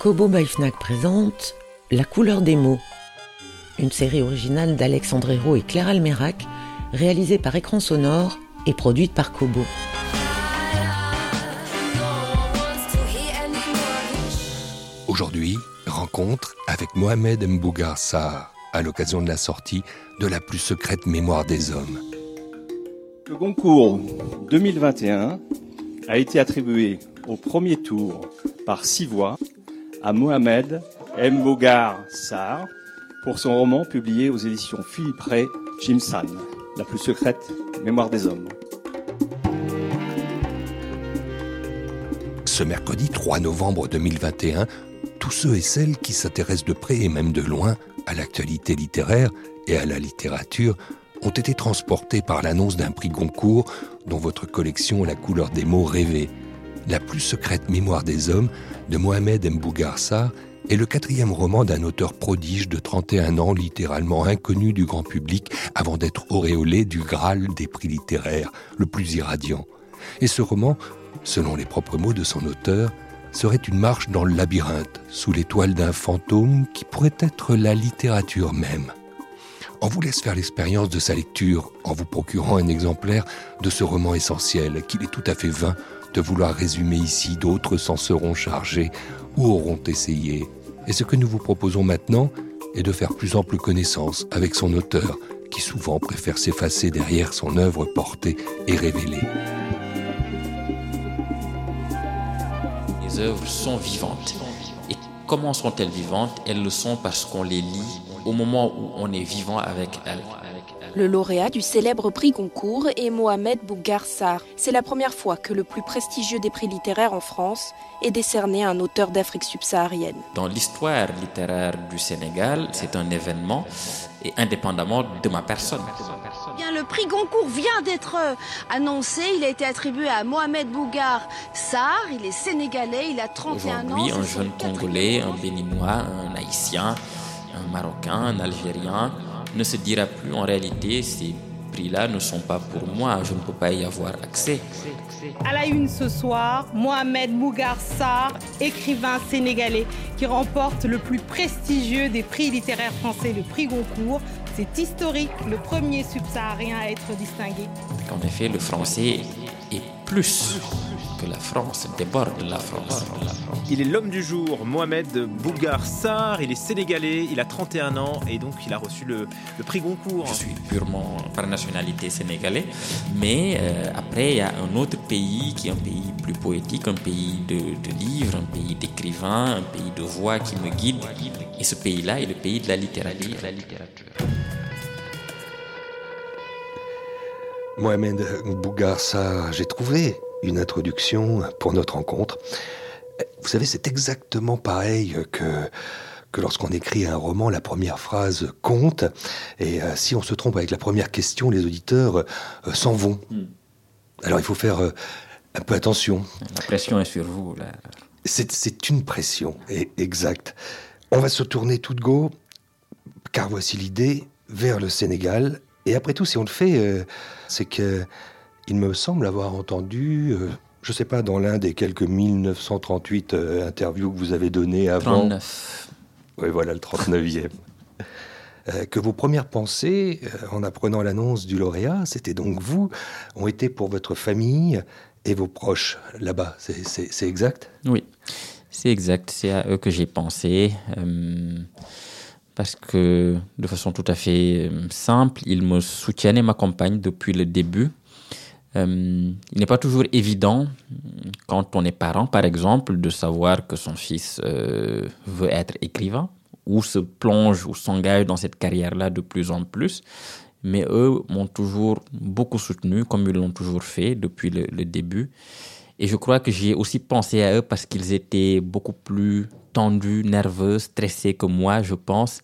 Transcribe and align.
Kobo 0.00 0.28
by 0.28 0.46
présente 0.80 1.54
La 1.90 2.04
couleur 2.04 2.40
des 2.40 2.56
mots, 2.56 2.78
une 3.78 3.92
série 3.92 4.22
originale 4.22 4.74
d'Alexandre 4.74 5.30
Hérault 5.30 5.56
et 5.56 5.60
Claire 5.60 5.88
Almerac, 5.88 6.46
réalisée 6.94 7.36
par 7.36 7.54
Écran 7.54 7.80
Sonore 7.80 8.38
et 8.66 8.72
produite 8.72 9.12
par 9.12 9.30
Kobo. 9.30 9.60
Aujourd'hui, 15.06 15.58
rencontre 15.86 16.54
avec 16.66 16.96
Mohamed 16.96 17.46
Mbougar 17.46 17.98
Sarr 17.98 18.54
à 18.72 18.80
l'occasion 18.80 19.20
de 19.20 19.28
la 19.28 19.36
sortie 19.36 19.82
de 20.18 20.26
la 20.26 20.40
plus 20.40 20.56
secrète 20.56 21.04
mémoire 21.04 21.44
des 21.44 21.72
hommes. 21.72 22.00
Le 23.28 23.36
concours 23.36 24.00
2021 24.50 25.38
a 26.08 26.16
été 26.16 26.40
attribué 26.40 26.98
au 27.28 27.36
premier 27.36 27.76
tour 27.76 28.22
par 28.64 28.86
six 28.86 29.04
voix 29.04 29.36
à 30.02 30.12
Mohamed 30.12 30.80
Mbougar 31.18 32.04
Sarr 32.08 32.66
pour 33.22 33.38
son 33.38 33.54
roman 33.54 33.84
publié 33.84 34.30
aux 34.30 34.38
éditions 34.38 34.82
Philippe 34.82 35.20
Ray 35.20 35.46
Jimsan, 35.82 36.26
La 36.76 36.84
plus 36.84 36.98
secrète 36.98 37.40
mémoire 37.84 38.08
des 38.08 38.26
hommes. 38.26 38.48
Ce 42.46 42.64
mercredi 42.64 43.08
3 43.08 43.40
novembre 43.40 43.88
2021, 43.88 44.66
tous 45.18 45.30
ceux 45.30 45.56
et 45.56 45.60
celles 45.60 45.96
qui 45.98 46.12
s'intéressent 46.12 46.64
de 46.64 46.72
près 46.72 46.96
et 46.96 47.08
même 47.08 47.32
de 47.32 47.42
loin 47.42 47.76
à 48.06 48.14
l'actualité 48.14 48.74
littéraire 48.74 49.30
et 49.66 49.76
à 49.76 49.86
la 49.86 49.98
littérature 49.98 50.76
ont 51.22 51.30
été 51.30 51.54
transportés 51.54 52.22
par 52.22 52.42
l'annonce 52.42 52.76
d'un 52.76 52.90
prix 52.90 53.10
Goncourt 53.10 53.70
dont 54.06 54.18
votre 54.18 54.46
collection 54.46 55.04
La 55.04 55.14
couleur 55.14 55.50
des 55.50 55.64
mots 55.64 55.84
rêvée, 55.84 56.30
la 56.88 57.00
plus 57.00 57.20
secrète 57.20 57.68
mémoire 57.68 58.02
des 58.02 58.30
hommes 58.30 58.48
de 58.88 58.96
Mohamed 58.96 59.44
Mbougar 59.50 59.98
Sarr 59.98 60.30
est 60.68 60.76
le 60.76 60.86
quatrième 60.86 61.32
roman 61.32 61.64
d'un 61.64 61.82
auteur 61.82 62.12
prodige 62.12 62.68
de 62.68 62.78
31 62.78 63.38
ans, 63.38 63.52
littéralement 63.52 64.24
inconnu 64.24 64.72
du 64.72 64.84
grand 64.84 65.02
public, 65.02 65.50
avant 65.74 65.96
d'être 65.96 66.26
auréolé 66.30 66.84
du 66.84 67.00
Graal 67.00 67.48
des 67.56 67.66
prix 67.66 67.88
littéraires, 67.88 68.52
le 68.76 68.86
plus 68.86 69.14
irradiant. 69.14 69.66
Et 70.20 70.26
ce 70.26 70.42
roman, 70.42 70.76
selon 71.24 71.56
les 71.56 71.64
propres 71.64 71.98
mots 71.98 72.12
de 72.12 72.24
son 72.24 72.44
auteur, 72.46 72.90
serait 73.32 73.56
une 73.56 73.78
marche 73.78 74.08
dans 74.08 74.24
le 74.24 74.34
labyrinthe, 74.34 75.00
sous 75.08 75.32
l'étoile 75.32 75.74
d'un 75.74 75.92
fantôme 75.92 76.66
qui 76.74 76.84
pourrait 76.84 77.16
être 77.20 77.54
la 77.54 77.74
littérature 77.74 78.52
même. 78.52 78.92
On 79.82 79.88
vous 79.88 80.02
laisse 80.02 80.20
faire 80.20 80.34
l'expérience 80.34 80.90
de 80.90 80.98
sa 80.98 81.14
lecture 81.14 81.72
en 81.84 81.94
vous 81.94 82.04
procurant 82.04 82.58
un 82.58 82.68
exemplaire 82.68 83.24
de 83.62 83.70
ce 83.70 83.82
roman 83.82 84.14
essentiel 84.14 84.82
qu'il 84.82 85.02
est 85.02 85.10
tout 85.10 85.24
à 85.26 85.34
fait 85.34 85.48
vain 85.48 85.74
de 86.14 86.20
vouloir 86.20 86.54
résumer 86.54 86.96
ici. 86.96 87.36
D'autres 87.36 87.76
s'en 87.76 87.96
seront 87.96 88.34
chargés 88.34 88.90
ou 89.36 89.46
auront 89.46 89.78
essayé. 89.86 90.46
Et 90.86 90.92
ce 90.92 91.04
que 91.04 91.16
nous 91.16 91.28
vous 91.28 91.38
proposons 91.38 91.82
maintenant 91.82 92.30
est 92.74 92.82
de 92.82 92.92
faire 92.92 93.14
plus 93.14 93.36
ample 93.36 93.56
connaissance 93.56 94.26
avec 94.30 94.54
son 94.54 94.72
auteur, 94.74 95.18
qui 95.50 95.60
souvent 95.60 95.98
préfère 95.98 96.38
s'effacer 96.38 96.90
derrière 96.90 97.32
son 97.32 97.56
œuvre 97.56 97.84
portée 97.84 98.36
et 98.66 98.76
révélée. 98.76 99.20
Les 103.02 103.18
œuvres 103.18 103.46
sont 103.46 103.76
vivantes. 103.76 104.36
Et 104.88 104.96
comment 105.26 105.52
sont-elles 105.52 105.90
vivantes? 105.90 106.40
Elles 106.46 106.62
le 106.62 106.70
sont 106.70 106.96
parce 106.96 107.24
qu'on 107.24 107.42
les 107.42 107.60
lit 107.60 108.00
au 108.24 108.32
moment 108.32 108.72
où 108.78 108.92
on 108.96 109.12
est 109.12 109.24
vivant 109.24 109.58
avec 109.58 110.00
elles. 110.06 110.22
Le 110.96 111.06
lauréat 111.06 111.50
du 111.50 111.60
célèbre 111.60 112.10
prix 112.10 112.32
Goncourt 112.32 112.88
est 112.96 113.10
Mohamed 113.10 113.60
Bougar 113.62 114.04
Sarr. 114.04 114.40
C'est 114.56 114.72
la 114.72 114.82
première 114.82 115.14
fois 115.14 115.36
que 115.36 115.52
le 115.52 115.62
plus 115.62 115.82
prestigieux 115.82 116.40
des 116.40 116.50
prix 116.50 116.66
littéraires 116.66 117.12
en 117.12 117.20
France 117.20 117.74
est 118.02 118.10
décerné 118.10 118.64
à 118.64 118.70
un 118.70 118.80
auteur 118.80 119.10
d'Afrique 119.10 119.44
subsaharienne. 119.44 120.16
Dans 120.34 120.48
l'histoire 120.48 121.06
littéraire 121.20 121.74
du 121.88 121.98
Sénégal, 121.98 122.68
c'est 122.72 122.96
un 122.96 123.08
événement 123.10 123.66
et 124.24 124.32
indépendamment 124.36 125.04
de 125.22 125.28
ma 125.28 125.42
personne. 125.42 125.80
Bien, 126.56 126.72
le 126.72 126.82
prix 126.82 127.06
Goncourt 127.06 127.48
vient 127.48 127.82
d'être 127.84 128.16
euh, 128.16 128.34
annoncé. 128.68 129.22
Il 129.36 129.44
a 129.44 129.48
été 129.48 129.64
attribué 129.64 130.08
à 130.08 130.24
Mohamed 130.24 130.68
Bougar 130.70 131.28
Sarr. 131.52 132.08
Il 132.12 132.26
est 132.26 132.32
sénégalais, 132.32 133.12
il 133.12 133.20
a 133.20 133.28
31 133.28 133.90
ans. 133.90 134.04
Oui, 134.04 134.10
un 134.10 134.22
jeune 134.22 134.50
Congolais, 134.60 135.22
un 135.22 135.34
Béninois, 135.40 136.02
un 136.02 136.34
Haïtien, 136.34 136.96
un 137.54 137.72
Marocain, 137.72 138.12
un 138.12 138.40
Algérien 138.40 139.12
ne 139.54 139.64
se 139.64 139.76
dira 139.76 140.06
plus 140.06 140.32
en 140.32 140.42
réalité 140.42 141.02
ces 141.02 141.34
prix-là 141.70 142.08
ne 142.08 142.18
sont 142.18 142.40
pas 142.40 142.58
pour 142.58 142.86
moi, 142.94 143.20
je 143.24 143.32
ne 143.32 143.38
peux 143.38 143.52
pas 143.52 143.72
y 143.72 143.84
avoir 143.84 144.14
accès. 144.22 144.60
À 145.44 145.52
la 145.52 145.66
une 145.66 145.88
ce 145.88 146.08
soir, 146.08 146.66
Mohamed 146.74 147.30
Mougar 147.30 147.76
Sarr, 147.80 148.32
écrivain 148.60 149.18
sénégalais 149.30 149.86
qui 150.16 150.26
remporte 150.26 150.84
le 150.84 150.98
plus 150.98 151.18
prestigieux 151.18 152.08
des 152.08 152.22
prix 152.22 152.50
littéraires 152.50 152.92
français, 152.94 153.32
le 153.36 153.42
prix 153.42 153.66
Goncourt. 153.66 154.20
C'est 154.56 154.78
historique, 154.78 155.30
le 155.48 155.56
premier 155.56 156.04
subsaharien 156.04 156.76
à 156.80 156.90
être 156.90 157.16
distingué. 157.16 157.68
En 158.10 158.26
effet, 158.26 158.48
le 158.48 158.58
français 158.58 159.20
est 159.72 159.82
plus 160.04 160.58
que 161.20 161.26
la 161.26 161.38
France 161.38 161.86
déborde 161.98 162.40
la 162.42 162.58
France. 162.58 163.04
Il 163.70 163.80
est 163.80 163.84
l'homme 163.84 164.10
du 164.10 164.22
jour, 164.22 164.64
Mohamed 164.64 165.26
Bougar 165.42 165.84
Sarr. 165.84 166.40
Il 166.40 166.50
est 166.50 166.54
sénégalais, 166.54 167.26
il 167.30 167.38
a 167.40 167.44
31 167.44 167.96
ans 167.96 168.20
et 168.28 168.38
donc 168.38 168.54
il 168.66 168.72
a 168.72 168.78
reçu 168.78 169.04
le, 169.04 169.28
prix 169.66 169.80
Goncourt. 169.80 170.26
Je 170.26 170.34
suis 170.34 170.54
purement 170.68 171.16
par 171.34 171.46
nationalité 171.46 172.10
sénégalais, 172.10 172.66
mais 173.16 173.58
euh, 173.60 173.92
après 173.94 174.30
il 174.32 174.36
y 174.38 174.40
a 174.40 174.52
un 174.54 174.76
autre 174.76 174.98
pays 175.08 175.54
qui 175.54 175.68
est 175.68 175.72
un 175.72 175.76
pays 175.76 176.12
plus 176.22 176.32
poétique, 176.32 176.88
un 176.88 176.94
pays 176.94 177.38
de, 177.46 177.58
de 177.58 177.98
livres, 177.98 178.38
un 178.38 178.56
pays 178.56 178.74
d'écrivains, 178.74 179.56
un 179.56 179.62
pays 179.62 179.92
de 179.94 180.02
voix 180.02 180.38
qui 180.38 180.56
me 180.56 180.70
guide. 180.70 181.04
Et 181.58 181.64
ce 181.64 181.74
pays-là 181.74 182.20
est 182.20 182.26
le 182.26 182.34
pays 182.34 182.60
de 182.60 182.68
la 182.68 182.76
littérature. 182.76 183.36
La 183.42 183.50
littérature. 183.50 184.06
Mohamed 187.78 188.20
Bougar 188.62 189.00
Sarr, 189.00 189.52
j'ai 189.52 189.64
trouvé 189.64 190.16
une 190.42 190.58
introduction 190.58 191.42
pour 191.58 191.72
notre 191.72 191.94
rencontre. 191.94 192.38
Vous 193.42 193.48
savez, 193.48 193.66
c'est 193.66 193.86
exactement 193.86 194.56
pareil 194.56 195.16
que 195.30 195.68
que 196.32 196.40
lorsqu'on 196.40 196.68
écrit 196.68 197.06
un 197.06 197.16
roman, 197.16 197.50
la 197.50 197.60
première 197.60 197.98
phrase 197.98 198.52
compte. 198.62 199.04
Et 199.58 199.82
euh, 199.82 199.96
si 199.96 200.14
on 200.14 200.22
se 200.22 200.34
trompe 200.34 200.56
avec 200.56 200.70
la 200.70 200.78
première 200.78 201.10
question, 201.10 201.50
les 201.50 201.64
auditeurs 201.64 202.18
euh, 202.18 202.72
s'en 202.72 202.92
vont. 202.92 203.20
Hmm. 203.30 203.44
Alors 204.22 204.38
il 204.38 204.44
faut 204.44 204.54
faire 204.54 204.80
euh, 204.80 204.90
un 205.54 205.60
peu 205.60 205.74
attention. 205.74 206.24
La 206.56 206.62
pression 206.62 207.00
est 207.00 207.04
sur 207.04 207.24
vous. 207.24 207.54
Là. 207.56 207.66
C'est 208.24 208.88
une 208.90 209.04
pression, 209.04 209.56
et, 209.68 209.90
exact. 209.96 210.54
On 211.10 211.18
va 211.18 211.28
se 211.28 211.42
tourner 211.42 211.78
tout 211.78 211.94
de 211.94 212.00
go, 212.00 212.30
car 213.32 213.48
voici 213.48 213.76
l'idée, 213.76 214.28
vers 214.48 214.78
le 214.78 214.88
Sénégal. 214.88 215.60
Et 215.86 215.94
après 215.96 216.12
tout, 216.12 216.26
si 216.26 216.36
on 216.36 216.42
le 216.42 216.48
fait, 216.48 217.06
c'est 217.48 217.64
que 217.64 218.04
il 218.70 218.76
me 218.76 218.94
semble 218.94 219.26
avoir 219.26 219.56
entendu, 219.56 220.30
euh, 220.30 220.48
je 220.82 220.92
ne 220.92 220.94
sais 220.94 221.04
pas, 221.04 221.22
dans 221.22 221.40
l'un 221.40 221.58
des 221.58 221.74
quelques 221.74 222.02
1938 222.04 223.34
euh, 223.34 223.66
interviews 223.66 224.12
que 224.12 224.16
vous 224.16 224.32
avez 224.32 224.48
données 224.48 224.88
avant. 224.88 225.18
39. 225.28 225.88
Oui, 226.38 226.48
voilà, 226.50 226.72
le 226.72 226.78
39e. 226.78 227.48
Euh, 228.68 228.84
que 228.84 229.00
vos 229.00 229.12
premières 229.12 229.48
pensées, 229.48 230.20
en 230.52 230.62
apprenant 230.62 231.02
l'annonce 231.02 231.46
du 231.46 231.58
lauréat, 231.58 232.02
c'était 232.06 232.32
donc 232.32 232.62
vous, 232.62 232.90
ont 233.34 233.48
été 233.48 233.68
pour 233.68 233.88
votre 233.88 234.14
famille 234.14 234.80
et 235.24 235.34
vos 235.34 235.48
proches 235.48 235.98
là-bas. 236.20 236.56
C'est 236.58 237.26
exact? 237.26 237.70
Oui, 237.86 238.04
c'est 238.70 238.90
exact. 238.90 239.32
C'est 239.32 239.50
à 239.50 239.66
eux 239.68 239.78
que 239.78 239.90
j'ai 239.90 240.06
pensé. 240.06 240.72
parce 242.54 242.76
que, 242.76 243.36
de 243.58 243.66
façon 243.66 243.90
tout 243.90 244.04
à 244.06 244.14
fait 244.14 244.70
simple, 244.90 245.42
ils 245.44 245.62
me 245.62 245.80
soutiennent 245.80 246.38
et 246.38 246.42
m'accompagnent 246.42 247.00
depuis 247.00 247.32
le 247.32 247.44
début. 247.44 247.90
Euh, 248.76 249.32
il 249.52 249.58
n'est 249.58 249.66
pas 249.66 249.78
toujours 249.78 250.04
évident, 250.12 250.68
quand 251.46 251.74
on 251.74 251.84
est 251.84 251.92
parent, 251.92 252.26
par 252.26 252.44
exemple, 252.44 252.96
de 252.98 253.10
savoir 253.10 253.66
que 253.66 253.76
son 253.76 253.94
fils 253.94 254.40
euh, 254.44 255.08
veut 255.26 255.52
être 255.52 255.74
écrivain 255.80 256.28
ou 256.66 256.82
se 256.82 257.00
plonge 257.00 257.66
ou 257.66 257.74
s'engage 257.74 258.26
dans 258.26 258.36
cette 258.36 258.56
carrière-là 258.56 259.10
de 259.10 259.20
plus 259.20 259.50
en 259.50 259.64
plus. 259.64 260.02
Mais 260.62 260.84
eux 260.88 261.20
m'ont 261.28 261.46
toujours 261.46 262.00
beaucoup 262.12 262.58
soutenu, 262.58 263.04
comme 263.04 263.26
ils 263.28 263.34
l'ont 263.34 263.50
toujours 263.50 263.82
fait 263.82 264.14
depuis 264.14 264.50
le, 264.50 264.84
début. 264.84 265.30
Et 265.98 266.06
je 266.06 266.16
crois 266.16 266.38
que 266.38 266.50
j'ai 266.50 266.74
aussi 266.74 266.98
pensé 266.98 267.42
à 267.42 267.56
eux 267.56 267.62
parce 267.62 267.86
qu'ils 267.86 268.12
étaient 268.12 268.60
beaucoup 268.60 268.92
plus 268.92 269.48
tendus, 269.72 270.22
nerveux, 270.24 270.78
stressés 270.78 271.34
que 271.34 271.46
moi, 271.46 271.82
je 271.82 271.94
pense. 271.94 272.42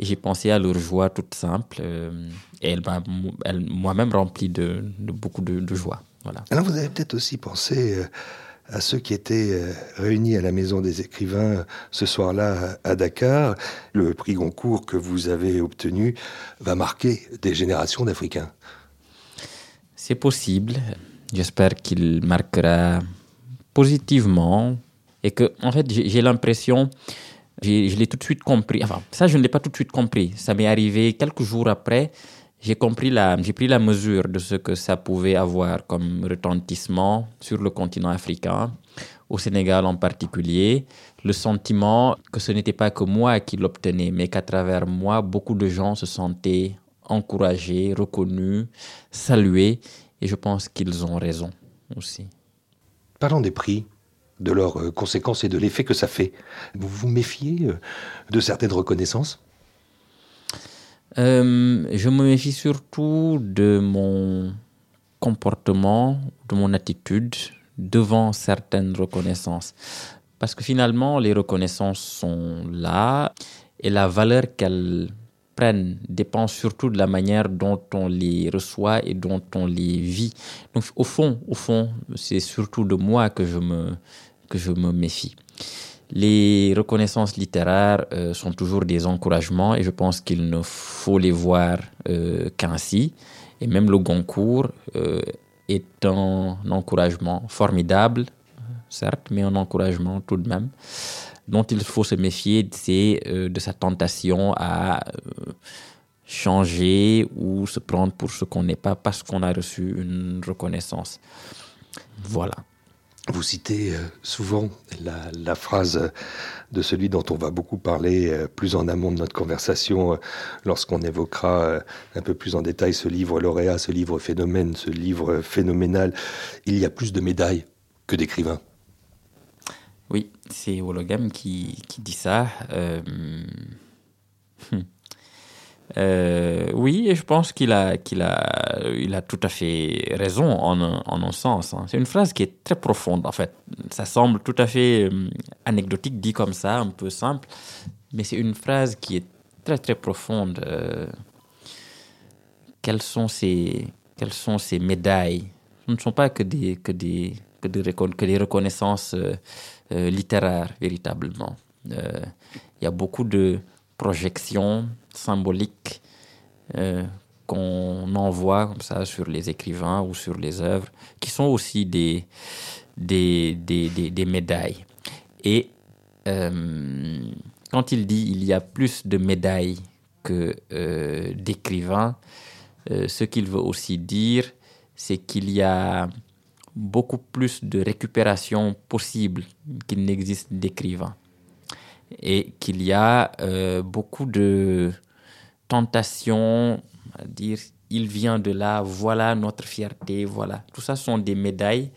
Et 0.00 0.06
j'ai 0.06 0.16
pensé 0.16 0.50
à 0.50 0.58
leur 0.58 0.78
joie 0.78 1.10
toute 1.10 1.34
simple. 1.34 1.76
Euh, 1.80 2.10
et 2.62 2.70
elle 2.70 2.80
m'a 2.80 3.02
moi-même 3.68 4.10
rempli 4.12 4.48
de, 4.48 4.82
beaucoup 4.98 5.42
de, 5.42 5.74
joie. 5.74 6.02
Voilà. 6.24 6.42
Alors 6.50 6.64
vous 6.64 6.76
avez 6.76 6.88
peut-être 6.88 7.12
aussi 7.12 7.36
pensé 7.36 7.98
euh, 7.98 8.04
à 8.68 8.80
ceux 8.80 8.98
qui 8.98 9.12
étaient 9.12 9.50
euh, 9.52 9.72
réunis 9.96 10.38
à 10.38 10.40
la 10.40 10.52
Maison 10.52 10.80
des 10.80 11.02
écrivains 11.02 11.66
ce 11.90 12.06
soir-là 12.06 12.78
à 12.82 12.96
Dakar. 12.96 13.56
Le 13.92 14.14
prix 14.14 14.32
Goncourt 14.32 14.86
que 14.86 14.96
vous 14.96 15.28
avez 15.28 15.60
obtenu 15.60 16.14
va 16.60 16.74
marquer 16.74 17.28
des 17.42 17.54
générations 17.54 18.06
d'Africains. 18.06 18.50
C'est 19.94 20.14
possible. 20.14 20.76
J'espère 21.30 21.74
qu'il 21.74 22.24
marquera 22.24 23.00
positivement 23.74 24.78
et 25.22 25.30
que, 25.30 25.52
en 25.62 25.70
fait, 25.72 25.90
j'ai 25.90 26.22
l'impression, 26.22 26.88
je 27.62 27.96
l'ai 27.96 28.06
tout 28.06 28.16
de 28.16 28.22
suite 28.24 28.42
compris. 28.42 28.82
Enfin, 28.82 29.02
ça, 29.10 29.26
je 29.26 29.36
ne 29.36 29.42
l'ai 29.42 29.48
pas 29.48 29.60
tout 29.60 29.70
de 29.70 29.76
suite 29.76 29.92
compris. 29.92 30.32
Ça 30.36 30.54
m'est 30.54 30.66
arrivé 30.66 31.12
quelques 31.14 31.42
jours 31.42 31.68
après. 31.68 32.10
J'ai 32.60 32.74
compris 32.74 33.08
la, 33.08 33.40
j'ai 33.40 33.54
pris 33.54 33.68
la 33.68 33.78
mesure 33.78 34.28
de 34.28 34.38
ce 34.38 34.56
que 34.56 34.74
ça 34.74 34.96
pouvait 34.96 35.34
avoir 35.34 35.86
comme 35.86 36.26
retentissement 36.28 37.26
sur 37.40 37.56
le 37.56 37.70
continent 37.70 38.10
africain, 38.10 38.72
au 39.30 39.38
Sénégal 39.38 39.86
en 39.86 39.96
particulier. 39.96 40.84
Le 41.24 41.32
sentiment 41.32 42.16
que 42.30 42.38
ce 42.38 42.52
n'était 42.52 42.74
pas 42.74 42.90
que 42.90 43.04
moi 43.04 43.40
qui 43.40 43.56
l'obtenais, 43.56 44.10
mais 44.10 44.28
qu'à 44.28 44.42
travers 44.42 44.86
moi, 44.86 45.22
beaucoup 45.22 45.54
de 45.54 45.68
gens 45.68 45.94
se 45.94 46.04
sentaient 46.04 46.76
encouragés, 47.08 47.94
reconnus, 47.96 48.66
salués 49.10 49.80
et 50.20 50.26
je 50.26 50.34
pense 50.34 50.68
qu'ils 50.68 51.04
ont 51.04 51.16
raison 51.16 51.50
aussi. 51.96 52.26
Parlons 53.18 53.40
des 53.40 53.50
prix, 53.50 53.86
de 54.40 54.52
leurs 54.52 54.78
euh, 54.78 54.90
conséquences 54.90 55.44
et 55.44 55.48
de 55.48 55.58
l'effet 55.58 55.84
que 55.84 55.94
ça 55.94 56.06
fait. 56.06 56.32
Vous 56.74 56.88
vous 56.88 57.08
méfiez 57.08 57.66
euh, 57.66 57.78
de 58.30 58.40
certaines 58.40 58.72
reconnaissances? 58.72 59.40
Euh, 61.18 61.86
Je 61.92 62.08
me 62.08 62.24
méfie 62.24 62.52
surtout 62.52 63.38
de 63.40 63.78
mon 63.78 64.52
comportement, 65.18 66.20
de 66.48 66.54
mon 66.54 66.72
attitude 66.72 67.34
devant 67.78 68.32
certaines 68.32 68.96
reconnaissances. 68.96 69.74
Parce 70.38 70.54
que 70.54 70.64
finalement, 70.64 71.18
les 71.18 71.34
reconnaissances 71.34 72.00
sont 72.00 72.64
là 72.72 73.34
et 73.78 73.90
la 73.90 74.08
valeur 74.08 74.44
qu'elles 74.56 75.10
dépend 76.08 76.46
surtout 76.46 76.88
de 76.90 76.98
la 76.98 77.06
manière 77.06 77.48
dont 77.48 77.80
on 77.94 78.08
les 78.08 78.50
reçoit 78.50 79.04
et 79.06 79.14
dont 79.14 79.42
on 79.54 79.66
les 79.66 79.98
vit. 79.98 80.32
Donc 80.74 80.84
au 80.96 81.04
fond, 81.04 81.40
au 81.46 81.54
fond, 81.54 81.90
c'est 82.14 82.40
surtout 82.40 82.84
de 82.84 82.94
moi 82.94 83.30
que 83.30 83.44
je 83.44 83.58
me, 83.58 83.90
que 84.50 84.58
je 84.58 84.72
me 84.72 84.92
méfie. 84.92 85.34
Les 86.12 86.74
reconnaissances 86.76 87.36
littéraires 87.36 88.04
euh, 88.12 88.34
sont 88.34 88.52
toujours 88.52 88.84
des 88.84 89.06
encouragements 89.06 89.76
et 89.76 89.82
je 89.82 89.90
pense 89.90 90.20
qu'il 90.20 90.50
ne 90.50 90.60
faut 90.62 91.18
les 91.18 91.30
voir 91.30 91.78
euh, 92.08 92.50
qu'ainsi. 92.56 93.14
Et 93.60 93.68
même 93.68 93.88
le 93.90 93.98
Goncourt 93.98 94.70
euh, 94.96 95.20
est 95.68 96.04
un 96.04 96.56
encouragement 96.68 97.44
formidable, 97.48 98.26
certes, 98.88 99.28
mais 99.30 99.42
un 99.42 99.54
encouragement 99.54 100.20
tout 100.20 100.36
de 100.36 100.48
même 100.48 100.68
dont 101.46 101.62
il 101.64 101.80
faut 101.82 102.04
se 102.04 102.14
méfier, 102.14 102.68
c'est 102.70 103.20
de 103.26 103.60
sa 103.60 103.72
tentation 103.72 104.52
à 104.56 105.00
changer 106.24 107.26
ou 107.34 107.66
se 107.66 107.80
prendre 107.80 108.12
pour 108.12 108.30
ce 108.30 108.44
qu'on 108.44 108.62
n'est 108.62 108.76
pas 108.76 108.94
parce 108.94 109.24
qu'on 109.24 109.42
a 109.42 109.52
reçu 109.52 109.82
une 109.98 110.40
reconnaissance. 110.46 111.18
Voilà. 112.22 112.54
Vous 113.28 113.42
citez 113.42 113.94
euh, 113.94 113.98
souvent 114.22 114.70
la, 115.02 115.54
phrase 115.54 116.10
de 116.72 116.82
celui 116.82 117.08
dont 117.08 117.24
on 117.30 117.36
va 117.36 117.50
beaucoup 117.50 117.76
parler 117.76 118.46
plus 118.56 118.74
en 118.74 118.88
amont 118.88 119.12
de 119.12 119.18
notre 119.18 119.34
conversation 119.34 120.18
lorsqu'on 120.64 121.00
évoquera 121.00 121.80
un 122.14 122.22
peu 122.22 122.34
plus 122.34 122.54
en 122.54 122.62
détail 122.62 122.94
ce 122.94 123.08
livre 123.08 123.40
lauréat, 123.40 123.78
ce 123.78 123.92
livre 123.92 124.18
phénomène, 124.18 124.74
ce 124.74 124.90
livre 124.90 125.42
phénoménal. 125.42 126.14
Il 126.66 126.78
y 126.78 126.84
a 126.84 126.90
plus 126.90 127.12
de 127.12 127.20
médailles 127.20 127.64
que 128.06 128.16
d'écrivains. 128.16 128.60
Oui, 130.10 130.30
c'est 130.50 130.80
Hologam 130.80 131.30
qui, 131.30 131.80
qui, 131.88 132.02
dit 132.02 132.12
ça. 132.12 132.48
Euh, 132.72 133.00
hmm. 134.72 134.80
Euh, 135.96 136.70
oui, 136.74 137.08
et 137.08 137.14
je 137.14 137.22
pense 137.22 137.52
qu'il 137.52 137.72
a, 137.72 137.96
qu'il 137.96 138.22
a, 138.22 138.78
il 138.94 139.14
a 139.14 139.22
tout 139.22 139.40
à 139.42 139.48
fait 139.48 140.14
raison 140.16 140.50
en, 140.50 140.80
en 140.80 141.22
un 141.22 141.32
sens. 141.32 141.74
Hein. 141.74 141.84
C'est 141.88 141.96
une 141.96 142.06
phrase 142.06 142.32
qui 142.32 142.44
est 142.44 142.64
très 142.64 142.76
profonde, 142.76 143.26
en 143.26 143.32
fait. 143.32 143.52
Ça 143.90 144.04
semble 144.04 144.40
tout 144.40 144.54
à 144.58 144.66
fait 144.66 145.04
euh, 145.04 145.30
anecdotique, 145.64 146.20
dit 146.20 146.32
comme 146.32 146.52
ça, 146.52 146.78
un 146.78 146.90
peu 146.90 147.10
simple, 147.10 147.48
mais 148.12 148.24
c'est 148.24 148.36
une 148.36 148.54
phrase 148.54 148.96
qui 148.96 149.16
est 149.16 149.26
très, 149.64 149.78
très 149.78 149.94
profonde. 149.94 150.64
quelles, 152.82 153.02
sont 153.02 153.28
ces, 153.28 153.86
quelles 154.16 154.32
sont 154.32 154.58
ces 154.58 154.78
médailles? 154.78 155.48
Ce 155.86 155.92
ne 155.92 155.98
sont 155.98 156.12
pas 156.12 156.30
que 156.30 156.42
des, 156.42 156.76
que 156.76 156.92
des, 156.92 157.34
que 157.60 157.68
des, 157.68 157.92
que 157.92 158.24
des 158.24 158.38
reconnaissances 158.38 159.14
euh, 159.92 160.08
littéraire, 160.08 160.72
véritablement. 160.80 161.56
Euh, 161.90 162.20
il 162.80 162.84
y 162.84 162.86
a 162.86 162.92
beaucoup 162.92 163.24
de 163.24 163.58
projections 163.98 164.88
symboliques 165.14 166.00
euh, 166.76 167.04
qu'on 167.46 168.14
envoie 168.14 168.68
comme 168.68 168.80
ça 168.80 169.04
sur 169.04 169.28
les 169.28 169.50
écrivains 169.50 170.02
ou 170.02 170.14
sur 170.14 170.36
les 170.36 170.60
œuvres, 170.60 170.88
qui 171.18 171.30
sont 171.30 171.44
aussi 171.44 171.84
des, 171.84 172.26
des, 172.96 173.54
des, 173.54 173.88
des, 173.88 174.24
médailles. 174.24 174.84
Et 175.42 175.70
quand 176.24 177.90
il 177.90 178.06
dit 178.06 178.30
il 178.30 178.44
y 178.44 178.52
a 178.52 178.60
plus 178.60 179.04
de 179.04 179.18
médailles 179.18 179.78
que 180.22 180.54
d'écrivains, 181.32 182.16
ce 182.88 183.24
qu'il 183.24 183.46
veut 183.46 183.58
aussi 183.58 183.98
dire, 183.98 184.44
c'est 184.94 185.18
qu'il 185.18 185.50
y 185.50 185.62
a 185.62 186.08
beaucoup 186.76 187.18
plus 187.18 187.64
de 187.64 187.82
récupération 187.82 188.76
possible 188.88 189.44
qu'il 189.86 190.04
n'existe 190.04 190.52
d'écrivains. 190.52 191.16
Et 192.18 192.52
qu'il 192.60 192.82
y 192.82 192.92
a 192.92 193.32
euh, 193.40 193.82
beaucoup 193.82 194.26
de 194.26 194.92
tentations 195.68 196.82
à 197.18 197.24
dire 197.24 197.58
il 197.90 198.06
vient 198.06 198.38
de 198.38 198.52
là, 198.52 198.82
voilà 198.82 199.34
notre 199.34 199.64
fierté, 199.64 200.24
voilà. 200.24 200.64
Tout 200.72 200.80
ça 200.80 200.96
sont 200.96 201.18
des 201.18 201.34
médailles 201.34 201.90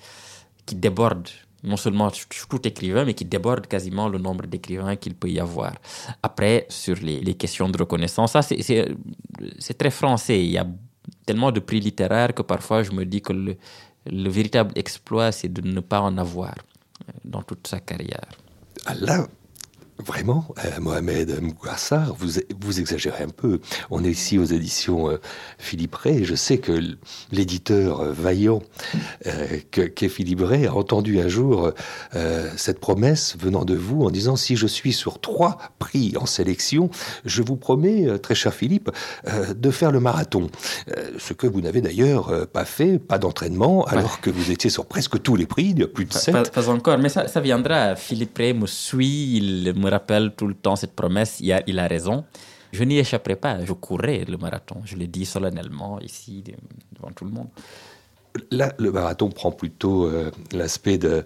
qui 0.65 0.75
débordent 0.75 1.29
non 1.63 1.77
seulement 1.77 2.11
tout 2.49 2.67
écrivain, 2.67 3.05
mais 3.05 3.13
qui 3.13 3.23
débordent 3.23 3.67
quasiment 3.67 4.09
le 4.09 4.17
nombre 4.17 4.45
d'écrivains 4.47 4.97
qu'il 4.97 5.15
peut 5.15 5.29
y 5.29 5.39
avoir. 5.39 5.73
Après, 6.21 6.65
sur 6.67 6.95
les, 6.97 7.33
questions 7.35 7.69
de 7.69 7.77
reconnaissance, 7.77 8.33
ça 8.33 8.41
c'est 8.41 9.77
très 9.77 9.91
français. 9.91 10.43
Il 10.43 10.51
y 10.51 10.57
a 10.57 10.67
tellement 11.25 11.51
de 11.51 11.61
prix 11.61 11.79
littéraires 11.79 12.33
que 12.33 12.41
parfois 12.41 12.83
je 12.83 12.91
me 12.91 13.05
dis 13.05 13.21
que 13.21 13.31
le, 13.31 13.55
le 14.05 14.29
véritable 14.29 14.73
exploit, 14.75 15.31
c'est 15.31 15.47
de 15.47 15.61
ne 15.61 15.79
pas 15.79 16.01
en 16.01 16.17
avoir 16.17 16.53
euh, 16.53 17.13
dans 17.23 17.41
toute 17.43 17.67
sa 17.67 17.79
carrière. 17.79 18.27
Là, 18.99 19.27
Vraiment, 19.99 20.47
euh, 20.65 20.79
Mohamed 20.79 21.39
Mougassar, 21.39 22.15
vous, 22.17 22.39
vous 22.59 22.79
exagérez 22.79 23.23
un 23.23 23.29
peu. 23.29 23.59
On 23.91 24.03
est 24.03 24.09
ici 24.09 24.39
aux 24.39 24.43
éditions 24.43 25.09
euh, 25.09 25.17
Philippe 25.59 25.93
Ray. 25.93 26.25
Je 26.25 26.33
sais 26.33 26.57
que 26.57 26.71
l'éditeur 27.31 28.01
euh, 28.01 28.11
vaillant 28.11 28.61
qu'est 29.71 30.09
Philippe 30.09 30.41
Ray 30.41 30.65
a 30.65 30.75
entendu 30.75 31.19
un 31.19 31.27
jour 31.27 31.71
cette 32.57 32.79
promesse 32.79 33.35
venant 33.39 33.65
de 33.65 33.75
vous 33.75 34.03
en 34.03 34.09
disant 34.09 34.35
si 34.35 34.55
je 34.55 34.67
suis 34.67 34.93
sur 34.93 35.19
trois 35.19 35.57
prix 35.79 36.13
en 36.17 36.25
sélection, 36.25 36.89
je 37.25 37.41
vous 37.41 37.55
promets, 37.55 38.19
très 38.19 38.35
cher 38.35 38.53
Philippe, 38.53 38.91
de 39.55 39.71
faire 39.71 39.91
le 39.91 39.99
marathon. 39.99 40.49
ce 41.17 41.33
que 41.33 41.47
vous 41.47 41.61
n'avez 41.61 41.81
d'ailleurs 41.81 42.47
pas 42.47 42.65
fait, 42.65 42.99
pas 42.99 43.17
d'entraînement, 43.17 43.85
alors 43.85 44.19
que 44.21 44.29
vous 44.29 44.51
étiez 44.51 44.69
sur 44.69 44.85
presque 44.85 45.21
tous 45.21 45.35
les 45.35 45.45
prix, 45.45 45.73
plus 45.73 46.05
de 46.05 46.13
sept. 46.13 46.51
Pas, 46.51 46.69
encore, 46.69 46.97
mais 46.97 47.09
ça, 47.09 47.27
ça 47.27 47.39
viendra. 47.39 47.95
Philippe 47.95 48.37
Ray 48.37 48.53
me 48.53 48.67
suit, 48.67 49.37
il 49.37 49.73
me 49.83 49.89
rappelle 49.89 50.33
tout 50.35 50.47
le 50.47 50.55
temps 50.55 50.75
cette 50.75 50.95
promesse. 50.95 51.39
Il 51.39 51.79
a, 51.79 51.87
raison. 51.87 52.25
Je 52.71 52.83
n'y 52.83 52.97
échapperai 52.97 53.35
pas. 53.35 53.63
Je 53.65 53.73
courrai 53.73 54.25
le 54.25 54.37
marathon. 54.37 54.81
Je 54.85 54.95
l'ai 54.95 55.07
dit 55.07 55.25
solennellement 55.25 55.99
ici 55.99 56.43
devant 56.93 57.11
tout 57.11 57.25
le 57.25 57.31
monde. 57.31 57.49
Là, 58.49 58.73
le 58.79 58.91
marathon 58.91 59.29
prend 59.29 59.51
plutôt 59.51 60.05
euh, 60.05 60.31
l'aspect 60.51 60.97
de, 60.97 61.23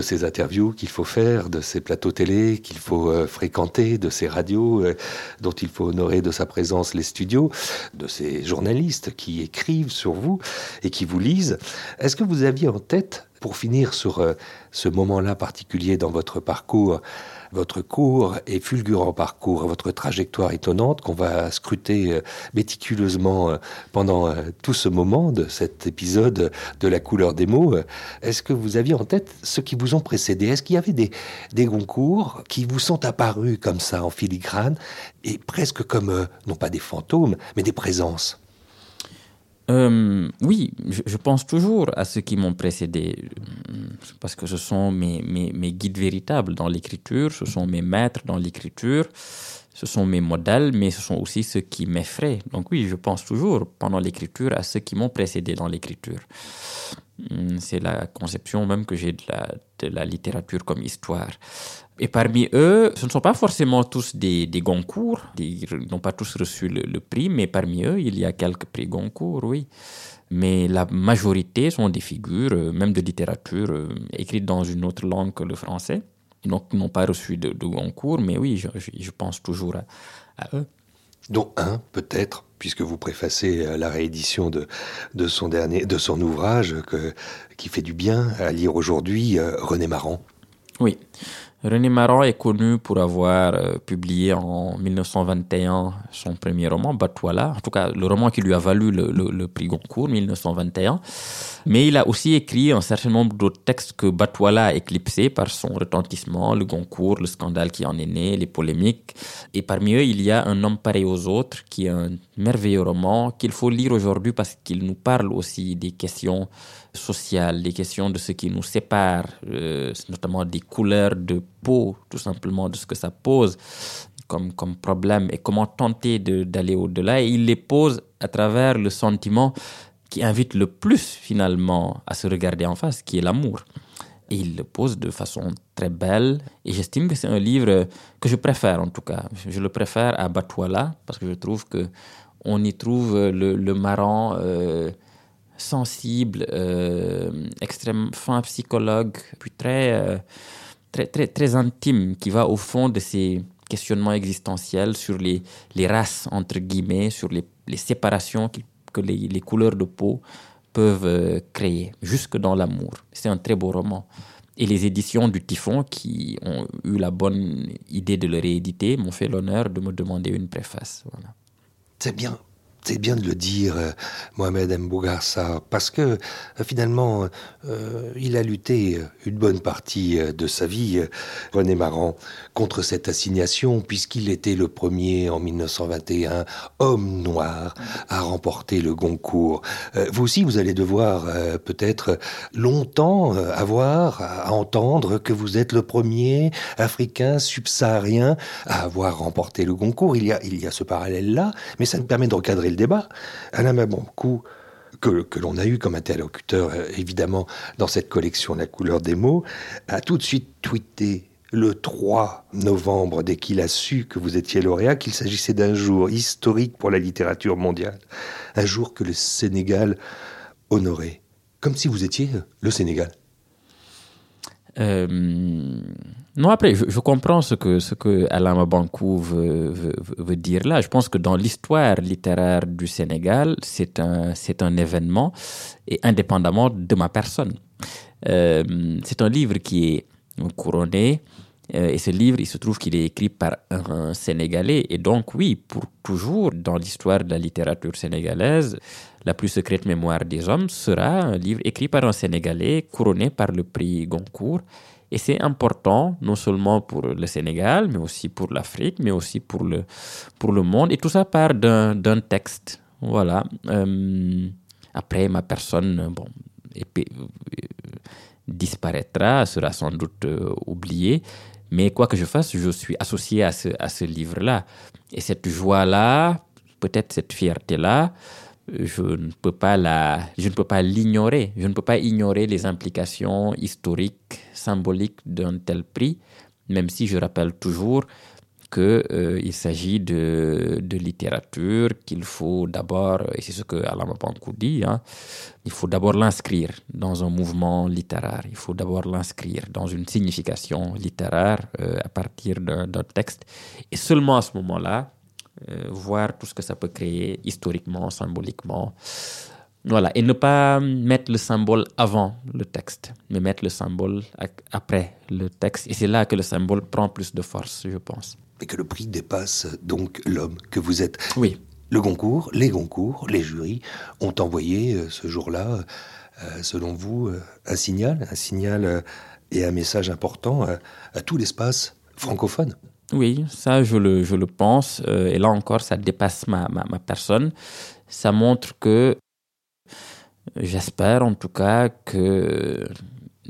ces 0.00 0.24
interviews 0.24 0.72
qu'il 0.72 0.88
faut 0.88 1.04
faire, 1.04 1.50
de 1.50 1.60
ces 1.60 1.80
plateaux 1.80 2.12
télé 2.12 2.58
qu'il 2.58 2.78
faut 2.78 3.10
euh, 3.10 3.26
fréquenter, 3.26 3.98
de 3.98 4.08
ces 4.08 4.26
radios 4.26 4.82
euh, 4.82 4.94
dont 5.40 5.52
il 5.52 5.68
faut 5.68 5.86
honorer 5.86 6.22
de 6.22 6.30
sa 6.30 6.46
présence 6.46 6.94
les 6.94 7.02
studios, 7.02 7.50
de 7.92 8.06
ces 8.06 8.42
journalistes 8.42 9.14
qui 9.14 9.42
écrivent 9.42 9.90
sur 9.90 10.12
vous 10.12 10.38
et 10.82 10.90
qui 10.90 11.04
vous 11.04 11.18
lisent. 11.18 11.58
Est-ce 11.98 12.16
que 12.16 12.24
vous 12.24 12.42
aviez 12.42 12.68
en 12.68 12.78
tête 12.78 13.28
Pour 13.40 13.56
finir 13.56 13.92
sur 13.92 14.34
ce 14.70 14.88
moment-là 14.88 15.34
particulier 15.34 15.98
dans 15.98 16.10
votre 16.10 16.40
parcours, 16.40 17.02
votre 17.52 17.80
court 17.82 18.36
et 18.46 18.60
fulgurant 18.60 19.12
parcours, 19.12 19.66
votre 19.66 19.90
trajectoire 19.90 20.52
étonnante 20.52 21.00
qu'on 21.00 21.14
va 21.14 21.50
scruter 21.50 22.12
euh, 22.12 22.20
méticuleusement 22.54 23.50
euh, 23.50 23.56
pendant 23.92 24.34
tout 24.62 24.74
ce 24.74 24.88
moment 24.88 25.32
de 25.32 25.46
cet 25.48 25.86
épisode 25.86 26.50
de 26.80 26.88
la 26.88 27.00
couleur 27.00 27.34
des 27.34 27.46
mots. 27.46 27.76
Est-ce 28.22 28.42
que 28.42 28.52
vous 28.52 28.76
aviez 28.76 28.94
en 28.94 29.04
tête 29.04 29.34
ceux 29.42 29.62
qui 29.62 29.74
vous 29.74 29.94
ont 29.94 30.00
précédé? 30.00 30.46
Est-ce 30.46 30.62
qu'il 30.62 30.74
y 30.74 30.78
avait 30.78 30.92
des, 30.92 31.10
des 31.52 31.66
Goncourt 31.66 32.42
qui 32.48 32.64
vous 32.64 32.78
sont 32.78 33.04
apparus 33.04 33.58
comme 33.60 33.80
ça 33.80 34.04
en 34.04 34.10
filigrane 34.10 34.76
et 35.24 35.38
presque 35.38 35.82
comme, 35.82 36.26
non 36.46 36.54
pas 36.54 36.70
des 36.70 36.78
fantômes, 36.78 37.36
mais 37.56 37.62
des 37.62 37.72
présences? 37.72 38.40
Euh, 39.68 40.28
oui, 40.42 40.72
je, 40.88 41.16
pense 41.16 41.44
toujours 41.46 41.90
à 41.96 42.04
ceux 42.04 42.20
qui 42.20 42.36
m'ont 42.36 42.54
précédé, 42.54 43.16
euh, 43.68 43.85
parce 44.20 44.34
que 44.34 44.46
ce 44.46 44.56
sont 44.56 44.90
mes, 44.90 45.72
guides 45.72 45.98
véritables 45.98 46.54
dans 46.54 46.68
l'écriture, 46.68 47.32
ce 47.32 47.44
sont 47.44 47.66
mes 47.66 47.82
maîtres 47.82 48.20
dans 48.24 48.36
l'écriture, 48.36 49.06
ce 49.74 49.86
sont 49.86 50.06
mes 50.06 50.20
modèles, 50.20 50.72
mais 50.74 50.90
ce 50.90 51.02
sont 51.02 51.16
aussi 51.16 51.42
ceux 51.42 51.60
qui 51.60 51.86
m'effraient. 51.86 52.38
Donc 52.50 52.70
oui, 52.70 52.86
je 52.88 52.96
pense 52.96 53.24
toujours 53.24 53.66
pendant 53.78 53.98
l'écriture 53.98 54.52
à 54.56 54.62
ceux 54.62 54.80
qui 54.80 54.94
m'ont 54.96 55.10
précédé 55.10 55.54
dans 55.54 55.68
l'écriture. 55.68 56.20
Hum, 57.30 57.58
c'est 57.60 57.80
la 57.80 58.06
conception 58.06 58.66
même 58.66 58.84
que 58.84 58.94
j'ai 58.94 59.12
de 59.12 59.88
la, 59.88 60.04
littérature 60.04 60.64
comme 60.64 60.82
histoire. 60.82 61.30
Et 61.98 62.08
parmi 62.08 62.48
eux, 62.52 62.92
ce 62.94 63.06
ne 63.06 63.10
sont 63.10 63.22
pas 63.22 63.32
forcément 63.32 63.84
tous 63.84 64.14
des 64.16 64.48
Goncourt, 64.62 65.20
ils 65.38 65.66
n'ont 65.90 65.98
pas 65.98 66.12
tous 66.12 66.36
reçu 66.36 66.68
le, 66.68 67.00
prix, 67.00 67.30
mais 67.30 67.46
parmi 67.46 67.84
eux, 67.84 67.98
il 67.98 68.18
y 68.18 68.26
a 68.26 68.32
quelques 68.32 68.66
prix 68.66 68.86
Goncourt, 68.86 69.44
oui. 69.44 69.66
Mais 70.30 70.66
la 70.66 70.86
majorité 70.86 71.70
sont 71.70 71.88
des 71.88 72.00
figures, 72.00 72.52
euh, 72.52 72.72
même 72.72 72.92
de 72.92 73.00
littérature, 73.00 73.70
euh, 73.70 73.88
écrites 74.12 74.44
dans 74.44 74.64
une 74.64 74.84
autre 74.84 75.06
langue 75.06 75.32
que 75.32 75.44
le 75.44 75.54
français. 75.54 76.02
Donc, 76.44 76.72
n'ont 76.72 76.88
pas 76.88 77.06
reçu 77.06 77.36
de, 77.36 77.52
Goncourt, 77.52 78.20
mais 78.20 78.36
oui, 78.36 78.56
je, 78.56 79.10
pense 79.10 79.42
toujours 79.42 79.76
à, 80.38 80.56
eux. 80.56 80.66
Dont 81.28 81.52
un, 81.56 81.80
peut-être, 81.92 82.44
puisque 82.58 82.82
vous 82.82 82.98
préfacez 82.98 83.66
euh, 83.66 83.76
la 83.76 83.88
réédition 83.88 84.50
de, 84.50 84.68
de, 85.14 85.26
son, 85.28 85.48
dernier, 85.48 85.86
de 85.86 85.98
son 85.98 86.20
ouvrage 86.20 86.76
que, 86.86 87.14
qui 87.56 87.68
fait 87.68 87.82
du 87.82 87.94
bien 87.94 88.28
à 88.38 88.52
lire 88.52 88.76
aujourd'hui, 88.76 89.38
René 89.40 89.86
Marant. 89.86 90.24
Oui. 90.78 90.98
René 91.68 91.88
Maran 91.88 92.22
est 92.22 92.38
connu 92.38 92.78
pour 92.78 92.98
avoir 92.98 93.54
euh, 93.54 93.78
publié 93.78 94.32
en 94.32 94.78
1921 94.78 95.94
son 96.12 96.34
premier 96.36 96.68
roman, 96.68 96.94
Batouala, 96.94 97.54
en 97.56 97.60
tout 97.60 97.70
cas 97.70 97.90
le 97.90 98.06
roman 98.06 98.30
qui 98.30 98.40
lui 98.40 98.54
a 98.54 98.58
valu 98.58 98.92
le, 98.92 99.48
prix 99.48 99.66
Goncourt 99.66 100.08
1921. 100.08 101.00
Mais 101.66 101.88
il 101.88 101.96
a 101.96 102.06
aussi 102.06 102.34
écrit 102.34 102.70
un 102.70 102.80
certain 102.80 103.10
nombre 103.10 103.34
d'autres 103.34 103.60
textes 103.64 103.94
que 103.94 104.06
Batouala 104.06 104.66
a 104.66 104.74
éclipsés 104.74 105.28
par 105.28 105.50
son 105.50 105.74
retentissement, 105.74 106.54
le 106.54 106.64
Goncourt, 106.64 107.16
le 107.18 107.26
scandale 107.26 107.72
qui 107.72 107.84
en 107.84 107.98
est 107.98 108.06
né, 108.06 108.36
les 108.36 108.46
polémiques. 108.46 109.16
Et 109.52 109.62
parmi 109.62 109.94
eux, 109.94 110.04
il 110.04 110.22
y 110.22 110.30
a 110.30 110.46
Un 110.46 110.62
homme 110.62 110.78
pareil 110.78 111.04
aux 111.04 111.26
autres, 111.26 111.64
qui 111.68 111.86
est 111.86 111.88
un 111.88 112.10
merveilleux 112.36 112.82
roman 112.82 113.32
qu'il 113.32 113.50
faut 113.50 113.70
lire 113.70 113.90
aujourd'hui 113.90 114.32
parce 114.32 114.56
qu'il 114.62 114.84
nous 114.84 114.94
parle 114.94 115.32
aussi 115.32 115.74
des 115.74 115.90
questions 115.90 116.48
sociales, 116.96 117.62
des 117.62 117.72
questions 117.72 118.10
de 118.10 118.18
ce 118.18 118.32
qui 118.32 118.50
nous 118.50 118.62
sépare, 118.62 119.26
euh, 119.48 119.92
notamment 120.08 120.44
des 120.44 120.60
couleurs 120.60 121.14
de 121.16 121.42
peau, 121.62 121.96
tout 122.08 122.18
simplement, 122.18 122.68
de 122.68 122.76
ce 122.76 122.86
que 122.86 122.94
ça 122.94 123.10
pose 123.10 123.56
comme, 124.26 124.52
comme 124.52 124.76
problème 124.76 125.28
et 125.30 125.38
comment 125.38 125.66
tenter 125.66 126.18
d'aller 126.18 126.74
au-delà. 126.74 127.20
Et 127.22 127.28
il 127.28 127.44
les 127.46 127.56
pose 127.56 128.00
à 128.20 128.28
travers 128.28 128.78
le 128.78 128.90
sentiment 128.90 129.52
qui 130.10 130.22
invite 130.22 130.54
le 130.54 130.66
plus 130.66 131.04
finalement 131.04 132.02
à 132.06 132.14
se 132.14 132.26
regarder 132.26 132.66
en 132.66 132.74
face, 132.74 133.02
qui 133.02 133.18
est 133.18 133.22
l'amour. 133.22 133.60
Et 134.30 134.36
il 134.36 134.56
le 134.56 134.64
pose 134.64 134.98
de 134.98 135.10
façon 135.10 135.52
très 135.74 135.88
belle. 135.88 136.38
Et 136.64 136.72
j'estime 136.72 137.06
que 137.08 137.14
c'est 137.14 137.28
un 137.28 137.38
livre 137.38 137.86
que 138.20 138.28
je 138.28 138.36
préfère 138.36 138.80
en 138.82 138.88
tout 138.88 139.02
cas. 139.02 139.24
Je 139.48 139.60
le 139.60 139.68
préfère 139.68 140.18
à 140.18 140.28
Batouala 140.28 140.96
parce 141.06 141.18
que 141.18 141.26
je 141.26 141.34
trouve 141.34 141.64
que 141.66 141.86
on 142.44 142.62
y 142.64 142.74
trouve 142.74 143.16
le, 143.16 143.54
le 143.56 143.74
marrant. 143.74 144.36
Euh, 144.38 144.90
sensible, 145.58 146.46
euh, 146.52 147.48
extrêmement 147.60 148.10
fin 148.12 148.40
psychologue, 148.42 149.16
puis 149.38 149.50
très, 149.50 149.92
euh, 149.92 150.18
très, 150.92 151.06
très, 151.06 151.26
très 151.26 151.54
intime, 151.54 152.16
qui 152.16 152.30
va 152.30 152.46
au 152.46 152.56
fond 152.56 152.88
de 152.88 153.00
ces 153.00 153.42
questionnements 153.68 154.12
existentiels 154.12 154.96
sur 154.96 155.18
les, 155.18 155.42
les 155.74 155.86
races, 155.86 156.28
entre 156.30 156.58
guillemets, 156.58 157.10
sur 157.10 157.28
les, 157.28 157.44
les 157.66 157.76
séparations 157.76 158.50
que 158.92 159.00
les, 159.00 159.16
les, 159.28 159.40
couleurs 159.40 159.76
de 159.76 159.84
peau 159.84 160.22
peuvent 160.72 161.06
euh, 161.06 161.40
créer, 161.52 161.92
jusque 162.02 162.36
dans 162.36 162.54
l'amour. 162.54 162.92
C'est 163.12 163.28
un 163.28 163.36
très 163.36 163.54
beau 163.54 163.70
roman. 163.70 164.06
Et 164.58 164.64
les 164.64 164.86
éditions 164.86 165.28
du 165.28 165.44
Typhon, 165.44 165.82
qui 165.82 166.38
ont 166.42 166.66
eu 166.84 166.96
la 166.96 167.10
bonne 167.10 167.68
idée 167.90 168.16
de 168.16 168.26
le 168.26 168.38
rééditer, 168.38 168.96
m'ont 168.96 169.10
fait 169.10 169.28
l'honneur 169.28 169.68
de 169.68 169.80
me 169.80 169.92
demander 169.92 170.30
une 170.30 170.48
préface. 170.48 171.04
Voilà. 171.12 171.34
C'est 171.98 172.16
bien 172.16 172.38
c'est 172.86 172.98
bien 172.98 173.16
de 173.16 173.26
le 173.26 173.34
dire, 173.34 173.76
euh, 173.76 173.90
Mohamed 174.36 174.78
Mbougarsa, 174.78 175.60
parce 175.70 175.90
que 175.90 176.02
euh, 176.02 176.18
finalement, 176.64 177.28
euh, 177.68 178.12
il 178.14 178.36
a 178.36 178.42
lutté 178.44 179.00
une 179.24 179.34
bonne 179.34 179.58
partie 179.58 180.18
de 180.18 180.46
sa 180.46 180.66
vie, 180.66 181.02
René 181.52 181.74
Maran, 181.74 182.16
contre 182.54 182.82
cette 182.82 183.08
assignation, 183.08 183.80
puisqu'il 183.80 184.30
était 184.30 184.54
le 184.54 184.68
premier 184.68 185.30
en 185.30 185.40
1921 185.40 186.44
homme 186.78 187.22
noir 187.22 187.74
à 188.08 188.20
remporter 188.20 188.80
le 188.80 188.94
Goncourt. 188.94 189.62
vous 190.12 190.22
aussi, 190.22 190.44
vous 190.44 190.58
allez 190.58 190.74
devoir 190.74 191.24
peut-être 191.64 192.18
longtemps 192.54 193.34
avoir 193.34 194.22
à 194.22 194.52
entendre 194.52 195.18
que 195.18 195.32
vous 195.32 195.58
êtes 195.58 195.72
le 195.72 195.82
premier 195.82 196.50
africain 196.78 197.38
subsaharien 197.38 198.36
à 198.66 198.82
avoir 198.82 199.18
remporté 199.18 199.64
le 199.64 199.74
Goncourt. 199.74 200.16
Il 200.16 200.26
y 200.26 200.32
a, 200.32 200.42
il 200.44 200.60
y 200.60 200.66
a 200.66 200.70
ce 200.70 200.84
parallèle-là, 200.84 201.50
mais 201.78 201.86
ça 201.86 201.98
nous 201.98 202.06
permet 202.06 202.28
d'encadrer 202.28 202.75
débat. 202.76 203.08
Alain 203.52 203.72
Maboncou, 203.72 204.42
que, 205.00 205.22
que 205.22 205.38
l'on 205.38 205.56
a 205.58 205.66
eu 205.66 205.78
comme 205.78 205.94
interlocuteur, 205.94 206.70
euh, 206.70 206.84
évidemment, 206.96 207.46
dans 207.78 207.86
cette 207.86 208.08
collection 208.08 208.54
La 208.54 208.66
couleur 208.66 209.00
des 209.00 209.14
mots, 209.14 209.44
a 209.88 210.00
tout 210.00 210.18
de 210.18 210.22
suite 210.22 210.48
tweeté 210.62 211.28
le 211.52 211.74
3 211.74 212.46
novembre, 212.52 213.22
dès 213.22 213.36
qu'il 213.36 213.60
a 213.60 213.68
su 213.68 214.06
que 214.06 214.18
vous 214.18 214.36
étiez 214.36 214.60
lauréat, 214.60 214.96
qu'il 214.96 215.14
s'agissait 215.14 215.54
d'un 215.54 215.74
jour 215.74 216.10
historique 216.10 216.76
pour 216.76 216.90
la 216.90 216.98
littérature 216.98 217.56
mondiale, 217.56 217.98
un 218.56 218.66
jour 218.66 218.94
que 218.94 219.04
le 219.04 219.12
Sénégal 219.12 219.96
honorait, 220.70 221.22
comme 221.60 221.76
si 221.76 221.88
vous 221.88 222.04
étiez 222.04 222.28
le 222.60 222.70
Sénégal. 222.70 223.10
Euh, 224.78 225.06
non, 226.36 226.50
après, 226.50 226.74
je, 226.74 227.00
comprends 227.00 227.40
ce 227.40 227.54
que, 227.54 227.78
ce 227.78 227.94
que 227.94 228.26
Alain 228.30 228.54
Mabankou 228.54 229.18
veut, 229.18 229.72
veut, 230.18 230.36
dire 230.36 230.66
là. 230.66 230.80
Je 230.82 230.88
pense 230.88 231.08
que 231.08 231.16
dans 231.18 231.34
l'histoire 231.34 231.96
littéraire 231.96 232.66
du 232.66 232.86
Sénégal, 232.86 233.56
c'est 233.62 233.98
un, 234.00 234.34
c'est 234.34 234.62
un 234.62 234.76
événement, 234.76 235.32
et 235.88 235.98
indépendamment 236.02 236.68
de 236.70 236.94
ma 236.94 237.08
personne. 237.08 237.54
Euh, 238.28 238.98
c'est 239.04 239.22
un 239.22 239.30
livre 239.30 239.54
qui 239.54 239.94
est 239.94 240.06
couronné, 240.56 241.22
euh, 241.74 241.88
et 241.88 241.98
ce 241.98 242.10
livre, 242.10 242.38
il 242.38 242.46
se 242.46 242.58
trouve 242.58 242.78
qu'il 242.78 242.94
est 242.94 243.06
écrit 243.06 243.28
par 243.28 243.56
un 243.70 244.14
Sénégalais. 244.14 244.84
Et 244.88 244.98
donc, 244.98 245.34
oui, 245.34 245.56
pour 245.56 245.84
toujours, 246.02 246.50
dans 246.52 246.76
l'histoire 246.76 247.24
de 247.24 247.30
la 247.30 247.38
littérature 247.38 247.96
sénégalaise, 247.96 248.76
la 249.26 249.34
plus 249.34 249.48
secrète 249.48 249.84
mémoire 249.84 250.24
des 250.24 250.48
hommes 250.48 250.68
sera 250.70 251.20
un 251.20 251.36
livre 251.36 251.60
écrit 251.64 251.88
par 251.88 252.04
un 252.04 252.12
Sénégalais, 252.12 252.86
couronné 252.90 253.28
par 253.28 253.50
le 253.50 253.64
prix 253.64 254.06
Goncourt. 254.06 254.60
Et 255.10 255.18
c'est 255.18 255.40
important, 255.42 256.16
non 256.20 256.36
seulement 256.36 256.80
pour 256.80 257.02
le 257.02 257.26
Sénégal, 257.26 257.88
mais 257.88 257.98
aussi 257.98 258.28
pour 258.28 258.52
l'Afrique, 258.52 258.98
mais 259.00 259.10
aussi 259.10 259.40
pour 259.40 259.64
le, 259.64 259.84
pour 260.38 260.52
le 260.52 260.62
monde. 260.62 260.92
Et 260.92 260.96
tout 260.96 261.08
ça 261.08 261.24
part 261.24 261.54
d'un 261.54 262.20
texte. 262.20 262.80
Voilà. 263.00 263.44
Euh, 263.66 264.48
après, 264.94 265.28
ma 265.28 265.42
personne, 265.42 266.08
bon, 266.14 266.26
euh, 266.76 267.02
disparaîtra, 268.48 269.44
sera 269.44 269.72
sans 269.72 269.90
doute 269.90 270.24
euh, 270.24 270.54
oubliée. 270.66 271.22
Mais 271.70 271.90
quoi 271.90 272.06
que 272.06 272.16
je 272.16 272.24
fasse, 272.24 272.56
je 272.56 272.70
suis 272.70 272.96
associé 272.98 273.42
à 273.42 273.50
ce, 273.52 273.68
à 273.78 273.88
ce 273.88 274.04
livre-là. 274.04 274.64
Et 275.12 275.20
cette 275.20 275.48
joie-là, 275.48 276.40
peut-être 276.80 277.12
cette 277.12 277.32
fierté-là, 277.32 278.12
je 278.68 279.02
ne 279.02 279.30
peux 279.42 279.52
pas 279.52 279.76
la, 279.76 280.20
je 280.38 280.48
ne 280.48 280.54
peux 280.54 280.64
pas 280.64 280.82
l'ignorer. 280.82 281.52
Je 281.56 281.66
ne 281.66 281.72
peux 281.72 281.82
pas 281.82 281.98
ignorer 281.98 282.46
les 282.46 282.66
implications 282.66 283.54
historiques, 283.54 284.40
symboliques 284.52 285.20
d'un 285.24 285.58
tel 285.58 285.84
prix, 285.84 286.18
même 286.68 286.90
si 286.90 287.06
je 287.06 287.16
rappelle 287.16 287.52
toujours 287.54 288.04
qu'il 288.72 288.82
euh, 288.82 289.52
s'agit 289.52 290.00
de, 290.00 290.80
de, 290.82 290.96
littérature, 290.96 291.90
qu'il 292.04 292.24
faut 292.24 292.66
d'abord, 292.66 293.22
et 293.34 293.40
c'est 293.40 293.52
ce 293.52 293.62
que 293.62 293.76
Alain 293.76 294.06
Mapankou 294.06 294.52
dit, 294.52 294.82
hein, 294.84 295.00
il 295.64 295.70
faut 295.70 295.86
d'abord 295.86 296.14
l'inscrire 296.14 296.70
dans 296.92 297.24
un 297.24 297.30
mouvement 297.30 297.86
littéraire, 297.86 298.42
il 298.48 298.56
faut 298.56 298.74
d'abord 298.74 299.06
l'inscrire 299.06 299.62
dans 299.70 299.86
une 299.86 300.06
signification 300.08 300.94
littéraire 300.94 301.60
euh, 301.80 301.98
à 302.04 302.08
partir 302.08 302.60
d'un 302.60 303.04
texte. 303.14 303.44
Et 303.92 303.96
seulement 303.96 304.36
à 304.36 304.42
ce 304.42 304.50
moment-là, 304.56 305.12
euh, 305.68 305.88
voir 305.90 306.36
tout 306.38 306.46
ce 306.46 306.54
que 306.54 306.62
ça 306.62 306.76
peut 306.76 306.88
créer 306.88 307.40
historiquement, 307.44 308.10
symboliquement. 308.10 308.94
Voilà, 309.84 310.10
et 310.16 310.22
ne 310.22 310.32
pas 310.32 310.80
mettre 310.80 311.30
le 311.30 311.38
symbole 311.38 311.84
avant 311.96 312.34
le 312.52 312.64
texte, 312.64 313.12
mais 313.30 313.38
mettre 313.38 313.62
le 313.62 313.70
symbole 313.70 314.24
après 314.72 315.16
le 315.30 315.48
texte. 315.48 315.86
Et 315.86 315.94
c'est 315.94 316.08
là 316.08 316.26
que 316.26 316.34
le 316.34 316.42
symbole 316.42 316.82
prend 316.82 317.08
plus 317.08 317.32
de 317.32 317.40
force, 317.40 317.86
je 317.88 317.98
pense. 317.98 318.36
Et 318.60 318.66
que 318.66 318.76
le 318.76 318.82
prix 318.82 319.06
dépasse 319.06 319.68
donc 319.82 320.20
l'homme 320.26 320.56
que 320.70 320.80
vous 320.80 321.02
êtes. 321.02 321.18
Oui. 321.36 321.60
Le 321.88 322.00
Goncourt, 322.00 322.50
les 322.52 322.68
Goncourt, 322.70 323.28
les 323.28 323.42
jurys 323.42 323.80
ont 324.20 324.34
envoyé 324.40 324.94
euh, 324.94 325.08
ce 325.08 325.28
jour-là, 325.28 325.84
euh, 326.42 326.62
selon 326.62 326.92
vous, 326.92 327.28
euh, 327.28 327.40
un 327.64 327.76
signal, 327.76 328.26
un 328.28 328.34
signal 328.34 329.04
et 329.52 329.64
un 329.64 329.70
message 329.70 330.10
important 330.10 330.66
à, 331.14 331.20
tout 331.22 331.36
l'espace 331.36 331.94
francophone. 332.16 332.74
Oui, 333.12 333.44
ça 333.48 333.82
je 333.82 333.96
le, 333.96 334.24
je 334.24 334.34
le 334.34 334.46
pense. 334.46 335.00
et 335.06 335.38
là 335.38 335.48
encore, 335.48 335.80
ça 335.80 335.96
dépasse 335.96 336.46
ma, 336.48 336.68
ma, 336.68 336.98
personne. 336.98 337.52
Ça 338.08 338.32
montre 338.32 338.76
que 338.78 339.16
J'espère 340.54 341.22
en 341.22 341.34
tout 341.34 341.48
cas 341.48 341.88
que 341.88 342.84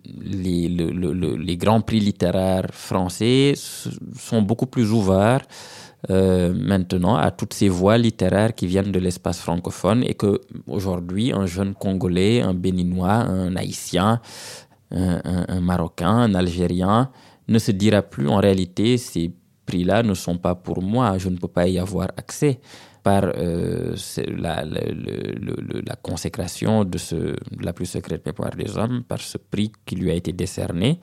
les, 0.04 0.68
les, 0.68 1.56
grands 1.56 1.80
prix 1.80 2.00
littéraires 2.00 2.70
français 2.72 3.54
sont 3.56 4.42
beaucoup 4.42 4.66
plus 4.66 4.92
ouverts 4.92 5.42
euh, 6.10 6.54
maintenant 6.54 7.16
à 7.16 7.30
toutes 7.30 7.54
ces 7.54 7.68
voix 7.68 7.98
littéraires 7.98 8.54
qui 8.54 8.66
viennent 8.66 8.92
de 8.92 8.98
l'espace 8.98 9.40
francophone 9.40 10.04
et 10.04 10.14
que 10.14 10.40
aujourd'hui 10.66 11.32
un 11.32 11.46
jeune 11.46 11.74
Congolais, 11.74 12.40
un 12.40 12.54
Béninois, 12.54 13.12
un 13.12 13.54
Haïtien, 13.56 14.20
un, 14.90 15.60
Marocain, 15.60 16.16
un 16.16 16.34
Algérien 16.34 17.10
ne 17.48 17.58
se 17.58 17.72
dira 17.72 18.02
plus 18.02 18.28
en 18.28 18.36
réalité 18.36 18.96
ces 18.98 19.32
prix-là 19.66 20.02
ne 20.02 20.14
sont 20.14 20.38
pas 20.38 20.54
pour 20.54 20.82
moi, 20.82 21.18
je 21.18 21.28
ne 21.28 21.36
peux 21.36 21.48
pas 21.48 21.66
y 21.68 21.78
avoir 21.78 22.08
accès 22.16 22.60
par 23.02 23.22
euh, 23.24 23.94
la, 24.36 25.96
consécration 26.02 26.84
de, 26.84 26.98
ce, 26.98 27.36
la 27.60 27.72
plus 27.72 27.86
secrète 27.86 28.26
mémoire 28.26 28.56
des 28.56 28.76
hommes, 28.76 29.04
par 29.04 29.20
ce 29.20 29.38
prix 29.38 29.70
qui 29.84 29.94
lui 29.94 30.10
a 30.10 30.14
été 30.14 30.32
décerné. 30.32 30.98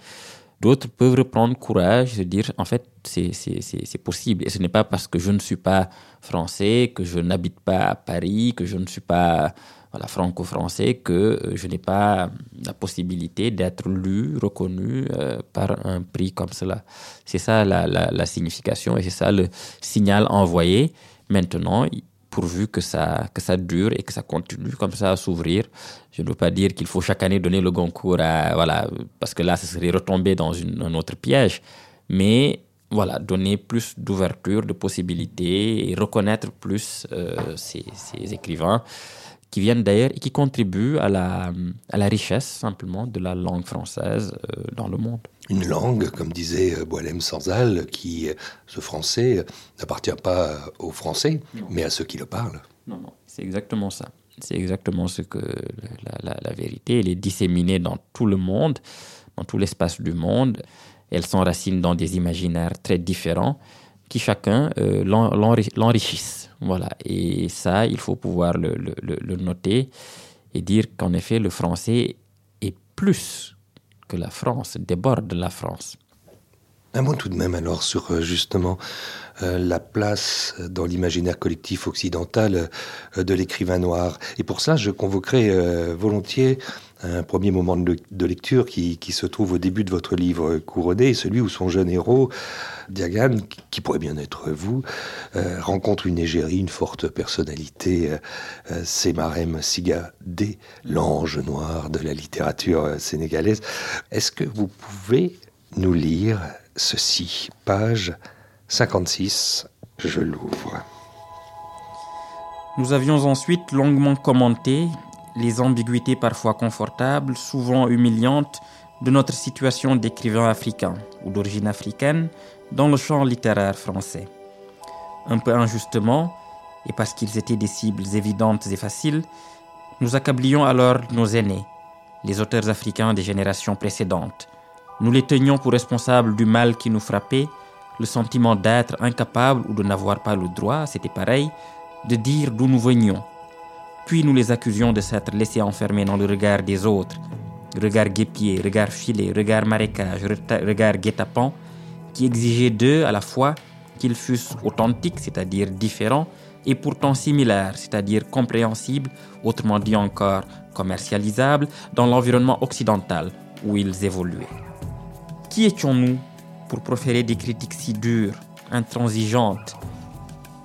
D'autres 0.60 0.90
peuvent 0.90 1.16
reprendre 1.16 1.58
courage, 1.58 2.16
se 2.16 2.22
dire 2.24 2.52
en 2.58 2.66
fait 2.66 2.84
c'est 3.04 4.04
possible. 4.04 4.46
Et 4.46 4.50
ce 4.50 4.60
n'est 4.60 4.70
pas 4.70 4.84
parce 4.84 5.08
que 5.08 5.20
je 5.20 5.32
ne 5.32 5.40
suis 5.40 5.58
pas 5.58 5.90
français, 6.22 6.92
que 6.96 7.04
je 7.04 7.20
n'habite 7.20 7.60
pas 7.60 7.82
à 7.88 7.96
Paris, 7.96 8.54
que 8.56 8.66
je 8.66 8.78
ne 8.78 8.88
suis 8.88 9.02
pas 9.02 9.54
voilà, 9.94 10.08
franco-français, 10.08 10.96
que 10.96 11.14
euh, 11.14 11.56
je 11.56 11.68
n'ai 11.68 11.78
pas 11.78 12.32
la 12.66 12.74
possibilité 12.74 13.52
d'être 13.52 13.88
lu, 13.88 14.38
reconnu 14.42 15.06
euh, 15.14 15.38
par 15.54 15.86
un 15.86 16.02
prix 16.02 16.32
comme 16.32 16.52
cela. 16.52 16.84
C'est 17.26 17.38
ça 17.38 17.64
la, 17.64 18.26
signification 18.26 18.98
et 18.98 19.04
c'est 19.04 19.12
ça 19.12 19.32
le 19.32 19.48
signal 19.82 20.26
envoyé. 20.30 20.94
Maintenant, 21.30 21.86
pourvu 22.32 22.68
que 22.68 22.82
ça, 22.82 23.28
que 23.36 23.40
ça 23.40 23.56
dure 23.56 23.92
et 23.94 24.02
que 24.02 24.12
ça 24.12 24.24
continue 24.24 24.72
comme 24.72 24.94
ça 24.94 25.12
à 25.12 25.16
s'ouvrir. 25.16 25.66
Je 26.12 26.24
ne 26.24 26.30
veux 26.30 26.34
pas 26.34 26.50
dire 26.50 26.74
qu'il 26.74 26.88
faut 26.88 27.02
chaque 27.02 27.22
année 27.22 27.40
donner 27.40 27.62
le 27.62 27.70
Goncourt 27.70 28.20
à, 28.20 28.56
voilà, 28.56 28.90
parce 29.20 29.36
que 29.36 29.44
là, 29.44 29.56
ce 29.56 29.68
serait 29.68 29.92
retomber 29.92 30.34
dans 30.34 30.54
un 30.56 30.94
autre 30.96 31.16
piège. 31.16 31.62
Mais 32.10 32.64
voilà, 32.90 33.20
donner 33.20 33.58
plus 33.58 33.94
d'ouverture, 33.98 34.64
de 34.64 34.74
possibilités 34.74 35.92
et 35.92 35.96
reconnaître 35.96 36.52
plus 36.52 37.06
euh, 37.12 37.56
ces, 37.56 37.84
écrivains 38.34 38.84
qui 39.54 39.60
viennent 39.60 39.84
d'ailleurs 39.84 40.10
et 40.16 40.20
qui 40.20 40.32
contribuent 40.32 40.98
à 40.98 41.10
la, 41.10 41.54
à 41.90 41.98
la 41.98 42.08
richesse 42.08 42.48
simplement 42.48 43.06
de 43.06 43.20
la 43.20 43.36
langue 43.36 43.66
française 43.66 44.34
euh, 44.34 44.64
dans 44.76 44.88
le 44.88 44.98
monde 44.98 45.20
une 45.50 45.68
langue, 45.68 46.10
comme 46.10 46.32
disait 46.32 46.74
euh, 46.80 46.86
Boilem 46.86 47.22
Sansal, 47.22 47.86
qui, 47.88 48.30
euh, 48.30 48.34
ce 48.66 48.80
français, 48.80 49.46
n'appartient 49.78 50.18
pas 50.24 50.58
aux 50.80 50.92
Français, 50.92 51.42
mais 51.70 51.84
à 51.84 51.90
ceux 51.90 52.06
qui 52.06 52.18
le 52.18 52.26
parlent. 52.26 52.62
Non, 52.88 52.98
non, 52.98 53.12
c'est 53.28 53.44
exactement 53.44 53.90
ça. 53.90 54.10
C'est 54.40 54.56
exactement 54.56 55.08
ce 55.08 55.22
que 55.22 55.44
la, 56.24 56.54
vérité, 56.56 57.00
elle 57.02 57.10
est 57.10 57.16
disséminée 57.30 57.78
dans 57.78 57.98
tout 58.14 58.26
le 58.26 58.38
monde, 58.38 58.80
dans 59.36 59.44
tout 59.44 59.58
l'espace 59.58 60.02
du 60.02 60.14
monde. 60.14 60.64
Elle 61.12 61.26
s'enracine 61.26 61.82
dans 61.82 61.94
des 61.94 62.16
imaginaires 62.16 62.82
très 62.82 62.98
différents 62.98 63.60
qui 64.14 64.20
chacun 64.20 64.70
euh, 64.78 65.04
l'enrichissent. 65.76 66.52
Voilà. 66.62 66.90
Et 67.04 67.50
ça, 67.50 67.88
il 67.88 68.00
faut 68.00 68.16
pouvoir 68.16 68.54
le, 68.54 69.36
noter 69.38 69.90
et 70.54 70.62
dire 70.62 70.86
qu'en 70.96 71.14
effet, 71.14 71.40
le 71.40 71.50
français 71.50 72.18
est 72.62 72.76
plus 72.96 73.56
la 74.16 74.30
France 74.30 74.78
déborde 74.80 75.34
la 75.34 75.50
France. 75.50 75.98
Un 76.96 77.02
mot 77.02 77.16
tout 77.16 77.28
de 77.28 77.34
même 77.36 77.56
alors 77.56 77.82
sur 77.82 78.12
euh, 78.12 78.22
justement 78.22 78.78
euh, 79.42 79.58
la 79.58 79.80
place 79.80 80.54
dans 80.60 80.86
l'imaginaire 80.86 81.40
collectif 81.40 81.88
occidental 81.88 82.70
euh, 83.18 83.24
de 83.24 83.34
l'écrivain 83.34 83.80
noir. 83.80 84.20
Et 84.38 84.44
pour 84.44 84.62
ça, 84.62 84.76
je 84.76 84.92
convoquerai 84.92 85.50
volontiers 85.96 86.60
un 87.04 87.24
premier 87.24 87.52
moment 87.52 87.76
de, 87.76 88.26
lecture 88.26 88.66
qui, 88.66 88.98
se 89.12 89.26
trouve 89.26 89.54
au 89.54 89.58
début 89.58 89.84
de 89.84 89.92
votre 89.92 90.16
livre 90.16 90.58
couronné, 90.58 91.14
celui 91.14 91.42
où 91.42 91.50
son 91.50 91.70
jeune 91.70 91.90
héros, 91.90 92.30
Diagan, 92.90 93.38
qui 93.72 93.82
pourrait 93.82 94.00
bien 94.00 94.18
être 94.18 94.50
vous, 94.52 94.84
rencontre 95.60 96.08
une 96.08 96.18
égérie, 96.18 96.60
une 96.60 96.70
forte 96.70 97.08
personnalité, 97.08 98.12
c'est 98.84 99.14
Marem 99.14 99.62
Sigadé, 99.62 100.58
l'ange 100.86 101.40
noir 101.40 101.90
de 101.90 102.00
la 102.00 102.14
littérature 102.14 102.96
sénégalaise. 103.00 103.62
Est-ce 104.12 104.32
que 104.32 104.46
vous 104.46 104.68
pouvez 104.68 105.38
nous 105.78 105.94
lire 105.94 106.40
ceci, 106.76 107.50
page 107.66 108.16
56, 108.68 109.68
je 110.00 110.22
l'ouvre. 110.22 110.84
Nous 112.78 112.92
avions 112.92 113.18
ensuite 113.26 113.72
longuement 113.72 114.16
commenté 114.16 114.88
les 115.36 115.62
ambiguïtés 115.62 116.16
parfois 116.16 116.54
confortables, 116.54 117.38
souvent 117.38 117.88
humiliantes, 117.88 118.60
de 119.02 119.12
notre 119.12 119.34
situation 119.34 119.96
d'écrivain 119.96 120.48
africain 120.48 120.94
ou 121.26 121.32
d'origine 121.32 121.68
africaine 121.68 122.30
dans 122.72 122.88
le 122.88 122.98
champ 122.98 123.24
littéraire 123.24 123.78
français. 123.78 124.28
Un 125.28 125.40
peu 125.40 125.54
injustement, 125.54 126.34
et 126.88 126.94
parce 126.94 127.14
qu'ils 127.14 127.38
étaient 127.38 127.56
des 127.56 127.68
cibles 127.68 128.16
évidentes 128.16 128.68
et 128.68 128.76
faciles, 128.76 129.24
nous 130.02 130.16
accablions 130.16 130.64
alors 130.64 131.00
nos 131.12 131.26
aînés, 131.26 131.66
les 132.24 132.40
auteurs 132.40 132.70
africains 132.70 133.14
des 133.14 133.24
générations 133.24 133.76
précédentes, 133.76 134.48
nous 135.02 135.12
les 135.12 135.24
tenions 135.24 135.58
pour 135.58 135.72
responsables 135.72 136.36
du 136.36 136.46
mal 136.46 136.78
qui 136.78 136.90
nous 136.90 137.00
frappait, 137.00 137.48
le 138.00 138.06
sentiment 138.06 138.56
d'être 138.56 138.96
incapable 139.02 139.70
ou 139.70 139.74
de 139.74 139.84
n'avoir 139.84 140.22
pas 140.22 140.36
le 140.36 140.48
droit, 140.48 140.86
c'était 140.86 141.10
pareil, 141.10 141.50
de 142.06 142.16
dire 142.16 142.52
d'où 142.52 142.68
nous 142.68 142.80
venions. 142.80 143.24
Puis 144.06 144.24
nous 144.24 144.34
les 144.34 144.52
accusions 144.52 144.92
de 144.92 145.02
s'être 145.02 145.34
laissés 145.34 145.62
enfermer 145.62 146.06
dans 146.06 146.18
le 146.18 146.26
regard 146.26 146.62
des 146.62 146.86
autres, 146.86 147.16
regard 147.82 148.10
guépier, 148.10 148.60
regard 148.62 148.90
filet, 148.90 149.32
regard 149.36 149.66
marécage, 149.66 150.24
regard 150.26 150.98
guet-apens, 150.98 151.54
qui 152.14 152.26
exigeait 152.26 152.70
d'eux 152.70 153.06
à 153.06 153.12
la 153.12 153.22
fois 153.22 153.56
qu'ils 153.98 154.16
fussent 154.16 154.56
authentiques, 154.64 155.20
c'est-à-dire 155.20 155.70
différents, 155.72 156.28
et 156.66 156.76
pourtant 156.76 157.14
similaires, 157.14 157.78
c'est-à-dire 157.78 158.30
compréhensibles, 158.30 159.10
autrement 159.44 159.80
dit 159.80 159.96
encore 159.96 160.44
commercialisables, 160.74 161.68
dans 161.94 162.06
l'environnement 162.06 162.62
occidental 162.62 163.32
où 163.66 163.78
ils 163.78 164.04
évoluaient. 164.04 164.48
Qui 165.50 165.66
étions-nous 165.66 166.18
pour 166.68 166.82
proférer 166.82 167.24
des 167.24 167.36
critiques 167.36 167.74
si 167.74 167.94
dures, 167.94 168.36
intransigeantes, 168.72 169.76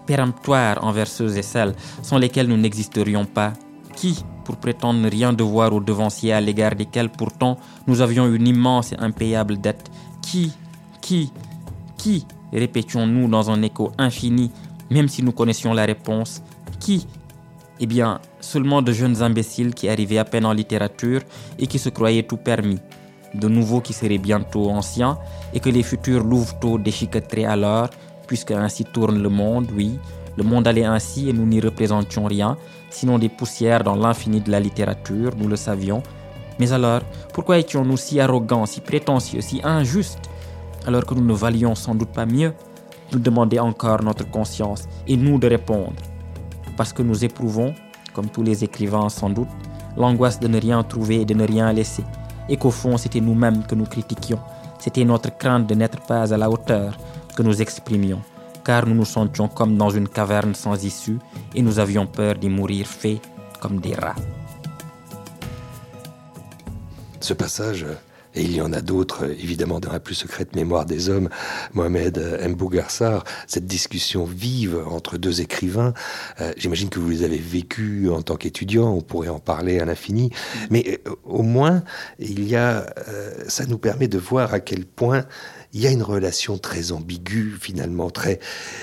péremptoires 0.08 0.82
envers 0.82 1.06
ceux 1.06 1.36
et 1.36 1.42
celles 1.42 1.74
sans 2.02 2.18
lesquels 2.18 2.48
nous 2.48 2.56
n'existerions 2.56 3.26
pas. 3.26 3.52
Qui 3.94 4.24
pour 4.44 4.56
prétendre 4.56 5.00
ne 5.00 5.10
rien 5.10 5.34
devoir 5.34 5.74
aux 5.74 5.84
devanciers 5.90 6.32
à 6.32 6.40
l'égard 6.40 6.74
desquels 6.74 7.10
pourtant 7.10 7.58
nous 7.86 8.00
avions 8.00 8.26
une 8.32 8.48
immense 8.48 8.92
et 8.92 8.98
impayable 8.98 9.60
dette? 9.60 9.90
Qui 10.22 10.52
Qui 11.02 11.30
Qui 11.98 12.26
répétions-nous 12.52 13.28
dans 13.28 13.50
un 13.50 13.60
écho 13.62 13.92
infini, 13.98 14.50
même 14.90 15.08
si 15.08 15.22
nous 15.22 15.32
connaissions 15.32 15.74
la 15.74 15.84
réponse? 15.84 16.42
Qui? 16.80 17.06
Eh 17.80 17.86
bien, 17.86 18.20
seulement 18.40 18.80
de 18.80 18.92
jeunes 18.92 19.22
imbéciles 19.22 19.74
qui 19.74 19.88
arrivaient 19.88 20.18
à 20.18 20.24
peine 20.24 20.46
en 20.46 20.54
littérature 20.54 21.20
et 21.58 21.66
qui 21.66 21.78
se 21.78 21.90
croyaient 21.90 22.26
tout 22.30 22.38
permis. 22.38 22.80
De 23.34 23.48
nouveaux 23.48 23.82
qui 23.82 23.92
seraient 23.92 24.24
bientôt 24.30 24.70
anciens, 24.70 25.18
et 25.52 25.60
que 25.60 25.68
les 25.68 25.82
futurs 25.82 26.24
louveteaux 26.24 26.78
déchiqueteraient 26.78 27.44
alors, 27.44 27.90
puisque 28.28 28.52
ainsi 28.52 28.84
tourne 28.84 29.20
le 29.20 29.28
monde, 29.28 29.66
oui, 29.74 29.98
le 30.36 30.44
monde 30.44 30.68
allait 30.68 30.84
ainsi 30.84 31.28
et 31.28 31.32
nous 31.32 31.44
n'y 31.44 31.60
représentions 31.60 32.26
rien, 32.26 32.56
sinon 32.90 33.18
des 33.18 33.28
poussières 33.28 33.82
dans 33.82 33.96
l'infini 33.96 34.40
de 34.40 34.52
la 34.52 34.60
littérature, 34.60 35.32
nous 35.36 35.48
le 35.48 35.56
savions. 35.56 36.00
Mais 36.60 36.72
alors, 36.72 37.00
pourquoi 37.34 37.58
étions-nous 37.58 37.96
si 37.96 38.20
arrogants, 38.20 38.66
si 38.66 38.80
prétentieux, 38.80 39.40
si 39.40 39.60
injustes, 39.64 40.30
alors 40.86 41.04
que 41.04 41.14
nous 41.14 41.24
ne 41.24 41.34
valions 41.34 41.74
sans 41.74 41.96
doute 41.96 42.12
pas 42.12 42.26
mieux? 42.26 42.52
Nous 43.12 43.18
demander 43.18 43.58
encore 43.58 44.04
notre 44.04 44.30
conscience, 44.30 44.84
et 45.08 45.16
nous 45.16 45.38
de 45.38 45.48
répondre. 45.48 46.00
Parce 46.76 46.92
que 46.92 47.02
nous 47.02 47.24
éprouvons, 47.24 47.74
comme 48.12 48.28
tous 48.28 48.44
les 48.44 48.62
écrivains 48.62 49.08
sans 49.08 49.30
doute, 49.30 49.48
l'angoisse 49.96 50.38
de 50.38 50.46
ne 50.46 50.60
rien 50.60 50.84
trouver 50.84 51.22
et 51.22 51.24
de 51.24 51.34
ne 51.34 51.44
rien 51.44 51.72
laisser 51.72 52.04
et 52.48 52.56
qu'au 52.56 52.70
fond 52.70 52.96
c'était 52.96 53.20
nous-mêmes 53.20 53.64
que 53.64 53.74
nous 53.74 53.84
critiquions. 53.84 54.38
C'était 54.78 55.04
notre 55.04 55.36
crainte 55.36 55.66
de 55.66 55.74
n'être 55.74 56.00
pas 56.06 56.32
à 56.32 56.36
la 56.36 56.50
hauteur 56.50 56.96
que 57.38 57.44
nous 57.44 57.62
exprimions, 57.62 58.20
car 58.64 58.84
nous 58.84 58.96
nous 58.96 59.04
sentions 59.04 59.46
comme 59.46 59.76
dans 59.76 59.90
une 59.90 60.08
caverne 60.08 60.56
sans 60.56 60.82
issue 60.82 61.18
et 61.54 61.62
nous 61.62 61.78
avions 61.78 62.04
peur 62.04 62.34
d'y 62.34 62.48
mourir 62.48 62.84
faits 62.84 63.20
comme 63.60 63.80
des 63.80 63.94
rats. 63.94 64.16
Ce 67.20 67.34
passage, 67.34 67.86
et 68.34 68.42
il 68.42 68.56
y 68.56 68.60
en 68.60 68.72
a 68.72 68.80
d'autres, 68.80 69.24
évidemment, 69.30 69.78
dans 69.78 69.92
la 69.92 70.00
plus 70.00 70.16
secrète 70.16 70.56
mémoire 70.56 70.84
des 70.84 71.10
hommes, 71.10 71.28
Mohamed 71.74 72.18
Mbougarsar, 72.48 73.22
cette 73.46 73.66
discussion 73.66 74.24
vive 74.24 74.76
entre 74.90 75.16
deux 75.16 75.40
écrivains, 75.40 75.94
euh, 76.40 76.52
j'imagine 76.56 76.88
que 76.88 76.98
vous 76.98 77.10
les 77.10 77.22
avez 77.22 77.38
vécues 77.38 78.10
en 78.10 78.22
tant 78.22 78.34
qu'étudiant, 78.34 78.90
on 78.90 79.00
pourrait 79.00 79.28
en 79.28 79.38
parler 79.38 79.78
à 79.78 79.84
l'infini, 79.84 80.30
mais 80.70 81.00
euh, 81.06 81.12
au 81.24 81.42
moins, 81.42 81.84
il 82.18 82.48
y 82.48 82.56
a, 82.56 82.86
euh, 83.08 83.32
ça 83.46 83.64
nous 83.66 83.78
permet 83.78 84.08
de 84.08 84.18
voir 84.18 84.54
à 84.54 84.58
quel 84.58 84.86
point 84.86 85.24
il 85.78 85.84
y 85.84 85.86
a 85.86 85.92
une 85.92 86.02
relation 86.02 86.58
très 86.58 86.90
ambiguë, 86.90 87.56
finalement, 87.60 88.10
très 88.10 88.40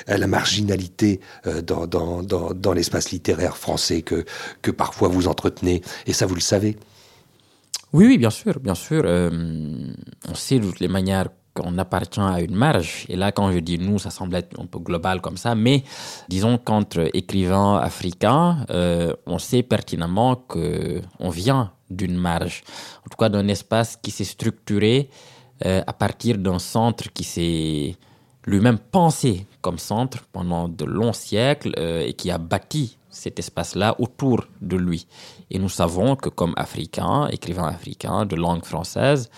à 0.07 0.17
la 0.17 0.27
marginalité 0.27 1.19
dans, 1.67 1.87
dans, 1.87 2.23
dans, 2.23 2.53
dans 2.53 2.73
l'espace 2.73 3.11
littéraire 3.11 3.57
français 3.57 4.01
que, 4.01 4.23
que 4.61 4.71
parfois 4.71 5.09
vous 5.09 5.27
entretenez, 5.27 5.81
et 6.07 6.13
ça 6.13 6.25
vous 6.25 6.35
le 6.35 6.41
savez. 6.53 6.77
Oui, 7.91 8.05
oui, 8.07 8.17
bien 8.17 8.29
sûr, 8.29 8.59
bien 8.61 8.75
sûr. 8.75 9.03
Euh, 9.05 9.29
on 10.29 10.35
sait 10.35 10.59
de 10.59 10.65
toutes 10.65 10.79
les 10.79 10.87
manières 10.87 11.27
qu'on 11.53 11.77
appartient 11.77 12.19
à 12.19 12.39
une 12.41 12.55
marge. 12.55 13.05
Et 13.09 13.17
là, 13.17 13.31
quand 13.33 13.51
je 13.51 13.59
dis 13.59 13.77
nous, 13.77 13.99
ça 13.99 14.09
semble 14.09 14.35
être 14.35 14.57
un 14.59 14.65
peu 14.65 14.79
global 14.79 15.19
comme 15.19 15.37
ça, 15.37 15.53
mais 15.53 15.83
disons 16.29 16.57
qu'entre 16.57 17.09
écrivains 17.13 17.77
africains, 17.77 18.65
euh, 18.69 19.13
on 19.25 19.37
sait 19.37 19.63
pertinemment 19.63 20.35
que 20.35 21.01
on 21.19 21.29
vient 21.29 21.73
d'une 21.89 22.17
marge, 22.17 22.63
en 23.05 23.09
tout 23.09 23.17
cas 23.17 23.29
d'un 23.29 23.47
espace 23.47 23.97
qui 24.01 24.11
s'est 24.11 24.23
structuré 24.23 25.09
euh, 25.63 25.81
à 25.85 25.93
partir 25.93 26.37
d'un 26.37 26.59
centre 26.59 27.11
qui 27.13 27.23
s'est 27.23 27.95
lui-même 28.45 28.79
pensé 28.79 29.45
comme 29.61 29.77
centre 29.79 30.25
pendant 30.31 30.67
de 30.67 30.85
longs 30.85 31.13
siècles 31.13 31.73
et 31.79 32.13
qui 32.13 32.29
a 32.29 32.37
bâti 32.37 32.97
cet 33.09 33.39
espace-là 33.39 33.95
autour 33.99 34.45
de 34.61 34.75
lui. 34.75 35.07
Et 35.49 35.57
nous 35.57 35.69
savons 35.69 36.15
que 36.15 36.29
comme 36.29 36.53
Africains, 36.57 37.27
écrivains 37.31 37.69
africains 37.69 38.25
de 38.25 38.35
langue 38.35 38.63
française, 38.63 39.29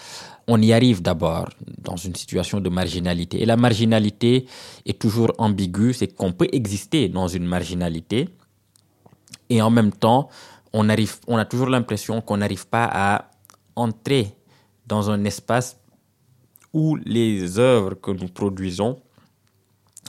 on 0.48 0.62
y 0.62 0.74
arrive 0.74 1.02
d'abord 1.02 1.48
dans 1.78 1.96
une 1.96 2.16
situation 2.16 2.60
de 2.60 2.70
marginalité. 2.70 3.42
Et 3.42 3.46
la 3.46 3.56
marginalité 3.56 4.46
est 4.86 5.00
toujours 5.00 5.32
ambiguë, 5.38 5.94
c'est 5.94 6.14
qu'on 6.14 6.34
peut 6.34 6.50
exister 6.52 7.08
dans 7.08 7.28
une 7.28 7.46
marginalité 7.46 8.28
et 9.50 9.62
en 9.62 9.70
même 9.70 9.92
temps, 9.92 10.30
on, 10.74 10.90
arrive, 10.90 11.16
on 11.28 11.38
a 11.38 11.46
toujours 11.46 11.70
l'impression 11.70 12.22
qu'on 12.22 12.38
n'arrive 12.38 12.68
pas 12.68 12.90
à 12.92 13.30
entrer 13.76 14.36
dans 14.86 15.10
un 15.10 15.24
espace 15.26 15.78
où 16.74 16.96
les 16.96 17.60
œuvres 17.60 17.96
que 17.96 18.12
nous 18.12 18.28
produisons 18.28 19.02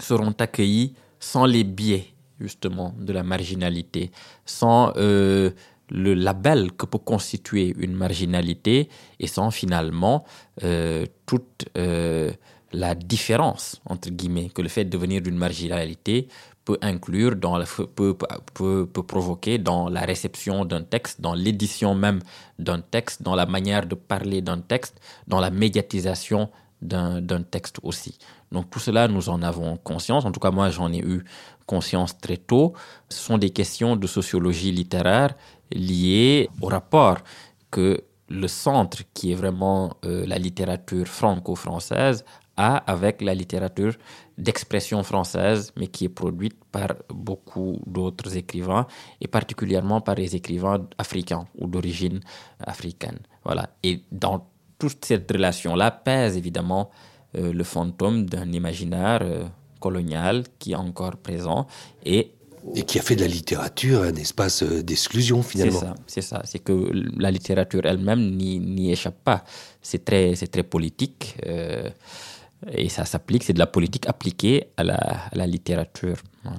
seront 0.01 0.35
accueillies 0.39 0.95
sans 1.21 1.47
les 1.47 1.65
biais 1.65 2.07
justement 2.41 2.95
de 2.99 3.13
la 3.13 3.23
marginalité, 3.23 4.11
sans 4.45 4.93
euh, 4.97 5.51
le 5.91 6.15
label 6.15 6.73
que 6.73 6.87
peut 6.87 6.99
constituer 6.99 7.75
une 7.79 7.95
marginalité 7.95 8.89
et 9.19 9.27
sans 9.27 9.51
finalement 9.51 10.25
euh, 10.63 11.07
toute 11.27 11.67
euh, 11.77 12.31
la 12.73 12.95
différence 12.95 13.81
entre 13.87 14.11
guillemets 14.11 14.51
que 14.51 14.63
le 14.63 14.69
fait 14.69 14.85
de 14.85 14.99
venir 14.99 15.23
d'une 15.23 15.37
marginalité 15.37 16.29
peut 16.69 16.79
inclure 16.83 17.35
dans 17.35 17.59
peut, 17.97 18.15
peut, 18.55 18.87
peut, 18.95 19.03
provoquer 19.15 19.57
dans 19.57 19.89
la 19.89 20.03
réception 20.03 20.67
d'un 20.67 20.83
texte, 20.83 21.19
dans 21.19 21.33
l'édition 21.33 21.95
même 21.95 22.21
d'un 22.59 22.81
texte, 22.81 23.23
dans 23.23 23.35
la 23.35 23.47
manière 23.47 23.87
de 23.87 23.95
parler 23.95 24.43
d'un 24.43 24.61
texte, 24.61 24.97
dans 25.27 25.41
la 25.41 25.51
médiatisation 25.51 26.51
d'un 26.83 27.43
texte 27.55 27.79
aussi. 27.83 28.19
Donc 28.53 28.69
tout 28.69 28.81
cela, 28.81 29.09
nous 29.09 29.31
en 29.31 29.41
avons 29.41 29.79
conscience. 29.79 30.27
En 30.27 30.31
tout 30.31 30.41
cas, 30.41 30.51
moi, 30.51 30.69
j'en 30.69 30.93
ai 30.93 31.03
eu 31.13 31.25
conscience 31.65 32.13
très 32.19 32.37
tôt. 32.37 32.75
Ce 33.09 33.19
sont 33.27 33.39
des 33.39 33.53
questions 33.61 33.97
de 33.97 34.07
sociologie 34.07 34.71
littéraire 34.71 35.33
liées 35.73 36.51
au 36.61 36.67
rapport 36.67 37.17
que 37.71 38.05
le 38.29 38.49
centre, 38.49 38.99
qui 39.15 39.33
est 39.33 39.35
vraiment 39.45 39.95
euh, 40.05 40.27
la 40.27 40.37
littérature 40.37 41.07
franco-française, 41.07 42.27
a 42.59 42.77
avec 42.77 43.23
la 43.23 43.35
littérature 43.35 43.95
d'expression 44.39 45.03
française, 45.03 45.73
mais 45.77 45.89
qui 45.89 46.05
est 46.05 46.09
produite 46.09 46.57
par 46.71 46.95
beaucoup 47.11 47.81
d'autres 47.87 48.37
écrivains, 48.37 48.87
et 49.21 49.27
particulièrement 49.27 50.01
par 50.01 50.15
les 50.15 50.37
écrivains 50.37 50.87
africains 50.97 51.47
ou 51.59 51.67
d'origine 51.67 52.21
africaine. 52.61 53.19
Voilà. 53.45 53.69
Et 53.83 54.03
dans 54.13 54.47
toute 54.79 55.05
cette 55.05 55.31
relation-là 55.31 55.91
pèse 55.91 56.37
évidemment 56.37 56.91
euh, 57.37 57.53
le 57.53 57.65
fantôme 57.65 58.27
d'un 58.27 58.51
imaginaire 58.53 59.21
euh, 59.23 59.45
colonial 59.81 60.45
qui 60.59 60.73
est 60.73 60.77
encore 60.77 61.17
présent 61.17 61.67
et 62.07 62.33
et 62.75 62.83
qui 62.83 62.99
a 62.99 63.03
fait 63.03 63.17
de 63.17 63.23
la 63.23 63.29
littérature 63.29 64.03
un 64.03 64.15
espace 64.17 64.63
euh, 64.63 64.83
d'exclusion 64.83 65.43
finalement. 65.43 65.79
C'est 65.79 65.87
ça, 65.87 65.95
c'est 66.07 66.23
ça. 66.23 66.43
C'est 66.45 66.59
que 66.59 66.91
la 67.17 67.31
littérature 67.31 67.87
elle-même 67.87 68.37
n'y 68.37 68.93
échappe 68.93 69.23
pas. 69.25 69.45
C'est 69.81 70.05
très, 70.05 70.35
c'est 70.35 70.49
très 70.49 70.65
politique 70.65 71.37
et 72.71 72.89
ça 72.89 73.05
s'applique. 73.05 73.45
C'est 73.45 73.53
de 73.53 73.59
la 73.59 73.67
politique 73.67 74.09
appliquée 74.09 74.69
à 74.77 74.85
la, 74.85 75.47
littérature. 75.47 76.17
Voilà. 76.43 76.59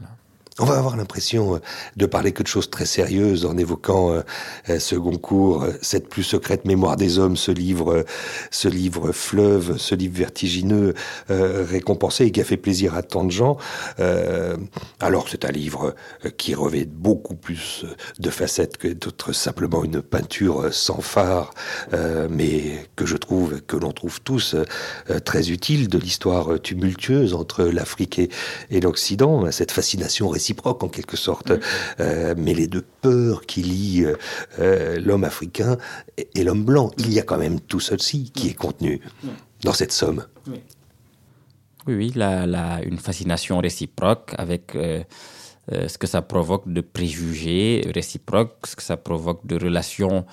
On 0.61 0.65
va 0.65 0.77
avoir 0.77 0.97
l'impression 0.97 1.55
euh, 1.55 1.59
de 1.95 2.05
parler 2.05 2.33
que 2.33 2.43
de 2.43 2.47
choses 2.47 2.69
très 2.69 2.85
sérieuses 2.85 3.45
en 3.45 3.57
évoquant 3.57 4.11
euh, 4.11 4.21
euh, 4.67 4.79
ce 4.79 4.95
Goncourt, 4.95 5.65
cette 5.81 6.09
plus 6.09 6.23
secrète 6.23 6.65
mémoire 6.65 6.97
des 6.97 7.17
hommes, 7.17 7.37
ce 7.37 7.51
livre, 7.51 8.03
ce 8.51 8.67
livre 8.67 9.13
fleuve, 9.13 9.77
ce 9.77 9.95
livre 9.95 10.17
vertigineux 10.17 10.93
récompensé 11.29 12.25
et 12.25 12.31
qui 12.31 12.41
a 12.41 12.43
fait 12.43 12.57
plaisir 12.57 12.95
à 12.95 13.03
tant 13.03 13.23
de 13.23 13.31
gens. 13.31 13.57
alors 14.99 15.27
c'est 15.29 15.45
un 15.45 15.51
livre 15.51 15.95
qui 16.37 16.53
revêt 16.55 16.85
beaucoup 16.85 17.35
plus 17.35 17.85
de 18.19 18.29
facettes 18.29 18.77
que 18.77 18.87
d'autres 18.87 19.31
simplement 19.31 19.83
une 19.83 20.01
peinture 20.01 20.73
sans 20.73 21.01
phare, 21.01 21.53
mais 22.29 22.87
que 22.95 23.05
je 23.05 23.17
trouve, 23.17 23.61
que 23.61 23.77
l'on 23.77 23.91
trouve 23.91 24.21
tous 24.21 24.55
très 25.25 25.51
utile 25.51 25.87
de 25.87 25.97
l'histoire 25.97 26.59
tumultueuse 26.61 27.33
entre 27.33 27.63
l'Afrique 27.63 28.19
et, 28.19 28.29
et 28.71 28.81
l'Occident, 28.81 29.51
cette 29.51 29.71
fascination 29.71 30.29
réciproque 30.29 30.48
réciproque 30.49 30.83
en 30.83 30.89
quelque 30.89 31.15
sorte, 31.15 31.51
euh, 31.99 32.33
mais 32.35 32.55
les 32.55 32.67
deux 32.67 32.85
peurs 33.01 33.41
qui 33.45 33.61
lient 33.61 34.05
euh, 34.05 34.15
euh, 34.59 34.99
l'homme 34.99 35.23
africain 35.23 35.77
et, 36.17 36.43
l'homme 36.43 36.63
blanc. 36.63 36.89
Il 36.97 37.13
y 37.13 37.19
a 37.19 37.23
quand 37.23 37.37
même 37.37 37.59
tout 37.59 37.79
ceci 37.79 38.31
qui 38.33 38.47
est 38.49 38.55
contenu 38.55 38.99
dans 39.63 39.73
cette 39.73 39.91
somme. 39.91 40.25
Oui, 40.47 41.95
oui, 41.95 42.11
la, 42.15 42.81
une 42.83 42.97
fascination 42.97 43.59
réciproque 43.59 44.33
avec 44.37 44.75
ce 45.71 45.97
que 45.97 46.07
ça 46.07 46.21
provoque 46.21 46.67
de 46.67 46.81
préjugés 46.81 47.83
réciproques, 47.93 48.65
ce 48.65 48.75
que 48.75 48.81
ça 48.81 48.97
provoque 48.97 49.45
de 49.45 49.55
relations 49.55 50.25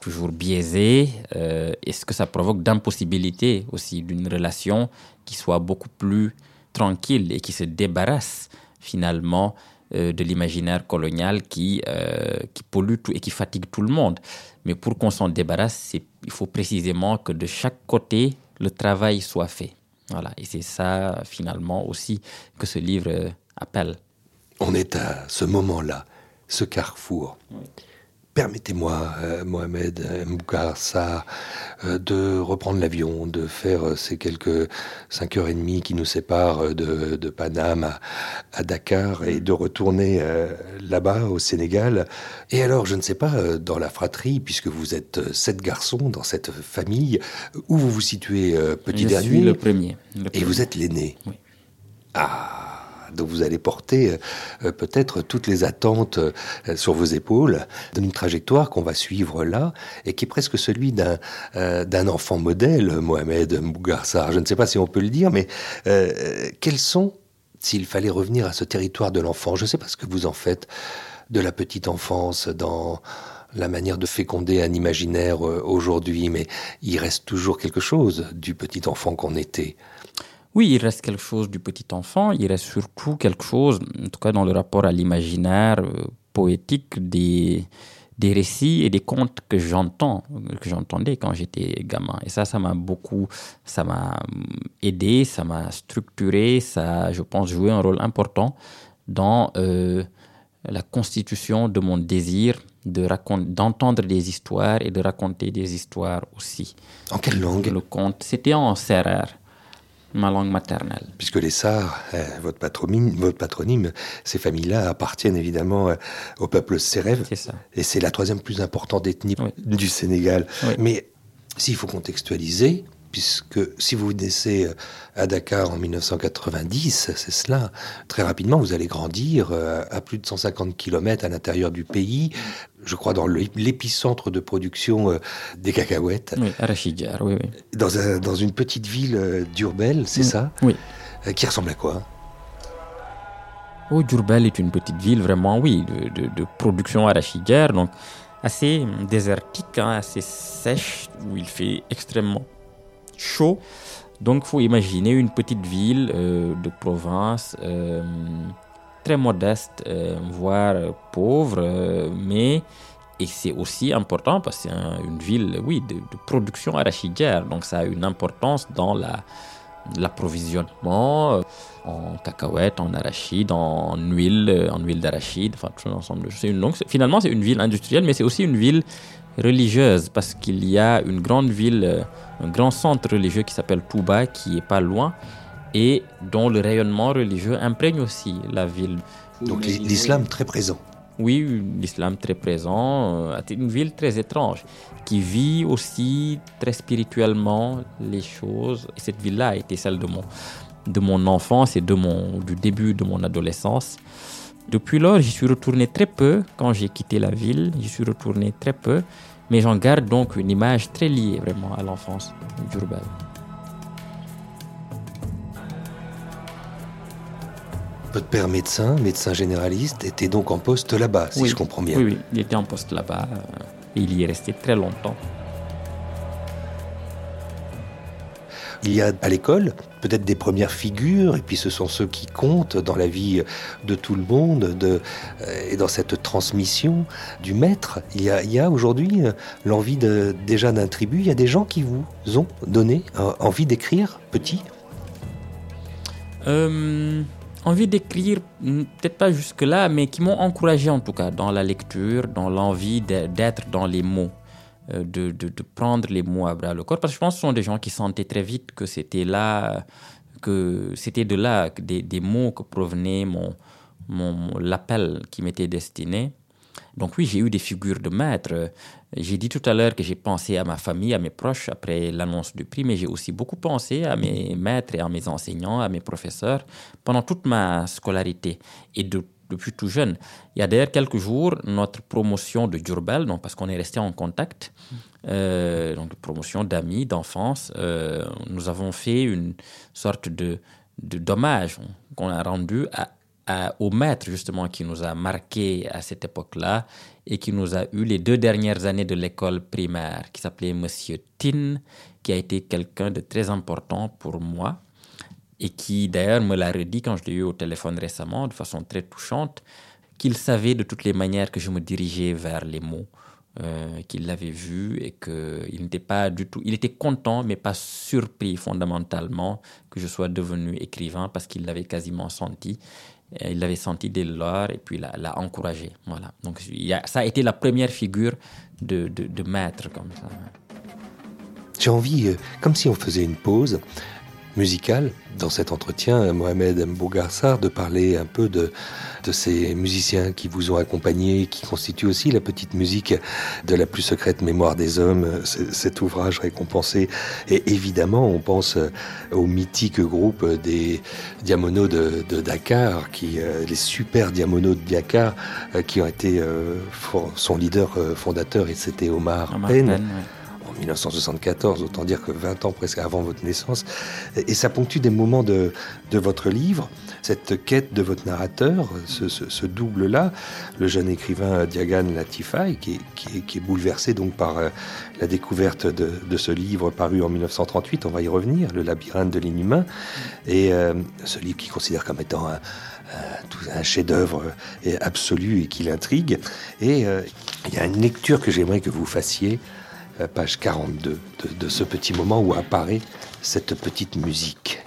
toujours 0.00 0.30
biaisées, 0.30 1.08
et 1.34 1.92
ce 1.92 2.04
que 2.04 2.14
ça 2.14 2.26
provoque 2.26 2.62
d'impossibilité 2.62 3.66
aussi 3.72 4.02
d'une 4.02 4.28
relation 4.28 4.88
qui 5.24 5.34
soit 5.34 5.58
beaucoup 5.58 5.88
plus 5.88 6.34
tranquille 6.72 7.32
et 7.32 7.40
qui 7.40 7.52
se 7.52 7.64
débarrasse 7.64 8.48
finalement 8.86 9.54
euh, 9.94 10.12
de 10.12 10.24
l'imaginaire 10.24 10.86
colonial 10.86 11.42
qui, 11.42 11.80
euh, 11.86 12.38
qui 12.54 12.62
pollue 12.62 12.96
tout 13.02 13.12
et 13.12 13.20
qui 13.20 13.30
fatigue 13.30 13.66
tout 13.70 13.82
le 13.82 13.92
monde. 13.92 14.18
Mais 14.64 14.74
pour 14.74 14.98
qu'on 14.98 15.10
s'en 15.10 15.28
débarrasse, 15.28 15.94
il 15.94 16.32
faut 16.32 16.46
précisément 16.46 17.18
que 17.18 17.32
de 17.32 17.46
chaque 17.46 17.80
côté, 17.86 18.36
le 18.58 18.70
travail 18.70 19.20
soit 19.20 19.48
fait. 19.48 19.72
Voilà. 20.10 20.30
Et 20.36 20.44
c'est 20.44 20.62
ça, 20.62 21.22
finalement, 21.24 21.86
aussi 21.88 22.20
que 22.58 22.66
ce 22.66 22.78
livre 22.80 23.10
euh, 23.10 23.30
appelle. 23.56 23.96
On 24.60 24.74
est 24.74 24.96
à 24.96 25.28
ce 25.28 25.44
moment-là, 25.44 26.04
ce 26.48 26.64
carrefour. 26.64 27.36
Permettez-moi, 28.36 29.14
euh, 29.22 29.44
Mohamed 29.46 30.26
Mboukar 30.26 30.74
euh, 31.84 31.98
de 31.98 32.38
reprendre 32.38 32.78
l'avion, 32.78 33.26
de 33.26 33.46
faire 33.46 33.88
euh, 33.88 33.96
ces 33.96 34.18
quelques 34.18 34.68
cinq 35.08 35.38
heures 35.38 35.48
et 35.48 35.54
demie 35.54 35.80
qui 35.80 35.94
nous 35.94 36.04
séparent 36.04 36.74
de, 36.74 37.16
de 37.16 37.30
Paname 37.30 37.94
à, 38.52 38.62
Dakar 38.62 39.24
et 39.24 39.40
de 39.40 39.52
retourner 39.52 40.22
là-bas 40.82 41.24
au 41.24 41.38
Sénégal. 41.38 42.06
Et 42.50 42.62
alors, 42.62 42.84
je 42.84 42.94
ne 42.96 43.00
sais 43.00 43.14
pas, 43.14 43.56
dans 43.56 43.78
la 43.78 43.88
fratrie, 43.88 44.38
puisque 44.38 44.66
vous 44.66 44.94
êtes 44.94 45.32
sept 45.32 45.62
garçons 45.62 46.10
dans 46.10 46.22
cette 46.22 46.50
famille, 46.50 47.20
où 47.68 47.78
vous 47.78 47.90
vous 47.90 48.02
situez, 48.02 48.54
petit 48.84 49.06
dernier 49.06 49.28
Je 49.28 49.32
suis 49.32 49.40
le 49.40 49.54
premier. 49.54 49.96
Et 50.34 50.44
vous 50.44 50.60
êtes 50.60 50.74
l'aîné. 50.74 51.16
Oui. 51.26 51.32
Ah 52.12 52.65
donc 53.16 53.28
vous 53.28 53.42
allez 53.42 53.58
porter 53.58 54.18
euh, 54.64 54.72
peut-être 54.72 55.22
toutes 55.22 55.46
les 55.46 55.64
attentes 55.64 56.18
euh, 56.18 56.32
sur 56.76 56.92
vos 56.92 57.04
épaules 57.04 57.66
d'une 57.94 58.12
trajectoire 58.12 58.70
qu'on 58.70 58.82
va 58.82 58.94
suivre 58.94 59.44
là 59.44 59.72
et 60.04 60.12
qui 60.12 60.24
est 60.24 60.28
presque 60.28 60.58
celui 60.58 60.92
d'un 60.92 61.18
euh, 61.56 61.84
d'un 61.84 62.08
enfant 62.08 62.38
modèle, 62.38 63.00
Mohamed 63.00 63.60
Mbougarsar. 63.60 64.32
Je 64.32 64.40
ne 64.40 64.44
sais 64.44 64.56
pas 64.56 64.66
si 64.66 64.78
on 64.78 64.86
peut 64.86 65.00
le 65.00 65.08
dire, 65.08 65.30
mais 65.30 65.46
quels 66.60 66.78
sont, 66.78 67.14
s'il 67.58 67.86
fallait 67.86 68.10
revenir 68.10 68.46
à 68.46 68.52
ce 68.52 68.64
territoire 68.64 69.10
de 69.10 69.20
l'enfant, 69.20 69.56
je 69.56 69.62
ne 69.62 69.66
sais 69.66 69.78
pas 69.78 69.88
ce 69.88 69.96
que 69.96 70.06
vous 70.06 70.26
en 70.26 70.32
faites 70.32 70.66
de 71.30 71.40
la 71.40 71.52
petite 71.52 71.88
enfance 71.88 72.48
dans 72.48 73.00
la 73.54 73.68
manière 73.68 73.98
de 73.98 74.06
féconder 74.06 74.62
un 74.62 74.72
imaginaire 74.72 75.40
aujourd'hui, 75.40 76.28
mais 76.28 76.46
il 76.82 76.98
reste 76.98 77.24
toujours 77.24 77.58
quelque 77.58 77.80
chose 77.80 78.26
du 78.32 78.54
petit 78.54 78.86
enfant 78.88 79.14
qu'on 79.14 79.36
était. 79.36 79.76
Oui, 80.56 80.70
il 80.70 80.78
reste 80.78 81.02
quelque 81.02 81.20
chose 81.20 81.50
du 81.50 81.58
petit 81.58 81.84
enfant, 81.92 82.32
il 82.32 82.46
reste 82.46 82.64
surtout 82.64 83.16
quelque 83.16 83.44
chose, 83.44 83.78
en 84.02 84.08
tout 84.08 84.18
cas 84.18 84.32
dans 84.32 84.46
le 84.46 84.52
rapport 84.52 84.86
à 84.86 84.90
l'imaginaire 84.90 85.80
euh, 85.80 86.06
poétique 86.32 86.94
des, 86.98 87.66
des 88.16 88.32
récits 88.32 88.82
et 88.82 88.88
des 88.88 89.00
contes 89.00 89.40
que 89.50 89.58
j'entends, 89.58 90.24
que 90.62 90.70
j'entendais 90.70 91.18
quand 91.18 91.34
j'étais 91.34 91.84
gamin. 91.84 92.18
Et 92.24 92.30
ça, 92.30 92.46
ça 92.46 92.58
m'a 92.58 92.72
beaucoup, 92.72 93.28
ça 93.66 93.84
m'a 93.84 94.18
aidé, 94.80 95.26
ça 95.26 95.44
m'a 95.44 95.70
structuré, 95.70 96.60
ça, 96.60 97.12
je 97.12 97.20
pense, 97.20 97.50
joué 97.50 97.70
un 97.70 97.82
rôle 97.82 98.00
important 98.00 98.56
dans 99.08 99.50
euh, 99.58 100.04
la 100.64 100.80
constitution 100.80 101.68
de 101.68 101.80
mon 101.80 101.98
désir 101.98 102.62
de 102.86 103.06
d'entendre 103.44 104.04
des 104.04 104.30
histoires 104.30 104.78
et 104.80 104.90
de 104.90 105.02
raconter 105.02 105.50
des 105.50 105.74
histoires 105.74 106.24
aussi. 106.34 106.74
En 107.10 107.18
quelle 107.18 107.40
langue? 107.40 107.66
Le 107.66 107.80
conte, 107.80 108.22
c'était 108.22 108.54
en 108.54 108.74
serrère 108.74 109.36
ma 110.14 110.30
langue 110.30 110.50
maternelle. 110.50 111.06
Puisque 111.18 111.36
les 111.36 111.50
Sars, 111.50 112.00
euh, 112.14 112.24
votre, 112.42 112.58
patronyme, 112.58 113.10
votre 113.10 113.38
patronyme, 113.38 113.92
ces 114.24 114.38
familles-là 114.38 114.88
appartiennent 114.88 115.36
évidemment 115.36 115.90
euh, 115.90 115.94
au 116.38 116.48
peuple 116.48 116.80
sérève. 116.80 117.24
C'est 117.28 117.36
ça. 117.36 117.52
Et 117.74 117.82
c'est 117.82 118.00
la 118.00 118.10
troisième 118.10 118.40
plus 118.40 118.60
importante 118.60 119.06
ethnie 119.06 119.36
du 119.58 119.88
Sénégal. 119.88 120.46
Mais 120.78 121.08
s'il 121.56 121.76
faut 121.76 121.86
contextualiser, 121.86 122.84
puisque 123.16 123.60
si 123.78 123.94
vous 123.94 124.12
naissez 124.12 124.66
euh, 124.66 124.74
à 125.14 125.26
Dakar 125.26 125.70
en 125.70 125.78
1990, 125.78 127.12
c'est 127.16 127.30
cela, 127.30 127.72
très 128.08 128.22
rapidement, 128.22 128.58
vous 128.58 128.74
allez 128.74 128.88
grandir 128.88 129.52
euh, 129.52 129.82
à 129.90 130.02
plus 130.02 130.18
de 130.18 130.26
150 130.26 130.76
km 130.76 131.24
à 131.24 131.30
l'intérieur 131.30 131.70
du 131.70 131.82
pays, 131.82 132.28
je 132.84 132.94
crois 132.94 133.14
dans 133.14 133.26
l'épicentre 133.26 134.30
de 134.30 134.38
production 134.38 135.12
euh, 135.12 135.18
des 135.56 135.72
cacahuètes. 135.72 136.34
Oui, 136.38 136.52
Arachidiar, 136.58 137.22
oui, 137.22 137.38
oui. 137.42 137.50
Dans, 137.72 137.88
dans 138.20 138.34
une 138.34 138.52
petite 138.52 138.86
ville 138.86 139.46
d'Urbel, 139.54 140.06
c'est 140.06 140.22
ça 140.22 140.50
Oui. 140.60 140.76
Qui 141.34 141.46
ressemble 141.46 141.70
à 141.70 141.74
quoi? 141.74 142.02
Oh, 143.90 144.02
Durbel 144.02 144.44
est 144.44 144.58
une 144.58 144.70
petite 144.70 145.00
ville 145.00 145.22
vraiment, 145.22 145.58
oui, 145.58 145.86
de, 145.86 146.26
de, 146.26 146.46
production 146.58 147.08
arachidière, 147.08 147.72
donc 147.72 147.88
assez 148.42 148.84
désertique, 149.08 149.78
hein, 149.78 149.92
assez 149.92 150.20
sèche, 150.20 151.08
où 151.30 151.38
il 151.38 151.46
fait 151.46 151.82
extrêmement 151.88 152.42
chaud. 153.18 153.58
Donc, 154.20 154.44
faut 154.44 154.60
imaginer 154.60 155.10
une 155.10 155.30
petite 155.30 155.64
ville 155.66 156.10
euh, 156.14 156.54
de 156.54 156.70
province 156.80 157.56
euh, 157.62 158.02
très 159.04 159.16
modeste, 159.16 159.84
euh, 159.86 160.16
voire 160.30 160.94
pauvre, 161.12 162.10
mais 162.14 162.62
et 163.18 163.26
c'est 163.26 163.52
aussi 163.52 163.92
important 163.94 164.40
parce 164.40 164.58
que 164.58 164.68
c'est 164.68 165.04
une 165.04 165.18
ville, 165.18 165.60
oui, 165.64 165.82
de, 165.88 165.96
production 166.26 166.76
arachidière. 166.76 167.44
Donc, 167.44 167.64
ça 167.64 167.78
a 167.78 167.84
une 167.84 168.04
importance 168.04 168.66
dans 168.74 168.94
la 168.94 169.22
l'approvisionnement 169.96 171.42
en 171.84 172.16
cacahuètes, 172.24 172.80
en 172.80 172.92
arachide, 172.92 173.52
en 173.52 173.96
huile, 173.96 174.68
en 174.72 174.80
huile 174.80 174.98
d'arachide, 174.98 175.52
enfin 175.54 175.68
tout 175.80 175.88
l'ensemble 175.88 176.24
de 176.24 176.30
choses. 176.30 176.50
Donc, 176.54 176.74
finalement, 176.88 177.20
c'est 177.20 177.28
une 177.28 177.42
ville 177.42 177.60
industrielle, 177.60 178.02
mais 178.02 178.12
c'est 178.12 178.24
aussi 178.24 178.42
une 178.42 178.56
ville 178.56 178.82
religieuse 179.38 180.08
parce 180.08 180.34
qu'il 180.34 180.64
y 180.64 180.78
a 180.78 181.00
une 181.02 181.20
grande 181.20 181.50
ville, 181.50 181.84
euh, 181.84 182.02
un 182.42 182.48
grand 182.48 182.70
centre 182.70 183.10
religieux 183.10 183.42
qui 183.42 183.54
s'appelle 183.54 183.82
Touba 183.88 184.26
qui 184.26 184.58
est 184.58 184.66
pas 184.66 184.80
loin 184.80 185.14
et 185.74 186.02
dont 186.32 186.48
le 186.48 186.60
rayonnement 186.60 187.08
religieux 187.08 187.58
imprègne 187.60 188.00
aussi 188.00 188.34
la 188.52 188.66
ville. 188.66 188.98
Donc 189.42 189.64
l'islam 189.64 190.26
très 190.26 190.44
présent. 190.44 190.78
Oui, 191.18 191.62
l'islam 191.80 192.16
très 192.16 192.34
présent. 192.34 193.30
C'est 193.46 193.54
euh, 193.54 193.60
une 193.60 193.68
ville 193.68 193.92
très 193.92 194.18
étrange 194.18 194.64
qui 195.04 195.20
vit 195.20 195.64
aussi 195.64 196.38
très 196.60 196.72
spirituellement 196.72 197.80
les 198.00 198.20
choses. 198.20 198.86
Et 198.96 199.00
cette 199.00 199.20
ville-là 199.20 199.48
a 199.48 199.56
été 199.56 199.76
celle 199.76 199.98
de 199.98 200.06
mon, 200.06 200.22
de 200.86 201.00
mon 201.00 201.26
enfance 201.26 201.76
et 201.76 201.80
de 201.80 201.94
mon, 201.94 202.38
du 202.40 202.54
début 202.54 202.92
de 202.92 203.04
mon 203.04 203.22
adolescence. 203.22 203.96
Depuis 204.68 204.98
lors, 204.98 205.20
j'y 205.20 205.30
suis 205.30 205.46
retourné 205.46 205.86
très 205.86 206.06
peu 206.06 206.42
quand 206.56 206.72
j'ai 206.72 206.88
quitté 206.88 207.18
la 207.18 207.30
ville. 207.30 207.72
J'y 207.78 207.88
suis 207.88 208.04
retourné 208.04 208.52
très 208.58 208.72
peu, 208.72 209.02
mais 209.50 209.60
j'en 209.60 209.76
garde 209.76 210.06
donc 210.06 210.36
une 210.36 210.50
image 210.50 210.92
très 210.92 211.08
liée 211.08 211.40
vraiment 211.40 211.74
à 211.76 211.82
l'enfance 211.82 212.32
d'Urbel. 212.70 213.00
Votre 218.12 218.26
père 218.28 218.48
médecin, 218.48 218.96
médecin 218.96 219.34
généraliste, 219.34 220.04
était 220.04 220.28
donc 220.28 220.50
en 220.50 220.58
poste 220.58 220.94
là-bas, 220.94 221.28
si 221.30 221.46
je 221.46 221.54
comprends 221.54 221.82
bien. 221.82 221.98
Oui, 221.98 222.04
oui, 222.04 222.18
il 222.32 222.40
était 222.40 222.56
en 222.56 222.64
poste 222.64 222.92
là-bas 222.92 223.28
et 223.94 224.00
il 224.00 224.12
y 224.14 224.24
est 224.24 224.26
resté 224.26 224.54
très 224.54 224.74
longtemps. 224.74 225.14
Il 228.86 228.94
y 228.94 229.02
a 229.02 229.10
à 229.20 229.28
l'école 229.28 229.72
peut-être 230.00 230.24
des 230.24 230.36
premières 230.36 230.70
figures, 230.70 231.34
et 231.34 231.40
puis 231.40 231.56
ce 231.56 231.70
sont 231.70 231.88
ceux 231.88 232.06
qui 232.06 232.26
comptent 232.26 232.76
dans 232.76 232.94
la 232.94 233.08
vie 233.08 233.42
de 233.84 233.94
tout 233.96 234.14
le 234.14 234.22
monde, 234.22 234.78
de, 234.78 235.00
euh, 235.40 235.70
et 235.70 235.76
dans 235.76 235.88
cette 235.88 236.22
transmission 236.22 237.04
du 237.42 237.52
maître. 237.52 237.98
Il 238.14 238.22
y 238.22 238.60
a, 238.60 238.70
aujourd'hui 238.70 239.26
euh, 239.26 239.32
l'envie 239.64 239.96
déjà 239.96 240.70
d'un 240.70 240.86
tribut, 240.86 241.18
il 241.18 241.26
y 241.26 241.30
a 241.30 241.34
des 241.34 241.48
gens 241.48 241.64
qui 241.64 241.82
vous 241.82 242.04
ont 242.36 242.46
donné 242.64 243.02
euh, 243.18 243.32
envie 243.40 243.66
d'écrire 243.66 244.20
petit? 244.30 244.60
Envie 247.64 247.88
d'écrire, 247.88 248.38
hmm, 248.60 248.82
peut-être 248.82 249.18
pas 249.18 249.32
jusque-là, 249.32 249.88
mais 249.88 250.06
qui 250.06 250.22
m'ont 250.22 250.38
encouragé 250.38 250.90
en 250.90 251.00
tout 251.00 251.12
cas 251.12 251.32
dans 251.32 251.50
la 251.50 251.64
lecture, 251.64 252.28
dans 252.28 252.48
l'envie 252.48 253.00
d'être 253.00 253.68
dans 253.72 253.86
les 253.86 254.04
mots. 254.04 254.30
Euh, 254.94 255.02
de, 255.02 255.32
de, 255.32 255.50
prendre 255.74 256.08
les 256.08 256.22
mots 256.22 256.46
à 256.46 256.54
bras 256.54 256.72
le 256.72 256.84
corps. 256.84 257.00
Parce 257.00 257.12
que 257.12 257.16
je 257.16 257.18
pense 257.18 257.34
que 257.34 257.40
ce 257.40 257.46
sont 257.46 257.52
des 257.52 257.64
gens 257.64 257.78
qui 257.78 257.90
sentaient 257.90 258.24
très 258.24 258.42
vite 258.42 258.70
que 258.72 258.86
c'était 258.86 259.24
là 259.24 259.84
que 260.40 260.92
c'était 260.94 261.24
de 261.24 261.34
là 261.34 261.70
des, 261.70 262.02
des, 262.02 262.20
mots 262.20 262.52
que 262.52 262.62
provenait 262.62 263.24
mon, 263.24 263.52
mon 264.06 264.56
l'appel 264.60 265.22
qui 265.28 265.42
m'était 265.42 265.66
destiné. 265.66 266.32
Donc 266.96 267.18
oui 267.18 267.26
j'ai 267.26 267.40
eu 267.40 267.50
des 267.50 267.58
figures 267.58 267.98
de 267.98 268.10
maîtres 268.10 268.70
j'ai 269.16 269.38
dit 269.38 269.48
tout 269.48 269.62
à 269.64 269.74
l'heure 269.74 269.94
que 269.94 270.02
j'ai 270.02 270.14
pensé 270.14 270.56
à 270.56 270.64
ma 270.64 270.76
famille 270.76 271.14
à 271.14 271.18
mes 271.18 271.30
proches 271.30 271.68
après 271.68 272.12
l'annonce 272.12 272.54
du 272.54 272.64
prix 272.64 272.84
mais 272.84 272.96
j'ai 272.96 273.06
aussi 273.06 273.32
beaucoup 273.32 273.56
pensé 273.56 274.04
à 274.04 274.14
mes 274.14 274.54
maîtres 274.54 274.94
et 274.94 275.00
à 275.00 275.08
mes 275.08 275.26
enseignants 275.26 275.80
à 275.80 275.88
mes 275.88 276.00
professeurs 276.00 276.64
pendant 277.02 277.22
toute 277.22 277.44
ma 277.46 277.86
scolarité. 277.86 278.58
Et 278.94 279.02
de 279.02 279.24
depuis 279.50 279.72
tout 279.72 279.88
jeune. 279.88 280.16
Il 280.54 280.60
y 280.60 280.62
a 280.62 280.66
d'ailleurs 280.66 280.90
quelques 280.90 281.18
jours, 281.18 281.54
notre 281.64 282.02
promotion 282.02 282.68
de 282.68 282.78
Durbel, 282.78 283.26
donc 283.26 283.42
parce 283.42 283.54
qu'on 283.54 283.68
est 283.68 283.76
resté 283.76 284.00
en 284.00 284.12
contact, 284.12 284.72
euh, 285.28 285.94
donc 285.94 286.14
promotion 286.16 286.64
d'amis, 286.64 287.06
d'enfance, 287.06 287.72
euh, 287.76 288.24
nous 288.48 288.68
avons 288.68 288.92
fait 288.92 289.22
une 289.22 289.54
sorte 289.92 290.28
de, 290.28 290.58
d'hommage 290.98 291.78
qu'on 292.14 292.28
a 292.28 292.42
rendu 292.42 292.86
au 293.78 293.90
maître 293.90 294.26
justement 294.26 294.66
qui 294.68 294.84
nous 294.84 295.04
a 295.04 295.14
marqué 295.14 295.88
à 295.90 296.02
cette 296.02 296.24
époque-là 296.24 296.86
et 297.26 297.38
qui 297.38 297.52
nous 297.52 297.76
a 297.76 297.84
eu 297.92 298.04
les 298.04 298.18
deux 298.18 298.38
dernières 298.38 298.86
années 298.86 299.04
de 299.04 299.14
l'école 299.14 299.60
primaire, 299.60 300.32
qui 300.32 300.40
s'appelait 300.40 300.72
Monsieur 300.72 301.18
Tin, 301.38 301.76
qui 302.22 302.32
a 302.32 302.36
été 302.36 302.62
quelqu'un 302.62 303.10
de 303.10 303.20
très 303.20 303.50
important 303.50 304.08
pour 304.08 304.40
moi 304.40 304.80
et 305.60 305.70
qui 305.70 306.08
d'ailleurs 306.08 306.42
me 306.42 306.56
l'a 306.56 306.70
redit 306.70 307.02
quand 307.02 307.16
je 307.16 307.24
l'ai 307.24 307.34
eu 307.34 307.42
au 307.42 307.52
téléphone 307.52 307.98
récemment 307.98 308.48
de 308.48 308.54
façon 308.54 308.82
très 308.82 309.02
touchante, 309.02 309.62
qu'il 310.18 310.36
savait 310.36 310.74
de 310.74 310.82
toutes 310.82 311.04
les 311.04 311.12
manières 311.12 311.50
que 311.50 311.60
je 311.60 311.70
me 311.70 311.80
dirigeais 311.80 312.32
vers 312.32 312.64
les 312.64 312.80
mots, 312.80 313.06
euh, 313.62 314.02
qu'il 314.08 314.26
l'avait 314.26 314.50
vu 314.50 314.98
et 315.00 315.12
qu'il 315.12 315.82
n'était 315.82 315.98
pas 315.98 316.28
du 316.28 316.46
tout, 316.46 316.60
il 316.64 316.74
était 316.74 316.92
content 316.92 317.42
mais 317.42 317.56
pas 317.56 317.74
surpris 317.74 318.56
fondamentalement 318.56 319.62
que 319.90 319.98
je 319.98 320.06
sois 320.06 320.28
devenu 320.28 320.76
écrivain 320.76 321.28
parce 321.28 321.46
qu'il 321.46 321.64
l'avait 321.64 321.84
quasiment 321.84 322.28
senti. 322.28 322.78
Il 323.40 323.58
l'avait 323.58 323.74
senti 323.74 324.08
dès 324.08 324.24
lors 324.24 324.70
et 324.70 324.78
puis 324.78 324.98
l'a 324.98 325.38
encouragé. 325.38 325.90
Voilà. 326.06 326.32
Donc 326.44 326.60
ça 327.06 327.20
a 327.20 327.24
été 327.24 327.42
la 327.42 327.52
première 327.52 327.90
figure 327.90 328.34
de, 328.80 329.08
de, 329.08 329.42
maître 329.42 329.90
comme 329.90 330.10
ça. 330.14 330.28
J'ai 331.78 331.90
envie, 331.90 332.28
euh, 332.28 332.36
comme 332.60 332.74
si 332.74 332.88
on 332.88 332.94
faisait 332.94 333.24
une 333.24 333.36
pause, 333.36 333.80
musical 334.56 335.10
dans 335.38 335.50
cet 335.50 335.70
entretien, 335.70 336.32
Mohamed 336.32 336.86
Mbougarsar, 336.86 337.58
de 337.58 337.68
parler 337.68 338.16
un 338.16 338.24
peu 338.24 338.48
de, 338.48 338.72
de 339.22 339.32
ces 339.32 339.74
musiciens 339.74 340.32
qui 340.32 340.48
vous 340.48 340.70
ont 340.70 340.76
accompagné, 340.76 341.46
qui 341.46 341.66
constituent 341.66 342.06
aussi 342.06 342.30
la 342.30 342.40
petite 342.40 342.74
musique 342.74 343.14
de 343.66 343.74
la 343.74 343.86
plus 343.86 344.02
secrète 344.02 344.40
mémoire 344.40 344.76
des 344.76 344.98
hommes, 344.98 345.42
cet 345.44 346.00
ouvrage 346.00 346.38
récompensé. 346.38 347.08
Et 347.48 347.70
évidemment, 347.70 348.26
on 348.28 348.38
pense 348.38 348.78
au 349.32 349.46
mythique 349.46 350.00
groupe 350.00 350.46
des 350.62 351.00
Diamonos 351.42 351.88
de, 351.88 352.40
Dakar, 352.40 353.10
qui, 353.10 353.38
euh, 353.38 353.64
les 353.66 353.74
super 353.74 354.32
Diamonos 354.32 354.74
de 354.74 354.90
Dakar, 354.90 355.34
euh, 355.74 355.82
qui 355.82 356.00
ont 356.00 356.06
été 356.06 356.38
euh, 356.40 356.76
son 357.34 357.56
leader 357.56 357.90
fondateur, 358.14 358.68
et 358.68 358.74
c'était 358.74 359.08
Omar, 359.08 359.58
Penn 359.66 360.00
1974, 360.78 361.82
autant 361.82 362.04
dire 362.04 362.22
que 362.22 362.32
20 362.32 362.64
ans 362.64 362.72
presque 362.72 362.98
avant 362.98 363.22
votre 363.22 363.44
naissance. 363.44 363.84
Et 364.36 364.54
ça 364.54 364.68
ponctue 364.68 364.98
des 364.98 365.10
moments 365.10 365.42
de, 365.42 365.72
de 366.10 366.18
votre 366.18 366.50
livre, 366.50 366.88
cette 367.22 367.64
quête 367.64 367.92
de 367.92 368.02
votre 368.02 368.26
narrateur, 368.26 368.88
ce, 369.06 369.66
double-là, 369.66 370.32
le 370.78 370.86
jeune 370.86 371.08
écrivain 371.08 371.64
Diagan 371.64 372.04
Latifai, 372.14 372.76
qui 372.80 372.94
est, 372.94 373.00
qui, 373.46 373.58
est, 373.58 373.60
bouleversé 373.60 374.14
donc 374.14 374.34
par 374.34 374.58
euh, 374.58 374.68
la 375.20 375.26
découverte 375.26 375.86
de, 375.86 376.10
de, 376.28 376.36
ce 376.36 376.52
livre 376.52 376.90
paru 376.90 377.22
en 377.22 377.28
1938, 377.28 378.06
on 378.06 378.10
va 378.10 378.22
y 378.22 378.28
revenir, 378.28 378.72
Le 378.72 378.82
labyrinthe 378.82 379.30
de 379.30 379.38
l'inhumain, 379.38 379.84
et 380.46 380.72
euh, 380.72 380.94
ce 381.24 381.38
livre 381.38 381.56
qu'il 381.56 381.72
considère 381.72 382.04
comme 382.04 382.20
étant 382.20 382.46
un, 382.46 382.60
un 383.72 383.82
chef-d'œuvre 383.82 384.44
absolu 385.00 385.62
et 385.62 385.66
qui 385.66 385.84
l'intrigue. 385.84 386.38
Et 386.80 387.06
euh, 387.06 387.22
il 387.68 387.74
y 387.74 387.78
a 387.78 387.84
une 387.84 388.00
lecture 388.00 388.40
que 388.40 388.50
j'aimerais 388.50 388.80
que 388.80 388.90
vous 388.90 389.06
fassiez 389.06 389.58
page 390.24 390.58
42 390.58 391.18
de, 391.60 391.68
ce 391.68 391.84
petit 391.84 392.14
moment 392.14 392.40
où 392.40 392.54
apparaît 392.54 393.00
cette 393.42 393.74
petite 393.78 394.16
musique. 394.16 394.82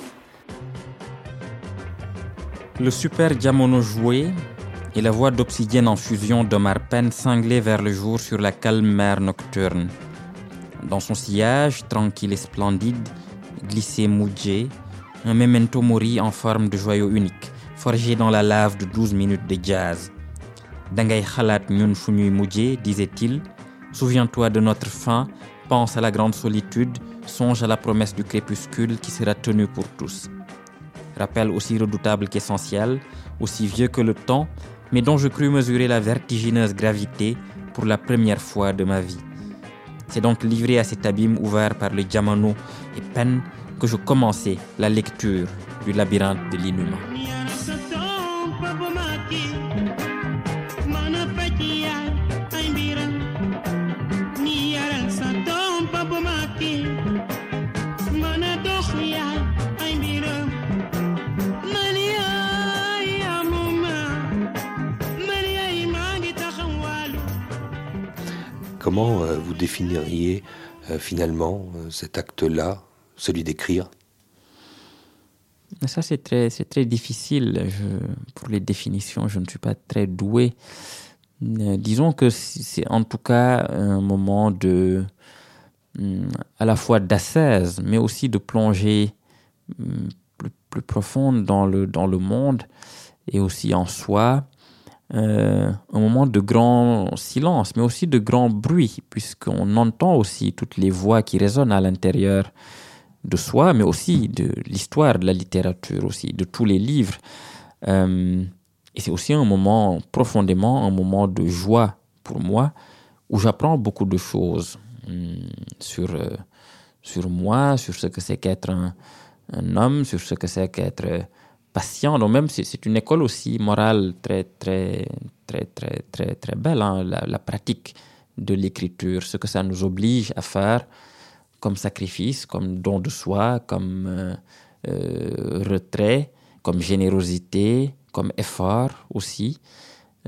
Le 2.80 2.90
super 2.90 3.36
diamono 3.36 3.82
joué 3.82 4.32
et 4.96 5.02
la 5.02 5.12
voix 5.12 5.30
d'obsidienne 5.30 5.88
en 5.88 5.96
fusion 5.96 6.44
d'Omar 6.44 6.80
Penn 6.90 7.12
cinglait 7.12 7.60
vers 7.60 7.82
le 7.82 7.94
jour 7.94 8.20
sur 8.20 8.40
la 8.40 8.52
calme 8.52 8.88
mer 8.88 9.22
nocturne. 9.22 9.88
Dans 10.90 11.00
son 11.00 11.14
sillage, 11.14 11.88
tranquille 11.88 12.34
et 12.34 12.38
splendide, 12.38 13.08
glissait 13.68 14.08
Moudjé, 14.08 14.68
un 15.26 15.34
memento 15.34 15.82
mori 15.82 16.20
en 16.20 16.32
forme 16.32 16.70
de 16.70 16.78
joyau 16.78 17.12
unique, 17.12 17.52
forgé 17.76 18.16
dans 18.16 18.30
la 18.30 18.42
lave 18.42 18.78
de 18.78 18.86
douze 18.86 19.14
minutes 19.14 19.46
de 19.48 19.58
jazz. 19.62 20.12
Dangay 20.92 21.22
Khalat 21.22 21.70
Nyun 21.70 21.94
disait-il, 22.82 23.42
Souviens-toi 24.00 24.50
de 24.50 24.62
notre 24.62 24.88
fin, 24.88 25.28
pense 25.68 25.98
à 25.98 26.00
la 26.00 26.10
grande 26.10 26.34
solitude, 26.34 26.98
songe 27.26 27.64
à 27.64 27.68
la 27.68 27.76
promesse 27.76 28.16
du 28.16 28.24
crépuscule 28.24 28.98
qui 28.98 29.12
sera 29.12 29.36
tenue 29.36 29.68
pour 29.68 29.84
tous. 29.98 30.30
Rappel 31.18 31.52
aussi 31.52 31.78
redoutable 31.78 32.30
qu'essentiel, 32.30 33.02
aussi 33.42 33.68
vieux 33.68 33.90
que 33.90 34.00
le 34.00 34.14
temps, 34.14 34.48
mais 34.94 35.02
dont 35.02 35.18
je 35.18 35.28
crus 35.28 35.52
mesurer 35.52 35.90
la 35.90 36.00
vertigineuse 36.00 36.74
gravité 36.74 37.36
pour 37.74 37.84
la 37.84 37.98
première 37.98 38.42
fois 38.42 38.72
de 38.72 38.86
ma 38.86 39.02
vie. 39.02 39.20
C'est 40.08 40.22
donc 40.22 40.44
livré 40.46 40.80
à 40.80 40.86
cet 40.86 41.06
abîme 41.06 41.38
ouvert 41.38 41.76
par 41.76 41.90
le 41.90 42.06
diamano 42.06 42.56
et 42.96 43.02
peine 43.02 43.42
que 43.82 43.86
je 43.86 43.98
commençais 43.98 44.58
la 44.78 44.88
lecture 44.88 45.48
du 45.86 45.92
labyrinthe 45.92 46.50
de 46.54 46.56
l'inhumain. 46.56 47.49
Euh, 69.00 69.38
vous 69.38 69.54
définiriez 69.54 70.44
euh, 70.90 71.00
finalement 71.00 71.66
euh, 71.76 71.90
cet 71.90 72.18
acte-là, 72.18 72.82
celui 73.16 73.44
d'écrire? 73.44 73.90
Ça, 75.86 76.02
c'est 76.02 76.24
très, 76.24 76.50
très 76.50 76.86
difficile. 76.86 77.70
pour 78.36 78.50
les 78.50 78.60
définitions, 78.60 79.28
je 79.28 79.40
ne 79.40 79.46
suis 79.48 79.60
pas 79.60 79.76
très 79.76 80.08
doué. 80.08 80.54
disons 81.42 82.12
que 82.12 82.30
c'est 82.30 82.88
en 82.90 83.04
tout 83.04 83.20
cas 83.20 83.68
un 83.70 84.02
moment 84.02 84.50
de, 84.52 85.06
hum, 86.00 86.28
à 86.58 86.66
la 86.66 86.76
fois 86.76 87.00
d'assaise, 87.00 87.82
mais 87.84 87.98
aussi 87.98 88.30
de 88.30 88.40
plongée 88.40 89.14
hum, 89.80 90.10
plus, 90.38 90.52
plus 90.72 90.82
profonde 90.82 91.46
dans 91.46 91.68
le, 91.68 91.86
dans 91.86 92.08
le 92.08 92.18
monde 92.18 92.64
et 93.32 93.40
aussi 93.40 93.74
en 93.76 93.86
soi. 93.86 94.48
Euh, 95.16 95.72
un 95.92 96.00
moment 96.00 96.28
de 96.28 96.40
grand 96.40 97.16
silence, 97.16 97.76
mais 97.76 97.82
aussi 97.82 98.06
de 98.06 98.20
grand 98.20 98.50
bruit, 98.50 99.00
puisqu'on 99.10 99.76
entend 99.76 100.14
aussi 100.14 100.54
toutes 100.54 100.78
les 100.78 100.92
voix 100.92 101.24
qui 101.24 101.40
résonnent 101.40 101.72
à 101.72 101.82
l'intérieur 101.82 102.52
de 103.24 103.36
soi, 103.36 103.74
mais 103.74 103.84
aussi 103.84 104.28
de 104.28 104.52
l'histoire 104.68 105.18
de 105.18 105.26
la 105.26 105.34
littérature, 105.34 106.06
aussi 106.06 106.28
de 106.28 106.44
tous 106.44 106.64
les 106.64 106.78
livres. 106.78 107.18
Euh, 107.88 108.44
et 108.96 109.02
c'est 109.02 109.10
aussi 109.10 109.34
un 109.34 109.46
moment 109.46 110.00
profondément 110.12 110.86
un 110.86 110.92
moment 110.92 111.28
de 111.28 111.46
joie 111.48 111.96
pour 112.24 112.40
moi, 112.40 112.72
où 113.32 113.40
j'apprends 113.40 113.80
beaucoup 113.80 114.06
de 114.06 114.18
choses 114.18 114.78
hum, 115.08 115.38
sur, 115.80 116.14
euh, 116.14 116.38
sur 117.02 117.28
moi, 117.32 117.78
sur 117.78 117.96
ce 117.96 118.06
que 118.08 118.22
c'est 118.22 118.38
qu'être 118.38 118.70
un, 118.70 118.94
un, 119.54 119.76
homme, 119.76 120.06
sur 120.06 120.20
ce 120.20 120.36
que 120.36 120.46
c'est 120.46 120.70
qu'être 120.70 121.26
patient. 121.74 122.18
Donc 122.20 122.32
même 122.32 122.50
c'est 122.50 122.86
une 122.86 122.98
école 122.98 123.24
aussi 123.24 123.58
morale 123.60 124.14
très 124.22 124.44
très 124.44 125.08
très 125.48 125.66
très 125.66 126.04
très 126.12 126.36
très 126.36 126.56
belle, 126.56 126.82
hein, 126.82 127.04
la, 127.04 127.40
pratique 127.40 127.96
de 128.38 128.54
l'écriture, 128.54 129.24
ce 129.24 129.38
que 129.38 129.48
ça 129.48 129.64
nous 129.64 129.84
oblige 129.84 130.34
à 130.36 130.42
faire 130.42 130.86
comme 131.60 131.76
sacrifice, 131.76 132.46
comme 132.46 132.80
don 132.80 133.00
de 133.00 133.10
soi, 133.10 133.60
comme 133.60 134.08
euh, 134.08 134.36
euh, 134.88 135.64
retrait, 135.70 136.32
comme 136.62 136.82
générosité, 136.82 137.94
comme 138.12 138.32
effort 138.38 138.92
aussi. 139.14 139.60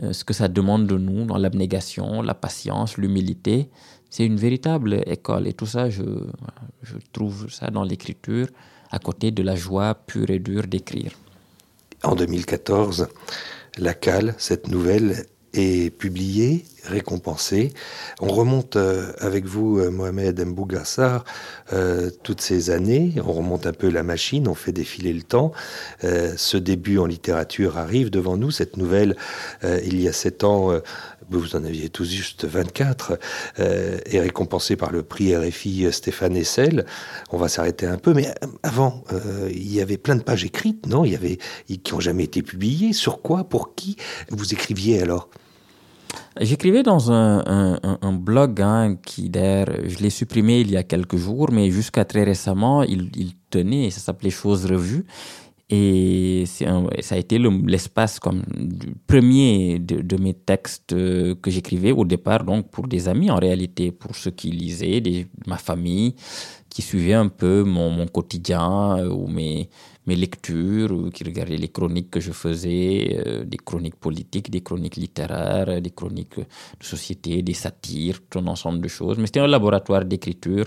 Euh, 0.03 0.13
ce 0.13 0.23
que 0.23 0.33
ça 0.33 0.47
demande 0.47 0.87
de 0.87 0.97
nous 0.97 1.25
dans 1.25 1.37
l'abnégation, 1.37 2.21
la 2.21 2.33
patience, 2.33 2.97
l'humilité, 2.97 3.69
c'est 4.09 4.25
une 4.25 4.37
véritable 4.37 5.03
école. 5.05 5.47
Et 5.47 5.53
tout 5.53 5.65
ça, 5.65 5.89
je, 5.89 6.03
je 6.83 6.97
trouve 7.13 7.49
ça 7.49 7.69
dans 7.69 7.83
l'écriture, 7.83 8.47
à 8.89 8.99
côté 8.99 9.31
de 9.31 9.41
la 9.41 9.55
joie 9.55 9.95
pure 9.95 10.29
et 10.29 10.39
dure 10.39 10.67
d'écrire. 10.67 11.11
En 12.03 12.15
2014, 12.15 13.09
La 13.77 13.93
Cale, 13.93 14.33
cette 14.39 14.67
nouvelle, 14.67 15.25
est 15.53 15.95
publiée, 15.95 16.65
récompensée. 16.85 17.73
On 18.21 18.29
remonte 18.29 18.75
euh, 18.75 19.11
avec 19.19 19.45
vous, 19.45 19.79
euh, 19.79 19.91
Mohamed 19.91 20.39
Mbougassar, 20.45 21.25
euh, 21.73 22.09
toutes 22.23 22.41
ces 22.41 22.69
années. 22.69 23.13
On 23.23 23.33
remonte 23.33 23.67
un 23.67 23.73
peu 23.73 23.89
la 23.89 24.01
machine, 24.01 24.47
on 24.47 24.55
fait 24.55 24.71
défiler 24.71 25.13
le 25.13 25.21
temps. 25.21 25.51
ce 26.01 26.57
début 26.57 26.97
en 26.97 27.05
littérature 27.05 27.77
arrive 27.77 28.09
devant 28.09 28.37
nous. 28.37 28.49
Cette 28.49 28.77
nouvelle, 28.77 29.15
il 29.63 30.01
y 30.01 30.07
a 30.07 30.13
sept 30.13 30.43
ans, 30.43 30.71
vous 31.37 31.55
en 31.55 31.63
aviez 31.63 31.89
tous 31.89 32.09
juste 32.09 32.45
24, 32.45 33.19
euh, 33.59 33.97
et 34.05 34.19
récompensé 34.19 34.75
par 34.75 34.91
le 34.91 35.03
prix 35.03 35.35
RFI 35.35 35.91
Stéphane 35.91 36.35
Essel. 36.35 36.85
On 37.31 37.37
va 37.37 37.47
s'arrêter 37.47 37.85
un 37.85 37.97
peu, 37.97 38.13
mais 38.13 38.33
avant, 38.63 39.03
euh, 39.11 39.49
il 39.51 39.73
y 39.73 39.81
avait 39.81 39.97
plein 39.97 40.15
de 40.15 40.23
pages 40.23 40.43
écrites, 40.43 40.87
non? 40.87 41.05
Il 41.05 41.11
y 41.11 41.15
avait 41.15 41.37
qui 41.67 41.93
n'ont 41.93 41.99
jamais 41.99 42.23
été 42.23 42.41
publiées. 42.41 42.93
Sur 42.93 43.21
quoi 43.21 43.43
Pour 43.43 43.75
qui 43.75 43.97
Vous 44.29 44.53
écriviez 44.53 45.01
alors? 45.01 45.29
J'écrivais 46.39 46.83
dans 46.83 47.11
un, 47.11 48.13
blog 48.13 48.61
hein, 48.61 48.97
qui, 49.05 49.29
d'ailleurs, 49.29 49.67
je 49.85 49.97
l'ai 49.99 50.09
supprimé 50.09 50.59
il 50.59 50.71
y 50.71 50.77
a 50.77 50.83
quelques 50.83 51.17
jours, 51.17 51.49
mais 51.51 51.71
jusqu'à 51.71 52.05
très 52.05 52.23
récemment, 52.23 52.83
il, 52.83 53.09
il 53.15 53.33
tenait, 53.49 53.89
ça 53.89 53.99
s'appelait 53.99 54.29
Choses 54.29 54.65
Revues. 54.65 55.05
Et 55.73 56.43
ça 56.47 57.15
a 57.15 57.17
été 57.17 57.39
l'espace 57.39 58.19
comme 58.19 58.43
premier 59.07 59.79
de, 59.79 60.17
mes 60.17 60.33
textes 60.33 60.91
euh, 60.91 61.33
que 61.41 61.49
j'écrivais 61.49 61.93
au 61.93 62.03
départ, 62.03 62.43
donc 62.43 62.69
pour 62.69 62.89
des 62.89 63.07
amis 63.07 63.31
en 63.31 63.37
réalité, 63.37 63.93
pour 63.93 64.13
ceux 64.13 64.31
qui 64.31 64.51
lisaient, 64.51 65.01
ma 65.47 65.57
famille, 65.57 66.15
qui 66.67 66.81
suivaient 66.81 67.13
un 67.13 67.29
peu 67.29 67.63
mon, 67.63 68.05
quotidien 68.07 68.97
euh, 68.97 69.09
ou 69.09 69.27
mes, 69.27 69.69
mes 70.07 70.17
lectures, 70.17 70.91
ou 70.91 71.09
qui 71.09 71.23
regardaient 71.23 71.55
les 71.55 71.69
chroniques 71.69 72.11
que 72.11 72.19
je 72.19 72.33
faisais, 72.33 73.23
euh, 73.25 73.45
des 73.45 73.57
chroniques 73.57 73.95
politiques, 73.95 74.51
des 74.51 74.61
chroniques 74.61 74.97
littéraires, 74.97 75.81
des 75.81 75.91
chroniques 75.91 76.37
de 76.37 76.83
société, 76.83 77.41
des 77.43 77.53
satires, 77.53 78.19
tout 78.29 78.39
un 78.39 78.47
ensemble 78.47 78.81
de 78.81 78.89
choses. 78.89 79.17
Mais 79.17 79.27
c'était 79.27 79.39
un 79.39 79.47
laboratoire 79.47 80.03
d'écriture 80.03 80.65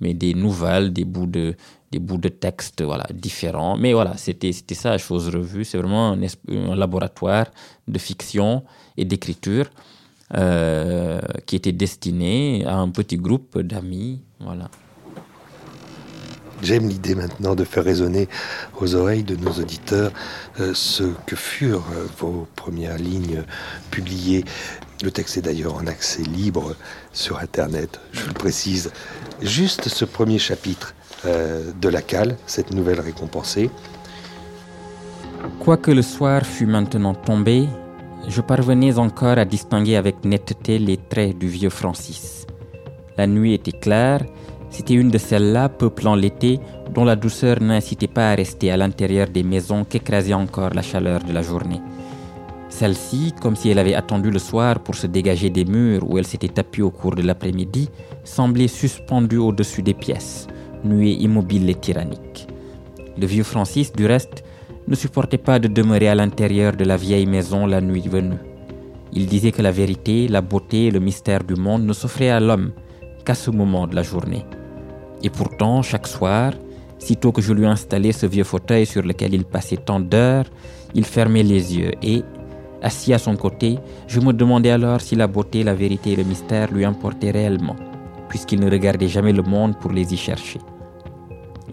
mais 0.00 0.12
des 0.12 0.34
nouvelles, 0.34 0.92
des 0.92 1.04
bouts 1.04 1.26
de, 1.26 1.54
des 1.94 2.00
bouts 2.00 2.18
de 2.18 2.28
texte 2.28 2.82
voilà, 2.82 3.06
différents. 3.14 3.76
Mais 3.76 3.92
voilà, 3.92 4.16
c'était 4.16 4.52
ça, 4.52 4.98
chose 4.98 5.28
revue. 5.28 5.64
C'est 5.64 5.78
vraiment 5.78 6.12
un, 6.12 6.76
laboratoire 6.76 7.46
de 7.86 7.98
fiction 7.98 8.64
et 8.96 9.04
d'écriture 9.04 9.66
euh, 10.34 11.20
qui 11.46 11.54
était 11.54 11.72
destiné 11.72 12.64
à 12.66 12.76
un 12.76 12.88
petit 12.88 13.16
groupe 13.16 13.60
d'amis. 13.60 14.22
Voilà. 14.40 14.68
J'aime 16.62 16.88
l'idée 16.88 17.14
maintenant 17.14 17.54
de 17.54 17.64
faire 17.64 17.84
résonner 17.84 18.28
aux 18.80 18.94
oreilles 18.94 19.22
de 19.22 19.36
nos 19.36 19.52
auditeurs 19.52 20.12
euh, 20.60 20.72
ce 20.74 21.04
que 21.26 21.36
furent 21.36 21.86
euh, 21.94 22.06
vos 22.18 22.48
premières 22.56 22.96
lignes 22.96 23.44
publiées. 23.90 24.44
Le 25.02 25.10
texte 25.10 25.36
est 25.36 25.42
d'ailleurs 25.42 25.74
en 25.74 25.86
accès 25.86 26.22
libre 26.22 26.74
sur 27.12 27.38
Internet, 27.38 28.00
je 28.12 28.26
le 28.26 28.32
précise. 28.32 28.90
Juste 29.42 29.88
ce 29.88 30.04
premier 30.04 30.38
chapitre 30.38 30.94
de 31.24 31.88
la 31.88 32.02
cale, 32.02 32.36
cette 32.46 32.72
nouvelle 32.72 33.00
récompensée. 33.00 33.70
Quoique 35.60 35.90
le 35.90 36.02
soir 36.02 36.44
fût 36.44 36.66
maintenant 36.66 37.14
tombé, 37.14 37.68
je 38.28 38.40
parvenais 38.40 38.98
encore 38.98 39.38
à 39.38 39.44
distinguer 39.44 39.96
avec 39.96 40.24
netteté 40.24 40.78
les 40.78 40.96
traits 40.96 41.38
du 41.38 41.48
vieux 41.48 41.70
Francis. 41.70 42.46
La 43.16 43.26
nuit 43.26 43.54
était 43.54 43.72
claire, 43.72 44.22
c'était 44.70 44.94
une 44.94 45.10
de 45.10 45.18
celles-là 45.18 45.68
peuplant 45.68 46.16
l'été 46.16 46.58
dont 46.92 47.04
la 47.04 47.14
douceur 47.14 47.60
n'incitait 47.60 48.08
pas 48.08 48.32
à 48.32 48.34
rester 48.34 48.70
à 48.72 48.76
l'intérieur 48.76 49.28
des 49.28 49.42
maisons 49.42 49.84
qu'écrasait 49.84 50.34
encore 50.34 50.70
la 50.70 50.82
chaleur 50.82 51.22
de 51.22 51.32
la 51.32 51.42
journée. 51.42 51.80
Celle-ci, 52.70 53.32
comme 53.40 53.54
si 53.54 53.68
elle 53.68 53.78
avait 53.78 53.94
attendu 53.94 54.32
le 54.32 54.40
soir 54.40 54.80
pour 54.80 54.96
se 54.96 55.06
dégager 55.06 55.48
des 55.48 55.64
murs 55.64 56.10
où 56.10 56.18
elle 56.18 56.26
s'était 56.26 56.58
appuyée 56.58 56.82
au 56.82 56.90
cours 56.90 57.14
de 57.14 57.22
l'après-midi, 57.22 57.88
semblait 58.24 58.66
suspendue 58.66 59.36
au-dessus 59.36 59.82
des 59.82 59.94
pièces, 59.94 60.48
nuée 60.84 61.12
immobile 61.12 61.68
et 61.70 61.74
tyrannique. 61.74 62.48
Le 63.18 63.26
vieux 63.26 63.42
Francis, 63.42 63.92
du 63.92 64.06
reste, 64.06 64.44
ne 64.86 64.94
supportait 64.94 65.38
pas 65.38 65.58
de 65.58 65.68
demeurer 65.68 66.08
à 66.08 66.14
l'intérieur 66.14 66.74
de 66.76 66.84
la 66.84 66.96
vieille 66.96 67.26
maison 67.26 67.66
la 67.66 67.80
nuit 67.80 68.08
venue. 68.08 68.38
Il 69.12 69.26
disait 69.26 69.52
que 69.52 69.62
la 69.62 69.70
vérité, 69.70 70.28
la 70.28 70.40
beauté 70.40 70.86
et 70.86 70.90
le 70.90 71.00
mystère 71.00 71.44
du 71.44 71.54
monde 71.54 71.84
ne 71.84 71.92
s'offraient 71.92 72.30
à 72.30 72.40
l'homme 72.40 72.72
qu'à 73.24 73.34
ce 73.34 73.50
moment 73.50 73.86
de 73.86 73.94
la 73.94 74.02
journée. 74.02 74.44
Et 75.22 75.30
pourtant, 75.30 75.82
chaque 75.82 76.06
soir, 76.06 76.52
sitôt 76.98 77.32
que 77.32 77.40
je 77.40 77.52
lui 77.52 77.66
installais 77.66 78.12
ce 78.12 78.26
vieux 78.26 78.44
fauteuil 78.44 78.86
sur 78.86 79.02
lequel 79.02 79.34
il 79.34 79.44
passait 79.44 79.76
tant 79.76 80.00
d'heures, 80.00 80.46
il 80.94 81.04
fermait 81.04 81.42
les 81.42 81.76
yeux 81.76 81.92
et, 82.02 82.22
Assis 82.84 83.14
à 83.14 83.18
son 83.18 83.34
côté, 83.34 83.78
je 84.06 84.20
me 84.20 84.34
demandais 84.34 84.68
alors 84.68 85.00
si 85.00 85.16
la 85.16 85.26
beauté, 85.26 85.64
la 85.64 85.72
vérité 85.72 86.12
et 86.12 86.16
le 86.16 86.22
mystère 86.22 86.70
lui 86.70 86.84
importaient 86.84 87.30
réellement, 87.30 87.76
puisqu'il 88.28 88.60
ne 88.60 88.70
regardait 88.70 89.08
jamais 89.08 89.32
le 89.32 89.42
monde 89.42 89.74
pour 89.78 89.90
les 89.90 90.12
y 90.12 90.18
chercher. 90.18 90.60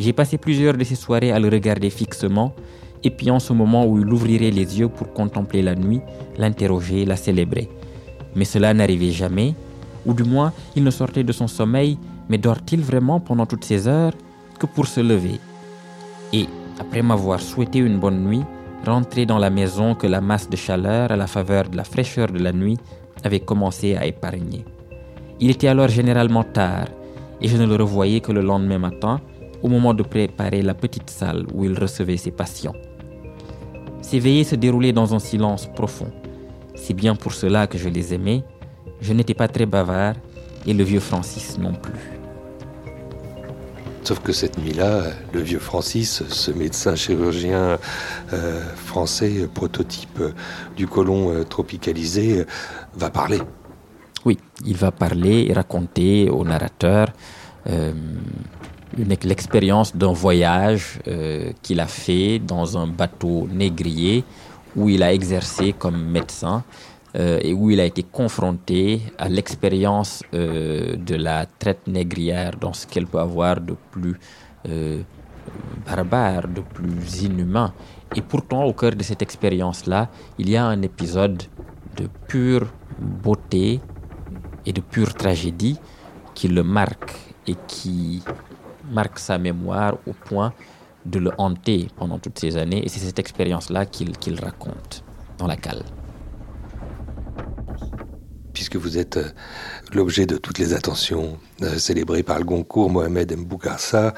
J'ai 0.02 0.14
passé 0.14 0.40
plusieurs 0.40 0.74
de 0.74 0.84
ces 0.84 0.96
soirées 0.96 1.32
à 1.32 1.38
le 1.38 1.48
regarder 1.48 1.92
fixement, 1.92 2.56
épiant 3.04 3.38
ce 3.38 3.54
moment 3.54 3.86
où 3.86 4.00
il 4.00 4.12
ouvrirait 4.12 4.50
les 4.50 4.80
yeux 4.80 4.88
pour 4.90 5.14
contempler 5.14 5.62
la 5.62 5.76
nuit, 5.76 6.02
l'interroger, 6.40 7.06
la 7.06 7.16
célébrer. 7.16 7.70
Mais 8.36 8.46
cela 8.46 8.74
n'arrivait 8.74 9.12
jamais, 9.12 9.54
ou 10.08 10.16
du 10.16 10.24
moins 10.24 10.54
il 10.76 10.84
ne 10.84 10.90
sortait 10.90 11.24
de 11.24 11.32
son 11.32 11.48
sommeil, 11.48 12.00
mais 12.30 12.40
dort-il 12.40 12.82
vraiment 12.82 13.20
pendant 13.20 13.46
toutes 13.46 13.64
ces 13.64 13.88
heures 13.88 14.14
que 14.58 14.66
pour 14.66 14.88
se 14.88 15.02
lever? 15.02 15.40
Et, 16.34 16.48
après 16.80 17.04
m'avoir 17.04 17.40
souhaité 17.40 17.78
une 17.78 18.00
bonne 18.00 18.24
nuit, 18.26 18.42
rentrer 18.84 19.28
dans 19.28 19.38
la 19.38 19.52
maison 19.52 19.94
que 19.94 20.08
la 20.08 20.20
masse 20.20 20.50
de 20.50 20.56
chaleur 20.56 21.12
à 21.12 21.16
la 21.16 21.28
faveur 21.28 21.70
de 21.70 21.78
la 21.78 21.84
fraîcheur 21.84 22.26
de 22.32 22.40
la 22.40 22.54
nuit 22.54 22.80
avait 23.24 23.42
commencé 23.42 23.96
à 23.96 24.08
épargner. 24.08 24.66
Il 25.40 25.52
était 25.52 25.68
alors 25.68 25.90
généralement 25.90 26.44
tard 26.44 26.88
et 27.40 27.48
je 27.48 27.56
ne 27.56 27.68
le 27.68 27.76
revoyais 27.76 28.20
que 28.20 28.32
le 28.32 28.42
lendemain 28.42 28.80
matin 28.80 29.22
au 29.64 29.68
moment 29.68 29.94
de 29.94 30.04
préparer 30.04 30.62
la 30.62 30.74
petite 30.74 31.10
salle 31.10 31.46
où 31.54 31.66
il 31.66 31.78
recevait 31.78 32.18
ses 32.18 32.32
patients. 32.32 32.76
Ces 34.02 34.20
veillées 34.20 34.44
se 34.44 34.56
déroulaient 34.56 34.94
dans 34.94 35.14
un 35.14 35.20
silence 35.20 35.68
profond. 35.68 36.12
C'est 36.76 36.94
bien 36.94 37.16
pour 37.16 37.34
cela 37.34 37.68
que 37.68 37.78
je 37.78 37.90
les 37.90 38.14
aimais. 38.14 38.44
Je 39.00 39.14
n'étais 39.14 39.34
pas 39.36 39.48
très 39.48 39.66
bavard 39.66 40.16
et 40.66 40.74
le 40.74 40.84
vieux 40.84 41.00
Francis 41.00 41.58
non 41.58 41.74
plus. 41.74 42.22
Sauf 44.04 44.20
que 44.20 44.34
cette 44.34 44.58
nuit-là, 44.58 45.04
le 45.32 45.42
vieux 45.42 45.60
Francis, 45.60 46.24
ce 46.28 46.52
médecin 46.52 46.96
chirurgien 46.96 47.78
euh, 48.34 48.62
français, 48.76 49.48
prototype 49.54 50.20
du 50.76 50.88
colon 50.88 51.32
euh, 51.32 51.44
tropicalisé, 51.44 52.40
euh, 52.40 52.46
va 52.96 53.12
parler. 53.12 53.40
Oui, 54.26 54.40
il 54.66 54.76
va 54.76 54.92
parler 54.92 55.46
et 55.50 55.54
raconter 55.54 56.30
au 56.30 56.44
narrateur 56.44 57.08
l'expérience 58.98 59.96
d'un 59.96 60.14
voyage 60.14 61.00
qu'il 61.62 61.80
a 61.80 61.88
fait 61.88 62.40
dans 62.40 62.78
un 62.78 62.88
bateau 62.88 63.48
négrier 63.52 64.24
où 64.76 64.90
il 64.90 65.04
a 65.04 65.14
exercé 65.14 65.74
comme 65.74 66.02
médecin 66.12 66.64
euh, 67.16 67.40
et 67.42 67.54
où 67.54 67.70
il 67.70 67.80
a 67.82 67.86
été 67.86 68.04
confronté 68.04 69.02
à 69.18 69.28
l'expérience 69.28 70.24
euh, 70.34 70.96
de 70.96 71.16
la 71.16 71.46
traite 71.46 71.86
négrière 71.88 72.56
dans 72.56 72.72
ce 72.72 72.88
qu'elle 72.88 73.06
peut 73.06 73.20
avoir 73.20 73.60
de 73.60 73.76
plus 73.92 74.18
euh, 74.70 75.02
barbare, 75.86 76.48
de 76.48 76.62
plus 76.62 77.24
inhumain. 77.24 77.74
Et 78.16 78.22
pourtant, 78.22 78.64
au 78.64 78.72
cœur 78.72 78.96
de 78.96 79.04
cette 79.04 79.22
expérience-là, 79.22 80.10
il 80.40 80.50
y 80.50 80.56
a 80.56 80.66
un 80.66 80.82
épisode 80.84 81.44
de 81.98 82.08
pure 82.30 82.68
beauté 82.98 83.82
et 84.66 84.72
de 84.72 84.80
pure 84.80 85.14
tragédie 85.14 85.78
qui 86.34 86.48
le 86.48 86.64
marque 86.64 87.14
et 87.46 87.56
qui 87.68 88.24
marque 88.90 89.20
sa 89.20 89.38
mémoire 89.38 89.98
au 90.08 90.14
point 90.14 90.54
de 91.06 91.20
le 91.20 91.32
hanter 91.38 91.88
pendant 91.98 92.20
toutes 92.20 92.40
ces 92.40 92.58
années. 92.58 92.84
Et 92.86 92.90
c'est 92.90 93.00
cette 93.00 93.20
expérience-là 93.20 93.86
qu'il 93.86 94.40
raconte 94.40 95.04
dans 95.38 95.48
la 95.48 95.58
cale 95.58 95.84
puisque 98.62 98.76
vous 98.76 99.00
êtes 99.00 99.18
euh, 99.18 99.30
l'objet 99.92 100.28
de 100.28 100.38
toutes 100.38 100.60
les 100.60 100.74
attentions 100.74 101.40
euh, 101.64 101.78
célébrées 101.78 102.24
par 102.24 102.38
le 102.38 102.46
Goncourt, 102.46 102.90
Mohamed 102.92 103.36
Mbougarsa, 103.36 104.14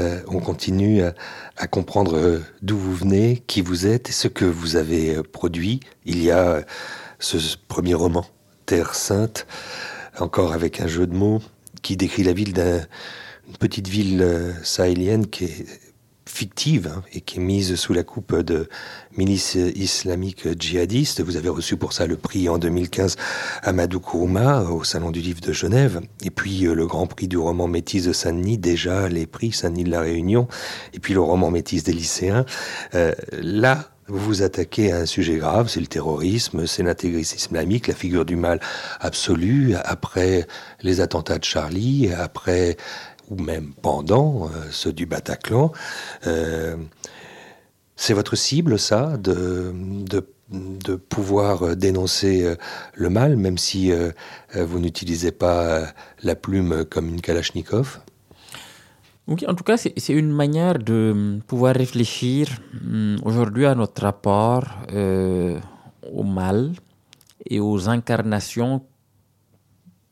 euh, 0.00 0.20
on 0.28 0.38
continue 0.38 1.02
à, 1.02 1.66
comprendre 1.66 2.40
d'où 2.62 2.78
vous 2.78 2.94
venez, 2.94 3.42
qui 3.46 3.60
vous 3.60 3.88
êtes 3.88 4.08
et 4.08 4.12
ce 4.12 4.28
que 4.28 4.44
vous 4.44 4.76
avez 4.76 5.22
produit. 5.22 5.80
Il 6.04 6.22
y 6.22 6.30
a 6.30 6.64
ce 7.18 7.36
premier 7.66 7.94
roman, 7.94 8.24
Terre 8.66 8.94
Sainte, 8.94 9.48
encore 10.20 10.52
avec 10.52 10.80
un 10.80 10.86
jeu 10.86 11.08
de 11.08 11.16
mots, 11.16 11.42
qui 11.82 11.96
décrit 11.96 12.22
la 12.22 12.32
ville 12.32 12.52
d'une 13.48 13.56
petite 13.56 13.88
ville 13.88 14.54
sahélienne 14.62 15.26
qui 15.26 15.44
est 15.44 15.66
fictive 16.28 16.92
hein, 16.94 17.02
et 17.12 17.20
qui 17.20 17.38
est 17.38 17.42
mise 17.42 17.74
sous 17.74 17.92
la 17.92 18.02
coupe 18.02 18.36
de 18.36 18.68
milices 19.16 19.54
islamiques 19.54 20.46
djihadistes. 20.58 21.22
Vous 21.22 21.36
avez 21.36 21.48
reçu 21.48 21.76
pour 21.76 21.92
ça 21.92 22.06
le 22.06 22.16
prix 22.16 22.48
en 22.48 22.58
2015 22.58 23.16
Amadou 23.62 23.98
Kourouma 23.98 24.64
au 24.64 24.84
Salon 24.84 25.10
du 25.10 25.20
Livre 25.20 25.40
de 25.40 25.52
Genève. 25.52 26.00
Et 26.22 26.30
puis 26.30 26.66
euh, 26.66 26.74
le 26.74 26.86
grand 26.86 27.06
prix 27.06 27.28
du 27.28 27.38
roman 27.38 27.66
Métis 27.66 28.04
de 28.04 28.12
Saint-Denis, 28.12 28.58
déjà 28.58 29.08
les 29.08 29.26
prix 29.26 29.52
Saint-Denis 29.52 29.84
de 29.84 29.90
la 29.90 30.00
Réunion. 30.00 30.46
Et 30.92 31.00
puis 31.00 31.14
le 31.14 31.20
roman 31.20 31.50
Métis 31.50 31.82
des 31.82 31.92
lycéens. 31.92 32.44
Euh, 32.94 33.12
là, 33.32 33.90
vous 34.08 34.18
vous 34.18 34.42
attaquez 34.42 34.90
à 34.90 35.00
un 35.00 35.06
sujet 35.06 35.36
grave, 35.36 35.68
c'est 35.68 35.80
le 35.80 35.86
terrorisme, 35.86 36.66
c'est 36.66 36.82
l'intégrisme 36.82 37.36
islamique, 37.36 37.88
la 37.88 37.94
figure 37.94 38.24
du 38.24 38.36
mal 38.36 38.58
absolu, 39.00 39.74
après 39.84 40.46
les 40.82 41.02
attentats 41.02 41.38
de 41.38 41.44
Charlie, 41.44 42.10
après 42.16 42.78
ou 43.30 43.40
même 43.40 43.72
pendant 43.82 44.46
euh, 44.46 44.48
ceux 44.70 44.92
du 44.92 45.06
Bataclan. 45.06 45.72
Euh, 46.26 46.76
c'est 47.96 48.14
votre 48.14 48.36
cible, 48.36 48.78
ça, 48.78 49.16
de, 49.16 49.72
de, 50.08 50.94
pouvoir 50.96 51.76
dénoncer 51.76 52.44
euh, 52.44 52.54
le 52.94 53.10
mal, 53.10 53.36
même 53.36 53.58
si 53.58 53.92
vous 54.54 54.78
n'utilisez 54.78 55.32
pas 55.32 55.82
la 56.22 56.34
plume 56.34 56.84
comme 56.84 57.08
une 57.08 57.20
Kalachnikov? 57.20 58.00
En 59.26 59.54
tout 59.54 59.64
cas, 59.64 59.76
c'est 59.76 60.08
une 60.08 60.30
manière 60.32 60.78
de 60.78 61.40
pouvoir 61.46 61.74
réfléchir 61.74 62.48
aujourd'hui 63.24 63.66
à 63.66 63.74
notre 63.74 64.00
rapport 64.02 64.64
au 64.90 66.22
mal 66.22 66.72
et 67.44 67.60
aux 67.60 67.90
incarnations 67.90 68.82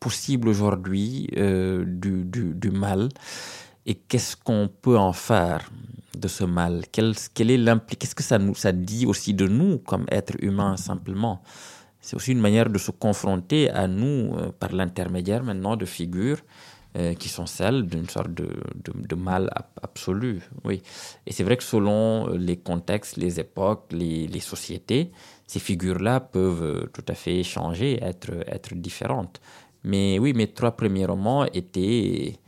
possible 0.00 0.48
aujourd'hui 0.48 1.28
euh, 1.36 1.84
du, 1.86 2.24
du, 2.24 2.70
mal? 2.70 3.08
Et 3.86 3.94
qu'est-ce 3.94 4.36
qu'on 4.36 4.68
peut 4.68 4.98
en 4.98 5.12
faire 5.12 5.70
de 6.16 6.28
ce 6.28 6.44
mal? 6.44 6.84
Est 6.84 7.98
Qu'est-ce 7.98 8.14
que 8.14 8.22
ça, 8.22 8.38
nous, 8.38 8.54
ça 8.54 8.72
dit 8.72 9.06
aussi 9.06 9.34
de 9.34 9.46
nous 9.46 9.78
comme 9.78 10.06
êtres 10.10 10.36
humains 10.40 10.76
simplement? 10.76 11.42
C'est 12.00 12.16
aussi 12.16 12.32
une 12.32 12.40
manière 12.40 12.70
de 12.70 12.78
se 12.78 12.92
confronter 12.92 13.70
à 13.70 13.88
nous 13.88 14.34
euh, 14.36 14.52
par 14.58 14.72
l'intermédiaire 14.72 15.42
maintenant 15.42 15.76
de 15.76 15.84
figures 15.84 16.38
euh, 16.96 17.14
qui 17.14 17.28
sont 17.28 17.46
celles 17.46 17.86
d'une 17.86 18.08
sorte 18.08 18.32
de, 18.32 18.48
de, 18.84 19.14
mal 19.16 19.50
absolu. 19.82 20.40
Oui. 20.64 20.82
Et 21.26 21.32
c'est 21.32 21.42
vrai 21.42 21.56
que 21.56 21.64
selon 21.64 22.28
les 22.28 22.56
contextes, 22.56 23.16
les 23.16 23.38
époques, 23.40 23.86
les, 23.90 24.26
les 24.28 24.40
sociétés, 24.40 25.10
ces 25.46 25.58
figures-là 25.58 26.20
peuvent 26.20 26.88
tout 26.92 27.04
à 27.08 27.14
fait 27.14 27.42
changer, 27.42 28.02
être, 28.02 28.32
être 28.46 28.74
différentes. 28.74 29.40
Mais 29.86 30.18
oui, 30.18 30.32
mes 30.32 30.48
trois 30.48 30.72
premiers 30.72 31.06
romans 31.06 31.46
étaient 31.46 32.40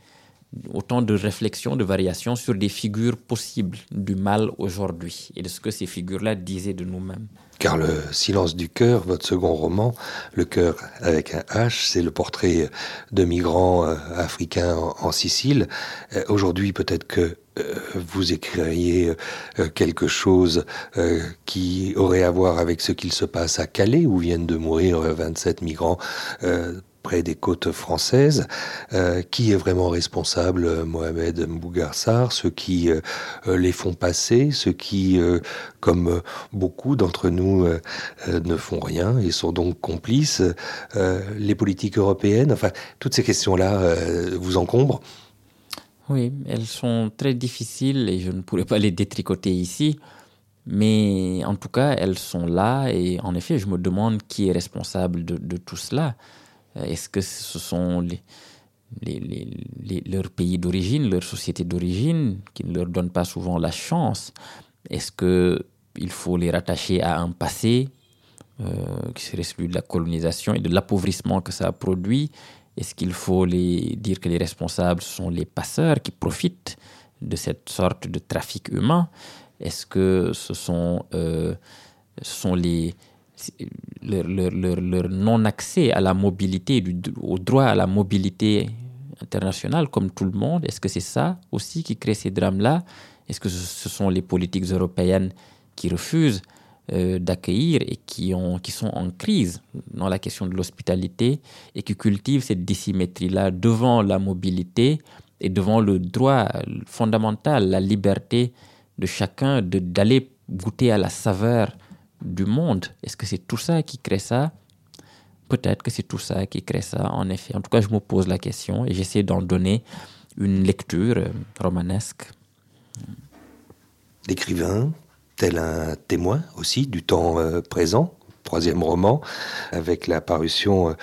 autant 0.73 1.01
de 1.01 1.13
réflexions, 1.13 1.77
de 1.77 1.85
variations 1.85 2.35
sur 2.35 2.53
des 2.53 2.67
figures 2.67 3.15
possibles 3.15 3.77
du 3.91 4.15
mal 4.15 4.49
aujourd'hui 4.57 5.29
et 5.37 5.41
de 5.41 5.47
ce 5.47 5.61
que 5.61 5.71
ces 5.71 5.85
figures-là 5.85 6.35
disaient 6.35 6.73
de 6.73 6.83
nous-mêmes. 6.83 7.27
Car 7.57 7.77
le 7.77 8.03
silence 8.11 8.57
du 8.57 8.67
cœur, 8.67 9.03
votre 9.05 9.25
second 9.25 9.53
roman, 9.53 9.93
le 10.33 10.43
cœur 10.43 10.75
avec 10.99 11.33
un 11.33 11.43
H, 11.67 11.87
c'est 11.89 12.01
le 12.01 12.11
portrait 12.11 12.69
de 13.13 13.23
migrants 13.23 13.85
euh, 13.85 13.95
africains 14.15 14.75
en, 14.75 15.11
Sicile. 15.13 15.67
Euh, 16.15 16.23
aujourd'hui, 16.27 16.73
peut-être 16.73 17.05
que 17.05 17.37
euh, 17.57 17.75
vous 17.95 18.33
écririez 18.33 19.13
quelque 19.75 20.07
chose 20.07 20.65
qui 21.45 21.93
aurait 21.97 22.23
à 22.23 22.31
voir 22.31 22.59
avec 22.59 22.79
ce 22.79 22.93
qu'il 22.93 23.11
se 23.11 23.25
passe 23.25 23.59
à 23.59 23.67
Calais, 23.67 24.05
où 24.05 24.17
viennent 24.17 24.45
de 24.45 24.55
mourir 24.55 25.01
27 25.01 25.61
migrants 25.61 25.97
près 27.03 27.23
des 27.23 27.35
côtes 27.35 27.71
françaises. 27.71 28.47
Euh, 28.93 29.21
qui 29.21 29.51
est 29.51 29.55
vraiment 29.55 29.89
responsable, 29.89 30.83
Mohamed 30.85 31.47
Mbougar 31.47 31.93
Sarr 31.93 32.31
Ceux 32.31 32.49
qui 32.49 32.89
euh, 32.89 33.01
les 33.47 33.71
font 33.71 33.93
passer, 33.93 34.51
ceux 34.51 34.71
qui, 34.71 35.19
comme 35.79 36.21
beaucoup 36.53 36.95
d'entre 36.95 37.29
nous, 37.29 37.67
ne 38.27 38.55
font 38.55 38.79
rien 38.79 39.17
et 39.19 39.31
sont 39.31 39.51
donc 39.51 39.79
complices. 39.79 40.41
les 41.37 41.55
politiques 41.55 41.97
européennes, 41.97 42.51
enfin, 42.51 42.69
toutes 42.99 43.13
ces 43.13 43.23
questions-là 43.23 43.95
vous 44.39 44.57
encombrent? 44.57 45.01
Oui, 46.09 46.33
elles 46.47 46.65
sont 46.65 47.11
très 47.15 47.35
difficiles 47.35 48.09
et 48.09 48.19
je 48.19 48.31
ne 48.31 48.41
pourrais 48.41 48.65
pas 48.65 48.79
les 48.79 48.91
détricoter 48.91 49.51
ici. 49.51 49.99
Mais 50.65 51.43
en 51.45 51.55
tout 51.55 51.69
cas, 51.69 51.91
elles 51.91 52.17
sont 52.17 52.45
là 52.45 52.89
et 52.89 53.19
en 53.21 53.33
effet, 53.35 53.57
je 53.57 53.67
me 53.67 53.77
demande 53.77 54.21
qui 54.27 54.49
est 54.49 54.51
responsable 54.51 55.23
de, 55.23 55.57
tout 55.57 55.77
cela. 55.77 56.15
Euh, 56.79 56.85
est-ce 56.85 57.09
que 57.09 57.21
ce 57.21 57.59
sont 57.59 58.01
les, 58.01 58.23
leurs 60.05 60.29
pays 60.31 60.57
d'origine, 60.57 61.09
leur 61.09 61.23
société 61.23 61.63
d'origine, 61.63 62.39
qui 62.53 62.65
ne 62.65 62.73
leur 62.73 62.87
donnent 62.87 63.11
pas 63.11 63.25
souvent 63.25 63.57
la 63.57 63.71
chance? 63.71 64.33
Est-ce 64.89 65.11
qu'il 65.11 66.11
faut 66.11 66.37
les 66.37 66.51
rattacher 66.51 67.01
à 67.01 67.19
un 67.19 67.31
passé 67.31 67.89
euh, 68.61 69.11
qui 69.15 69.23
serait 69.23 69.43
celui 69.43 69.67
de 69.67 69.75
la 69.75 69.81
colonisation 69.81 70.53
et 70.53 70.59
de 70.59 70.69
l'appauvrissement 70.69 71.41
que 71.41 71.51
ça 71.51 71.67
a 71.67 71.71
produit? 71.71 72.31
Est-ce 72.77 72.95
qu'il 72.95 73.13
faut 73.13 73.45
dire 73.45 74.19
que 74.19 74.29
les 74.29 74.37
responsables 74.37 75.01
sont 75.01 75.29
les 75.29 75.45
passeurs 75.45 76.01
qui 76.01 76.11
profitent 76.11 76.77
de 77.21 77.35
cette 77.35 77.67
sorte 77.67 78.07
de 78.07 78.19
trafic 78.19 78.69
humain? 78.69 79.09
Est-ce 79.59 79.85
que 79.85 80.31
ce 80.33 80.53
sont, 80.53 81.05
euh, 81.13 81.53
sont 82.21 82.55
les, 82.55 82.95
leur, 84.01 85.09
non-accès 85.09 85.91
à 85.91 86.01
la 86.01 86.13
mobilité, 86.13 86.83
au 87.21 87.37
droit 87.37 87.65
à 87.65 87.75
la 87.75 87.87
mobilité 87.87 88.69
internationale 89.21 89.89
comme 89.89 90.11
tout 90.11 90.25
le 90.25 90.31
monde 90.31 90.65
Est-ce 90.65 90.79
que 90.79 90.87
c'est 90.89 90.99
ça 90.99 91.39
aussi 91.51 91.83
qui 91.83 91.97
crée 91.97 92.13
ces 92.13 92.31
drames-là? 92.31 92.83
Est-ce 93.27 93.39
que 93.39 93.49
ce 93.49 93.89
sont 93.89 94.09
les 94.09 94.21
politiques 94.21 94.65
européennes 94.65 95.31
qui 95.75 95.89
refusent 95.89 96.41
euh, 96.91 97.19
d'accueillir 97.19 97.81
et 97.85 97.97
qui, 97.97 98.33
ont, 98.33 98.57
qui 98.57 98.71
sont 98.71 98.87
en 98.87 99.11
crise 99.11 99.61
dans 99.93 100.09
la 100.09 100.17
question 100.17 100.47
de 100.47 100.55
l'hospitalité 100.55 101.39
et 101.75 101.83
qui 101.83 101.95
cultivent 101.95 102.43
cette 102.43 102.65
dissymétrie-là 102.65 103.51
devant 103.51 104.01
la 104.01 104.17
mobilité 104.17 104.97
et 105.39 105.49
devant 105.49 105.81
le 105.81 105.99
droit 105.99 106.47
fondamental, 106.87 107.69
la 107.69 107.79
liberté 107.79 108.53
de 108.97 109.05
chacun 109.05 109.61
d'aller 109.61 110.31
goûter 110.49 110.91
à 110.91 110.97
la 110.97 111.09
saveur 111.09 111.77
du 112.21 112.45
monde. 112.45 112.85
Est-ce 113.03 113.17
que 113.17 113.25
c'est 113.25 113.37
tout 113.37 113.57
ça 113.57 113.83
qui 113.83 113.97
crée 113.97 114.19
ça? 114.19 114.51
Peut-être 115.47 115.81
que 115.81 115.89
c'est 115.91 116.03
tout 116.03 116.19
ça 116.19 116.45
qui 116.45 116.61
crée 116.61 116.81
ça, 116.81 117.11
en 117.11 117.29
effet. 117.29 117.55
En 117.55 117.61
tout 117.61 117.69
cas, 117.69 117.81
je 117.81 117.89
me 117.89 117.99
pose 117.99 118.27
la 118.27 118.37
question 118.37 118.85
et 118.85 118.93
j'essaie 118.93 119.23
d'en 119.23 119.41
donner 119.41 119.83
une 120.37 120.63
lecture 120.63 121.17
euh, 121.17 121.27
romanesque. 121.59 122.29
L'écrivain, 124.27 124.91
tel 125.35 125.57
un 125.57 125.95
témoin 125.95 126.43
aussi 126.57 126.85
du 126.85 127.01
temps 127.01 127.39
euh, 127.39 127.61
présent, 127.61 128.13
troisième 128.43 128.83
roman, 128.83 129.21
avec 129.71 130.07
la 130.07 130.21
parution 130.21 130.89
euh, 130.89 130.93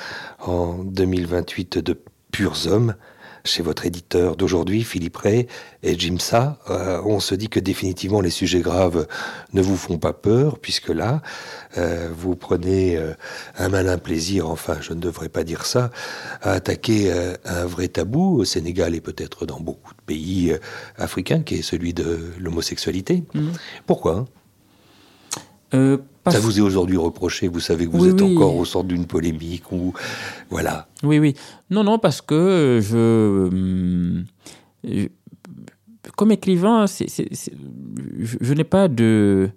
en 0.40 0.84
2028 0.84 1.78
de 1.78 2.00
Purs 2.30 2.66
Hommes, 2.66 2.94
chez 3.46 3.62
votre 3.62 3.86
éditeur 3.86 4.36
d'aujourd'hui, 4.36 4.84
Philippe 4.84 5.16
Ray 5.16 5.46
et 5.82 5.98
Jim 5.98 6.18
Sa, 6.18 6.58
euh, 6.70 7.00
on 7.04 7.20
se 7.20 7.34
dit 7.34 7.48
que 7.48 7.60
définitivement 7.60 8.20
les 8.20 8.30
sujets 8.30 8.60
graves 8.60 9.06
ne 9.52 9.62
vous 9.62 9.76
font 9.76 9.98
pas 9.98 10.12
peur, 10.12 10.58
puisque 10.58 10.88
là, 10.88 11.22
euh, 11.78 12.10
vous 12.16 12.36
prenez 12.36 12.96
euh, 12.96 13.14
un 13.56 13.68
malin 13.68 13.98
plaisir, 13.98 14.48
enfin 14.50 14.78
je 14.80 14.92
ne 14.92 15.00
devrais 15.00 15.28
pas 15.28 15.44
dire 15.44 15.64
ça, 15.64 15.90
à 16.42 16.52
attaquer 16.52 17.12
un 17.44 17.66
vrai 17.66 17.88
tabou 17.88 18.38
au 18.38 18.44
Sénégal 18.44 18.94
et 18.94 19.00
peut-être 19.00 19.46
dans 19.46 19.60
beaucoup 19.60 19.94
de 19.94 20.02
pays 20.04 20.54
africains, 20.96 21.42
qui 21.42 21.56
est 21.56 21.62
celui 21.62 21.94
de 21.94 22.32
l'homosexualité. 22.38 23.24
Mhm. 23.34 23.52
Pourquoi 23.86 24.26
ça 25.72 26.40
vous 26.40 26.58
est 26.58 26.62
aujourd'hui 26.62 26.96
reproché, 26.96 27.48
vous 27.48 27.60
savez 27.60 27.86
que 27.86 27.92
vous 27.92 28.08
êtes 28.08 28.22
encore 28.22 28.56
au 28.56 28.64
centre 28.64 28.88
d'une 28.88 29.06
polémique 29.06 29.70
ou 29.72 29.92
voilà. 30.50 30.88
Oui, 31.02 31.18
oui. 31.18 31.34
Non, 31.70 31.84
non, 31.84 31.98
parce 31.98 32.20
que 32.20 32.80
je, 32.82 33.48
hum, 33.48 34.24
comme 36.16 36.32
écrivain, 36.32 36.86
je, 36.86 38.54
n'ai 38.54 38.64
pas 38.64 38.88
de 38.88 39.50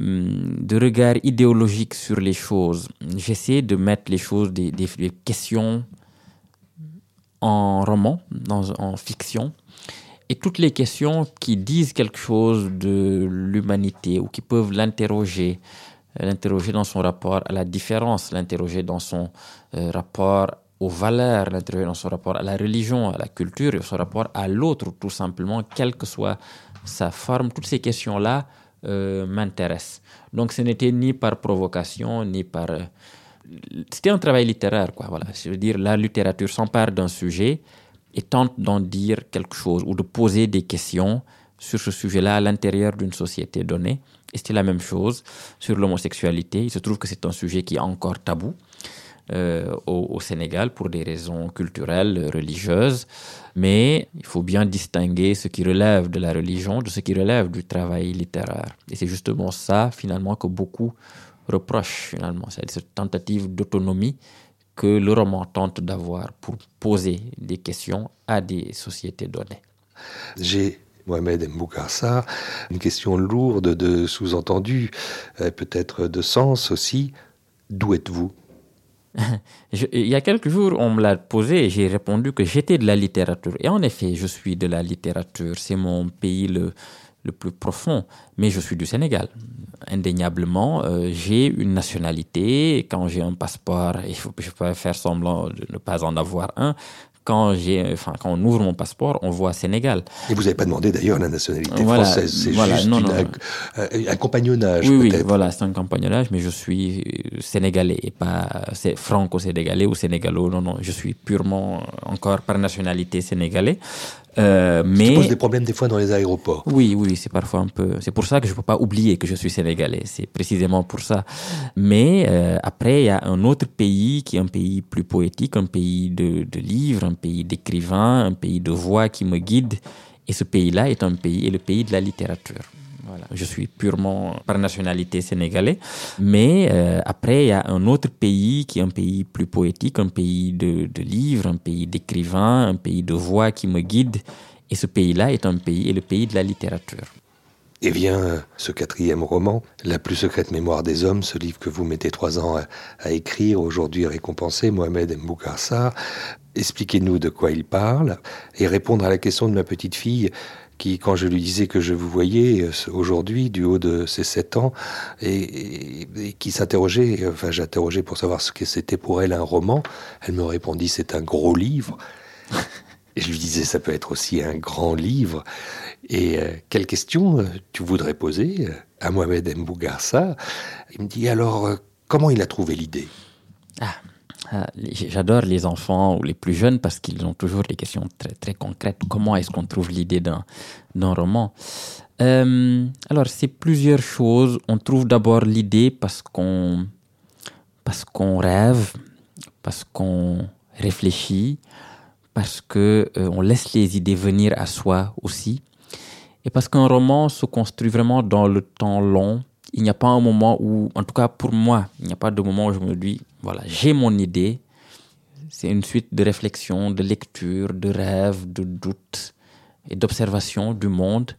hum, 0.00 0.56
de 0.60 0.76
regard 0.76 1.16
idéologique 1.22 1.94
sur 1.94 2.20
les 2.20 2.32
choses. 2.32 2.88
J'essaie 3.16 3.62
de 3.62 3.76
mettre 3.76 4.10
les 4.10 4.18
choses, 4.18 4.52
des, 4.52 4.70
des, 4.70 5.10
questions 5.24 5.84
en 7.40 7.82
roman, 7.82 8.20
dans, 8.30 8.70
en 8.78 8.96
fiction, 8.96 9.52
et 10.28 10.36
toutes 10.36 10.58
les 10.58 10.70
questions 10.70 11.26
qui 11.40 11.56
disent 11.56 11.92
quelque 11.92 12.18
chose 12.18 12.70
de 12.72 13.26
l'humanité 13.30 14.18
ou 14.18 14.28
qui 14.28 14.40
peuvent 14.40 14.72
l'interroger, 14.72 15.60
l'interroger 16.18 16.72
dans 16.72 16.84
son 16.84 17.00
rapport 17.00 17.42
à 17.44 17.52
la 17.52 17.64
différence, 17.64 18.32
l'interroger 18.32 18.82
dans 18.82 18.98
son 18.98 19.30
euh, 19.74 19.90
rapport 19.90 20.56
aux 20.80 20.88
valeurs, 20.88 21.50
l'interroger 21.50 21.84
dans 21.84 21.94
son 21.94 22.08
rapport 22.08 22.36
à 22.36 22.42
la 22.42 22.56
religion, 22.56 23.10
à 23.10 23.18
la 23.18 23.28
culture, 23.28 23.74
et 23.74 23.82
son 23.82 23.96
rapport 23.96 24.28
à 24.34 24.48
l'autre, 24.48 24.92
tout 24.98 25.10
simplement, 25.10 25.62
quelle 25.62 25.94
que 25.94 26.06
soit 26.06 26.38
sa 26.84 27.10
forme. 27.10 27.50
Toutes 27.52 27.66
ces 27.66 27.80
questions-là 27.80 28.46
euh, 28.86 29.26
m'intéressent. 29.26 30.02
Donc 30.32 30.52
ce 30.52 30.62
n'était 30.62 30.92
ni 30.92 31.12
par 31.12 31.40
provocation, 31.40 32.24
ni 32.24 32.44
par... 32.44 32.70
Euh, 32.70 32.80
c'était 33.92 34.10
un 34.10 34.18
travail 34.18 34.46
littéraire, 34.46 34.92
quoi. 34.94 35.06
Voilà. 35.08 35.26
Je 35.34 35.50
veux 35.50 35.58
dire, 35.58 35.76
la 35.76 35.96
littérature 35.98 36.48
s'empare 36.48 36.92
d'un 36.92 37.08
sujet 37.08 37.60
et 38.14 38.22
tente 38.22 38.54
d'en 38.58 38.80
dire 38.80 39.18
quelque 39.30 39.54
chose 39.54 39.82
ou 39.86 39.94
de 39.94 40.02
poser 40.02 40.46
des 40.46 40.62
questions 40.62 41.22
sur 41.58 41.80
ce 41.80 41.90
sujet-là 41.90 42.36
à 42.36 42.40
l'intérieur 42.40 42.92
d'une 42.96 43.12
société 43.12 43.64
donnée. 43.64 44.00
Et 44.32 44.38
c'était 44.38 44.52
la 44.52 44.62
même 44.62 44.80
chose 44.80 45.22
sur 45.58 45.76
l'homosexualité. 45.76 46.64
Il 46.64 46.70
se 46.70 46.78
trouve 46.78 46.98
que 46.98 47.06
c'est 47.06 47.24
un 47.24 47.32
sujet 47.32 47.62
qui 47.62 47.76
est 47.76 47.80
encore 47.80 48.18
tabou 48.18 48.54
euh, 49.32 49.74
au, 49.86 50.20
Sénégal 50.20 50.74
pour 50.74 50.90
des 50.90 51.02
raisons 51.02 51.48
culturelles, 51.48 52.30
religieuses. 52.34 53.06
Mais 53.54 54.08
il 54.14 54.26
faut 54.26 54.42
bien 54.42 54.66
distinguer 54.66 55.34
ce 55.34 55.48
qui 55.48 55.64
relève 55.64 56.10
de 56.10 56.18
la 56.18 56.32
religion 56.32 56.80
de 56.80 56.90
ce 56.90 57.00
qui 57.00 57.14
relève 57.14 57.50
du 57.50 57.64
travail 57.64 58.12
littéraire. 58.12 58.76
Et 58.90 58.96
c'est 58.96 59.06
justement 59.06 59.50
ça, 59.50 59.90
finalement, 59.92 60.34
que 60.36 60.46
beaucoup 60.46 60.92
reprochent, 61.48 62.08
finalement. 62.10 62.48
Cette 62.50 62.94
tentative 62.94 63.54
d'autonomie 63.54 64.16
que 64.76 64.86
le 64.86 65.12
roman 65.12 65.44
tente 65.44 65.80
d'avoir 65.80 66.32
pour 66.32 66.56
poser 66.80 67.20
des 67.38 67.58
questions 67.58 68.10
à 68.26 68.40
des 68.40 68.72
sociétés 68.72 69.28
données. 69.28 69.62
J'ai 70.40 70.80
Mohamed 71.06 71.48
Mboukassar, 71.48 72.24
une 72.70 72.78
question 72.78 73.16
lourde 73.16 73.74
de 73.74 74.06
sous-entendu, 74.06 74.90
peut-être 75.36 76.08
de 76.08 76.22
sens 76.22 76.70
aussi. 76.70 77.12
D'où 77.70 77.94
êtes-vous? 77.94 78.32
Il 79.92 80.06
y 80.06 80.14
a 80.14 80.20
quelques 80.20 80.48
jours, 80.48 80.76
on 80.78 80.90
me 80.90 81.00
l'a 81.00 81.16
posé 81.16 81.64
et 81.64 81.70
j'ai 81.70 81.86
répondu 81.86 82.32
que 82.32 82.44
j'étais 82.44 82.78
de 82.78 82.86
la 82.86 82.96
littérature. 82.96 83.54
Et 83.60 83.68
en 83.68 83.82
effet, 83.82 84.14
je 84.14 84.26
suis 84.26 84.56
de 84.56 84.66
la 84.66 84.82
littérature. 84.82 85.56
C'est 85.58 85.76
mon 85.76 86.08
pays 86.08 86.48
le, 86.48 86.72
le 87.24 87.32
plus 87.32 87.52
profond. 87.52 88.04
Mais 88.38 88.50
je 88.50 88.60
suis 88.60 88.76
du 88.76 88.86
Sénégal. 88.86 89.28
Indéniablement, 89.88 90.84
euh, 90.84 91.10
j'ai 91.12 91.46
une 91.46 91.74
nationalité. 91.74 92.86
Quand 92.90 93.08
j'ai 93.08 93.22
un 93.22 93.34
passeport, 93.34 93.96
il 94.06 94.16
faut, 94.16 94.32
je 94.38 94.50
peux 94.50 94.72
faire 94.74 94.94
semblant 94.94 95.48
de 95.48 95.66
ne 95.70 95.78
pas 95.78 96.04
en 96.04 96.16
avoir 96.16 96.52
un 96.56 96.74
quand, 97.24 97.54
j'ai, 97.54 97.92
enfin, 97.92 98.12
quand 98.20 98.30
on 98.30 98.44
ouvre 98.44 98.60
mon 98.60 98.74
passeport, 98.74 99.18
on 99.22 99.30
voit 99.30 99.54
Sénégal. 99.54 100.04
Et 100.28 100.34
vous 100.34 100.42
n'avez 100.42 100.54
pas 100.54 100.66
demandé 100.66 100.92
d'ailleurs 100.92 101.18
la 101.18 101.28
nationalité 101.28 101.82
française, 101.82 102.30
c'est 102.30 102.52
juste 102.52 102.88
un, 104.08 104.16
compagnonnage. 104.16 104.88
Oui, 104.88 105.10
oui, 105.10 105.22
voilà, 105.24 105.50
c'est 105.50 105.64
un 105.64 105.72
compagnonnage, 105.72 106.30
mais 106.30 106.40
je 106.40 106.50
suis 106.50 107.00
euh, 107.00 107.40
sénégalais 107.40 107.98
et 108.02 108.10
pas 108.10 108.46
c'est 108.74 108.96
franco-sénégalais 108.96 109.86
ou 109.86 109.94
sénégalo. 109.94 110.50
Non, 110.50 110.60
non, 110.60 110.76
je 110.80 110.92
suis 110.92 111.14
purement 111.14 111.82
encore 112.02 112.42
par 112.42 112.58
nationalité 112.58 113.22
sénégalais. 113.22 113.78
Euh, 114.38 114.82
mais 114.84 115.08
qui 115.08 115.14
pose 115.14 115.28
des 115.28 115.36
problèmes 115.36 115.64
des 115.64 115.72
fois 115.72 115.88
dans 115.88 115.98
les 115.98 116.12
aéroports. 116.12 116.64
Oui, 116.66 116.94
oui, 116.96 117.16
c'est 117.16 117.32
parfois 117.32 117.60
un 117.60 117.68
peu. 117.68 117.96
C'est 118.00 118.10
pour 118.10 118.26
ça 118.26 118.40
que 118.40 118.48
je 118.48 118.54
peux 118.54 118.62
pas 118.62 118.76
oublier 118.76 119.16
que 119.16 119.26
je 119.26 119.34
suis 119.34 119.50
sénégalais. 119.50 120.02
C'est 120.04 120.26
précisément 120.26 120.82
pour 120.82 121.00
ça. 121.00 121.24
Mais 121.76 122.26
euh, 122.28 122.58
après, 122.62 123.02
il 123.02 123.06
y 123.06 123.10
a 123.10 123.20
un 123.24 123.44
autre 123.44 123.66
pays 123.66 124.22
qui 124.22 124.36
est 124.36 124.40
un 124.40 124.46
pays 124.46 124.82
plus 124.82 125.04
poétique, 125.04 125.56
un 125.56 125.66
pays 125.66 126.10
de, 126.10 126.44
de 126.44 126.60
livres, 126.60 127.04
un 127.04 127.14
pays 127.14 127.44
d'écrivains, 127.44 128.24
un 128.26 128.32
pays 128.32 128.60
de 128.60 128.72
voix 128.72 129.08
qui 129.08 129.24
me 129.24 129.38
guide. 129.38 129.74
Et 130.26 130.32
ce 130.32 130.44
pays-là 130.44 130.88
est 130.88 131.02
un 131.02 131.14
pays, 131.14 131.46
est 131.46 131.50
le 131.50 131.58
pays 131.58 131.84
de 131.84 131.92
la 131.92 132.00
littérature. 132.00 132.62
Voilà. 133.06 133.24
Je 133.30 133.44
suis 133.44 133.66
purement 133.66 134.36
par 134.46 134.58
nationalité 134.58 135.20
sénégalais. 135.20 135.78
Mais 136.18 136.68
euh, 136.70 137.00
après, 137.04 137.44
il 137.44 137.48
y 137.48 137.52
a 137.52 137.64
un 137.66 137.86
autre 137.86 138.08
pays 138.08 138.64
qui 138.66 138.78
est 138.78 138.82
un 138.82 138.88
pays 138.88 139.24
plus 139.24 139.46
poétique, 139.46 139.98
un 139.98 140.08
pays 140.08 140.52
de, 140.52 140.86
de 140.86 141.02
livres, 141.02 141.46
un 141.46 141.56
pays 141.56 141.86
d'écrivains, 141.86 142.68
un 142.68 142.76
pays 142.76 143.02
de 143.02 143.14
voix 143.14 143.52
qui 143.52 143.66
me 143.66 143.80
guide. 143.80 144.18
Et 144.70 144.74
ce 144.74 144.86
pays-là 144.86 145.32
est 145.32 145.46
un 145.46 145.56
pays, 145.56 145.90
est 145.90 145.92
le 145.92 146.00
pays 146.00 146.26
de 146.26 146.34
la 146.34 146.42
littérature. 146.42 147.06
Et 147.82 147.90
vient 147.90 148.42
ce 148.56 148.72
quatrième 148.72 149.22
roman, 149.22 149.62
La 149.84 149.98
plus 149.98 150.16
secrète 150.16 150.50
mémoire 150.50 150.82
des 150.82 151.04
hommes, 151.04 151.22
ce 151.22 151.36
livre 151.36 151.58
que 151.58 151.68
vous 151.68 151.84
mettez 151.84 152.10
trois 152.10 152.38
ans 152.38 152.56
à, 152.56 153.10
écrire, 153.10 153.60
aujourd'hui 153.60 154.06
récompensé, 154.06 154.70
Mohamed 154.70 155.18
Mboukarsar. 155.18 155.94
Expliquez-nous 156.54 157.18
de 157.18 157.28
quoi 157.28 157.50
il 157.50 157.62
parle 157.64 158.18
et 158.56 158.66
répondre 158.66 159.04
à 159.04 159.10
la 159.10 159.18
question 159.18 159.48
de 159.48 159.54
ma 159.54 159.64
petite 159.64 159.96
fille 159.96 160.30
qui, 160.78 160.98
quand 160.98 161.16
je 161.16 161.26
lui 161.26 161.40
disais 161.40 161.66
que 161.66 161.80
je 161.80 161.94
vous 161.94 162.08
voyais 162.08 162.62
euh, 162.62 162.90
aujourd'hui, 162.92 163.50
du 163.50 163.64
haut 163.64 163.78
de 163.78 164.06
ses 164.06 164.24
sept 164.24 164.56
ans, 164.56 164.72
et, 165.20 166.08
qui 166.38 166.50
s'interrogeait, 166.50 167.26
enfin 167.26 167.50
j'interrogeais 167.50 168.02
pour 168.02 168.18
savoir 168.18 168.40
ce 168.40 168.52
que 168.52 168.64
c'était 168.64 168.96
pour 168.96 169.22
elle 169.22 169.32
un 169.32 169.42
roman, 169.42 169.82
elle 170.22 170.34
me 170.34 170.44
répondit 170.44 170.88
c'est 170.88 171.14
un 171.14 171.22
gros 171.22 171.54
livre. 171.54 171.98
Et 173.16 173.20
je 173.20 173.28
lui 173.28 173.38
disais 173.38 173.64
ça 173.64 173.78
peut 173.78 173.92
être 173.92 174.10
aussi 174.12 174.42
un 174.42 174.56
grand 174.56 174.94
livre. 174.94 175.44
Et 176.08 176.38
euh, 176.38 176.52
quelle 176.68 176.86
question 176.86 177.38
euh, 177.38 177.44
tu 177.72 177.84
voudrais 177.84 178.14
poser 178.14 178.66
euh, 178.68 178.72
à 179.00 179.10
Mohamed 179.10 179.56
Mbougarsa? 179.56 180.36
Il 180.92 181.02
me 181.02 181.08
dit 181.08 181.28
alors, 181.28 181.78
comment 182.08 182.30
il 182.30 182.42
a 182.42 182.46
trouvé 182.46 182.74
l'idée? 182.74 183.08
Ah 183.80 183.94
J'adore 184.76 185.42
les 185.42 185.66
enfants 185.66 186.18
ou 186.18 186.22
les 186.22 186.34
plus 186.34 186.54
jeunes 186.54 186.78
parce 186.78 187.00
qu'ils 187.00 187.24
ont 187.24 187.34
toujours 187.34 187.62
des 187.62 187.76
questions 187.76 188.06
très, 188.18 188.34
très 188.34 188.54
concrètes. 188.54 189.00
Comment 189.08 189.36
est-ce 189.36 189.50
qu'on 189.50 189.64
trouve 189.64 189.90
l'idée 189.90 190.20
d'un, 190.20 190.44
roman? 190.94 191.52
Alors, 192.18 193.26
c'est 193.26 193.48
plusieurs 193.48 194.02
choses. 194.02 194.58
On 194.68 194.78
trouve 194.78 195.06
d'abord 195.06 195.40
l'idée 195.40 195.90
parce 195.90 196.22
qu'on, 196.22 196.86
parce 197.84 198.04
qu'on 198.04 198.38
rêve, 198.38 198.92
parce 199.62 199.84
qu'on 199.84 200.46
réfléchit, 200.76 201.58
parce 202.34 202.60
qu'on 202.60 203.04
on 203.16 203.40
laisse 203.40 203.72
les 203.72 203.96
idées 203.96 204.14
venir 204.14 204.52
à 204.56 204.66
soi 204.66 205.14
aussi. 205.22 205.62
Et 206.44 206.50
parce 206.50 206.68
qu'un 206.68 206.86
roman 206.86 207.30
se 207.30 207.46
construit 207.46 207.88
vraiment 207.88 208.22
dans 208.22 208.46
le 208.46 208.60
temps 208.60 209.00
long, 209.00 209.42
il 209.76 209.82
n'y 209.82 209.90
a 209.90 209.94
pas 209.94 210.06
un 210.06 210.20
moment 210.20 210.56
où, 210.60 210.88
en 210.94 211.02
tout 211.02 211.14
cas 211.14 211.26
pour 211.26 211.52
moi, 211.52 211.88
il 211.98 212.06
n'y 212.06 212.12
a 212.12 212.16
pas 212.16 212.30
de 212.30 212.40
moment 212.40 212.66
où 212.66 212.72
je 212.72 212.78
me 212.78 212.94
dis, 212.94 213.20
voilà, 213.42 213.62
j'ai 213.66 213.92
mon 213.92 214.16
idée. 214.16 214.60
C'est 215.50 215.68
une 215.68 215.82
suite 215.82 216.08
de 216.12 216.22
réflexions, 216.22 216.92
de 216.92 217.02
lectures, 217.02 217.74
de 217.74 217.90
rêves, 217.90 218.52
de 218.52 218.62
doutes 218.62 219.34
et 219.90 219.96
d'observations 219.96 220.74
du 220.74 220.86
monde 220.86 221.32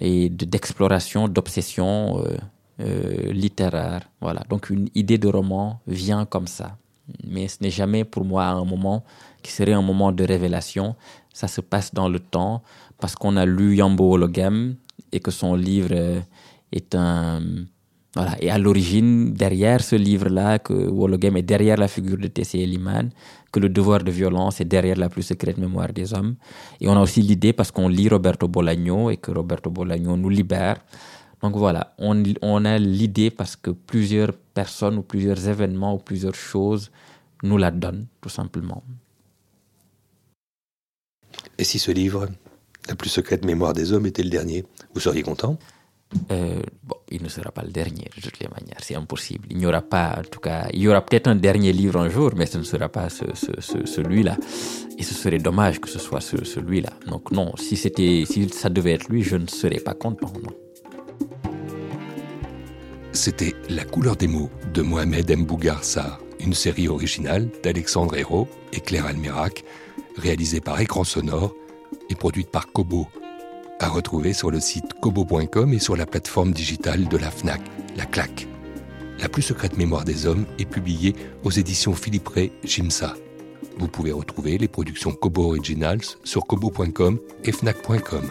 et 0.00 0.28
d'exploration, 0.28 1.28
d'obsession 1.28 2.18
euh, 2.18 2.36
euh, 2.80 3.32
littéraire. 3.32 4.02
Voilà, 4.20 4.42
donc 4.50 4.68
une 4.68 4.88
idée 4.94 5.18
de 5.18 5.28
roman 5.28 5.80
vient 5.86 6.26
comme 6.26 6.46
ça. 6.46 6.76
Mais 7.24 7.48
ce 7.48 7.56
n'est 7.62 7.70
jamais 7.70 8.04
pour 8.04 8.24
moi 8.24 8.44
un 8.44 8.64
moment 8.64 9.02
qui 9.42 9.50
serait 9.50 9.72
un 9.72 9.82
moment 9.82 10.12
de 10.12 10.24
révélation. 10.24 10.94
Ça 11.32 11.48
se 11.48 11.62
passe 11.62 11.94
dans 11.94 12.08
le 12.08 12.20
temps 12.20 12.62
parce 13.00 13.14
qu'on 13.16 13.36
a 13.36 13.46
lu 13.46 13.76
Yambo 13.76 14.10
Wologem 14.10 14.76
et 15.10 15.20
que 15.20 15.30
son 15.30 15.54
livre 15.54 15.88
euh, 15.92 16.20
est 16.72 16.94
un 16.94 17.40
voilà 18.14 18.36
et 18.42 18.50
à 18.50 18.58
l'origine 18.58 19.32
derrière 19.32 19.82
ce 19.82 19.96
livre-là 19.96 20.58
que 20.58 20.74
Wologem 20.74 21.36
est 21.38 21.42
derrière 21.42 21.78
la 21.78 21.88
figure 21.88 22.18
de 22.18 22.26
Tessé 22.26 22.58
Eliman 22.58 23.10
que 23.50 23.60
le 23.60 23.70
devoir 23.70 24.02
de 24.02 24.10
violence 24.10 24.60
est 24.60 24.66
derrière 24.66 24.96
la 24.96 25.08
plus 25.08 25.22
secrète 25.22 25.58
mémoire 25.58 25.92
des 25.92 26.12
hommes. 26.12 26.36
Et 26.80 26.88
on 26.88 26.92
a 26.92 27.00
aussi 27.00 27.22
l'idée 27.22 27.52
parce 27.52 27.70
qu'on 27.70 27.88
lit 27.88 28.08
Roberto 28.08 28.48
Bolaño 28.48 29.10
et 29.10 29.16
que 29.16 29.30
Roberto 29.30 29.70
Bolaño 29.70 30.16
nous 30.16 30.28
libère. 30.28 30.76
Donc 31.42 31.56
voilà 31.56 31.94
on, 31.98 32.22
on 32.42 32.64
a 32.64 32.78
l'idée 32.78 33.30
parce 33.30 33.56
que 33.56 33.70
plusieurs 33.70 34.32
personnes 34.54 34.98
ou 34.98 35.02
plusieurs 35.02 35.48
événements 35.48 35.94
ou 35.94 35.98
plusieurs 35.98 36.34
choses 36.34 36.90
nous 37.42 37.56
la 37.56 37.70
donnent 37.70 38.06
tout 38.20 38.28
simplement. 38.28 38.82
Et 41.58 41.64
si 41.64 41.78
ce 41.78 41.90
livre 41.90 42.28
la 42.88 42.96
plus 42.96 43.08
secrète 43.08 43.44
mémoire 43.44 43.72
des 43.72 43.92
hommes 43.92 44.06
était 44.06 44.22
le 44.22 44.30
dernier. 44.30 44.64
Vous 44.94 45.00
seriez 45.00 45.22
content? 45.22 45.58
Euh, 46.30 46.62
bon, 46.82 46.96
il 47.10 47.22
ne 47.22 47.28
sera 47.28 47.50
pas 47.50 47.62
le 47.62 47.70
dernier 47.70 48.10
de 48.16 48.20
toutes 48.20 48.38
les 48.40 48.48
manières, 48.48 48.78
c'est 48.80 48.94
impossible. 48.94 49.46
Il 49.50 49.58
n'y 49.58 49.66
aura 49.66 49.82
pas, 49.82 50.16
en 50.18 50.22
tout 50.22 50.40
cas, 50.40 50.68
il 50.72 50.80
y 50.80 50.88
aura 50.88 51.04
peut-être 51.04 51.28
un 51.28 51.36
dernier 51.36 51.72
livre 51.72 51.98
un 52.00 52.08
jour, 52.08 52.32
mais 52.36 52.46
ce 52.46 52.58
ne 52.58 52.62
sera 52.62 52.88
pas 52.88 53.08
ce, 53.08 53.24
celui-là. 53.84 54.36
Et 54.98 55.02
ce 55.02 55.14
serait 55.14 55.38
dommage 55.38 55.80
que 55.80 55.88
ce 55.88 55.98
soit 55.98 56.20
celui-là. 56.20 56.90
Donc 57.06 57.32
non, 57.32 57.56
si 57.56 57.76
c'était, 57.76 58.24
si 58.26 58.48
ça 58.48 58.68
devait 58.68 58.92
être 58.92 59.08
lui, 59.08 59.22
je 59.22 59.36
ne 59.36 59.46
serais 59.46 59.80
pas 59.80 59.94
content. 59.94 60.32
C'était 63.12 63.54
La 63.68 63.84
couleur 63.84 64.16
des 64.16 64.28
mots 64.28 64.50
de 64.72 64.82
Mohamed 64.82 65.30
M. 65.30 65.44
Bougar 65.44 65.82
une 66.40 66.54
série 66.54 66.88
originale 66.88 67.48
d'Alexandre 67.62 68.16
Hérault 68.16 68.48
et 68.72 68.80
Claire 68.80 69.06
Almirac, 69.06 69.64
réalisée 70.16 70.60
par 70.60 70.80
Écran 70.80 71.04
Sonore 71.04 71.54
produite 72.14 72.50
par 72.50 72.70
Kobo, 72.72 73.08
à 73.82 73.88
retrouver 73.88 74.32
sur 74.32 74.50
le 74.50 74.60
site 74.60 74.94
kobo.com 75.00 75.72
et 75.72 75.78
sur 75.78 75.96
la 75.96 76.06
plateforme 76.06 76.52
digitale 76.52 77.08
de 77.08 77.16
la 77.16 77.30
FNAC, 77.30 77.60
la 77.96 78.06
CLAC. 78.06 78.46
La 79.20 79.28
plus 79.28 79.42
secrète 79.42 79.76
mémoire 79.76 80.04
des 80.04 80.26
hommes 80.26 80.46
est 80.58 80.64
publiée 80.64 81.14
aux 81.44 81.50
éditions 81.50 81.94
Philippe 81.94 82.28
Ray 82.28 82.52
Jimsa. 82.64 83.14
Vous 83.78 83.88
pouvez 83.88 84.12
retrouver 84.12 84.58
les 84.58 84.68
productions 84.68 85.12
Kobo 85.12 85.48
Originals 85.48 86.02
sur 86.24 86.44
kobo.com 86.44 87.18
et 87.44 87.52
fnac.com. 87.52 88.30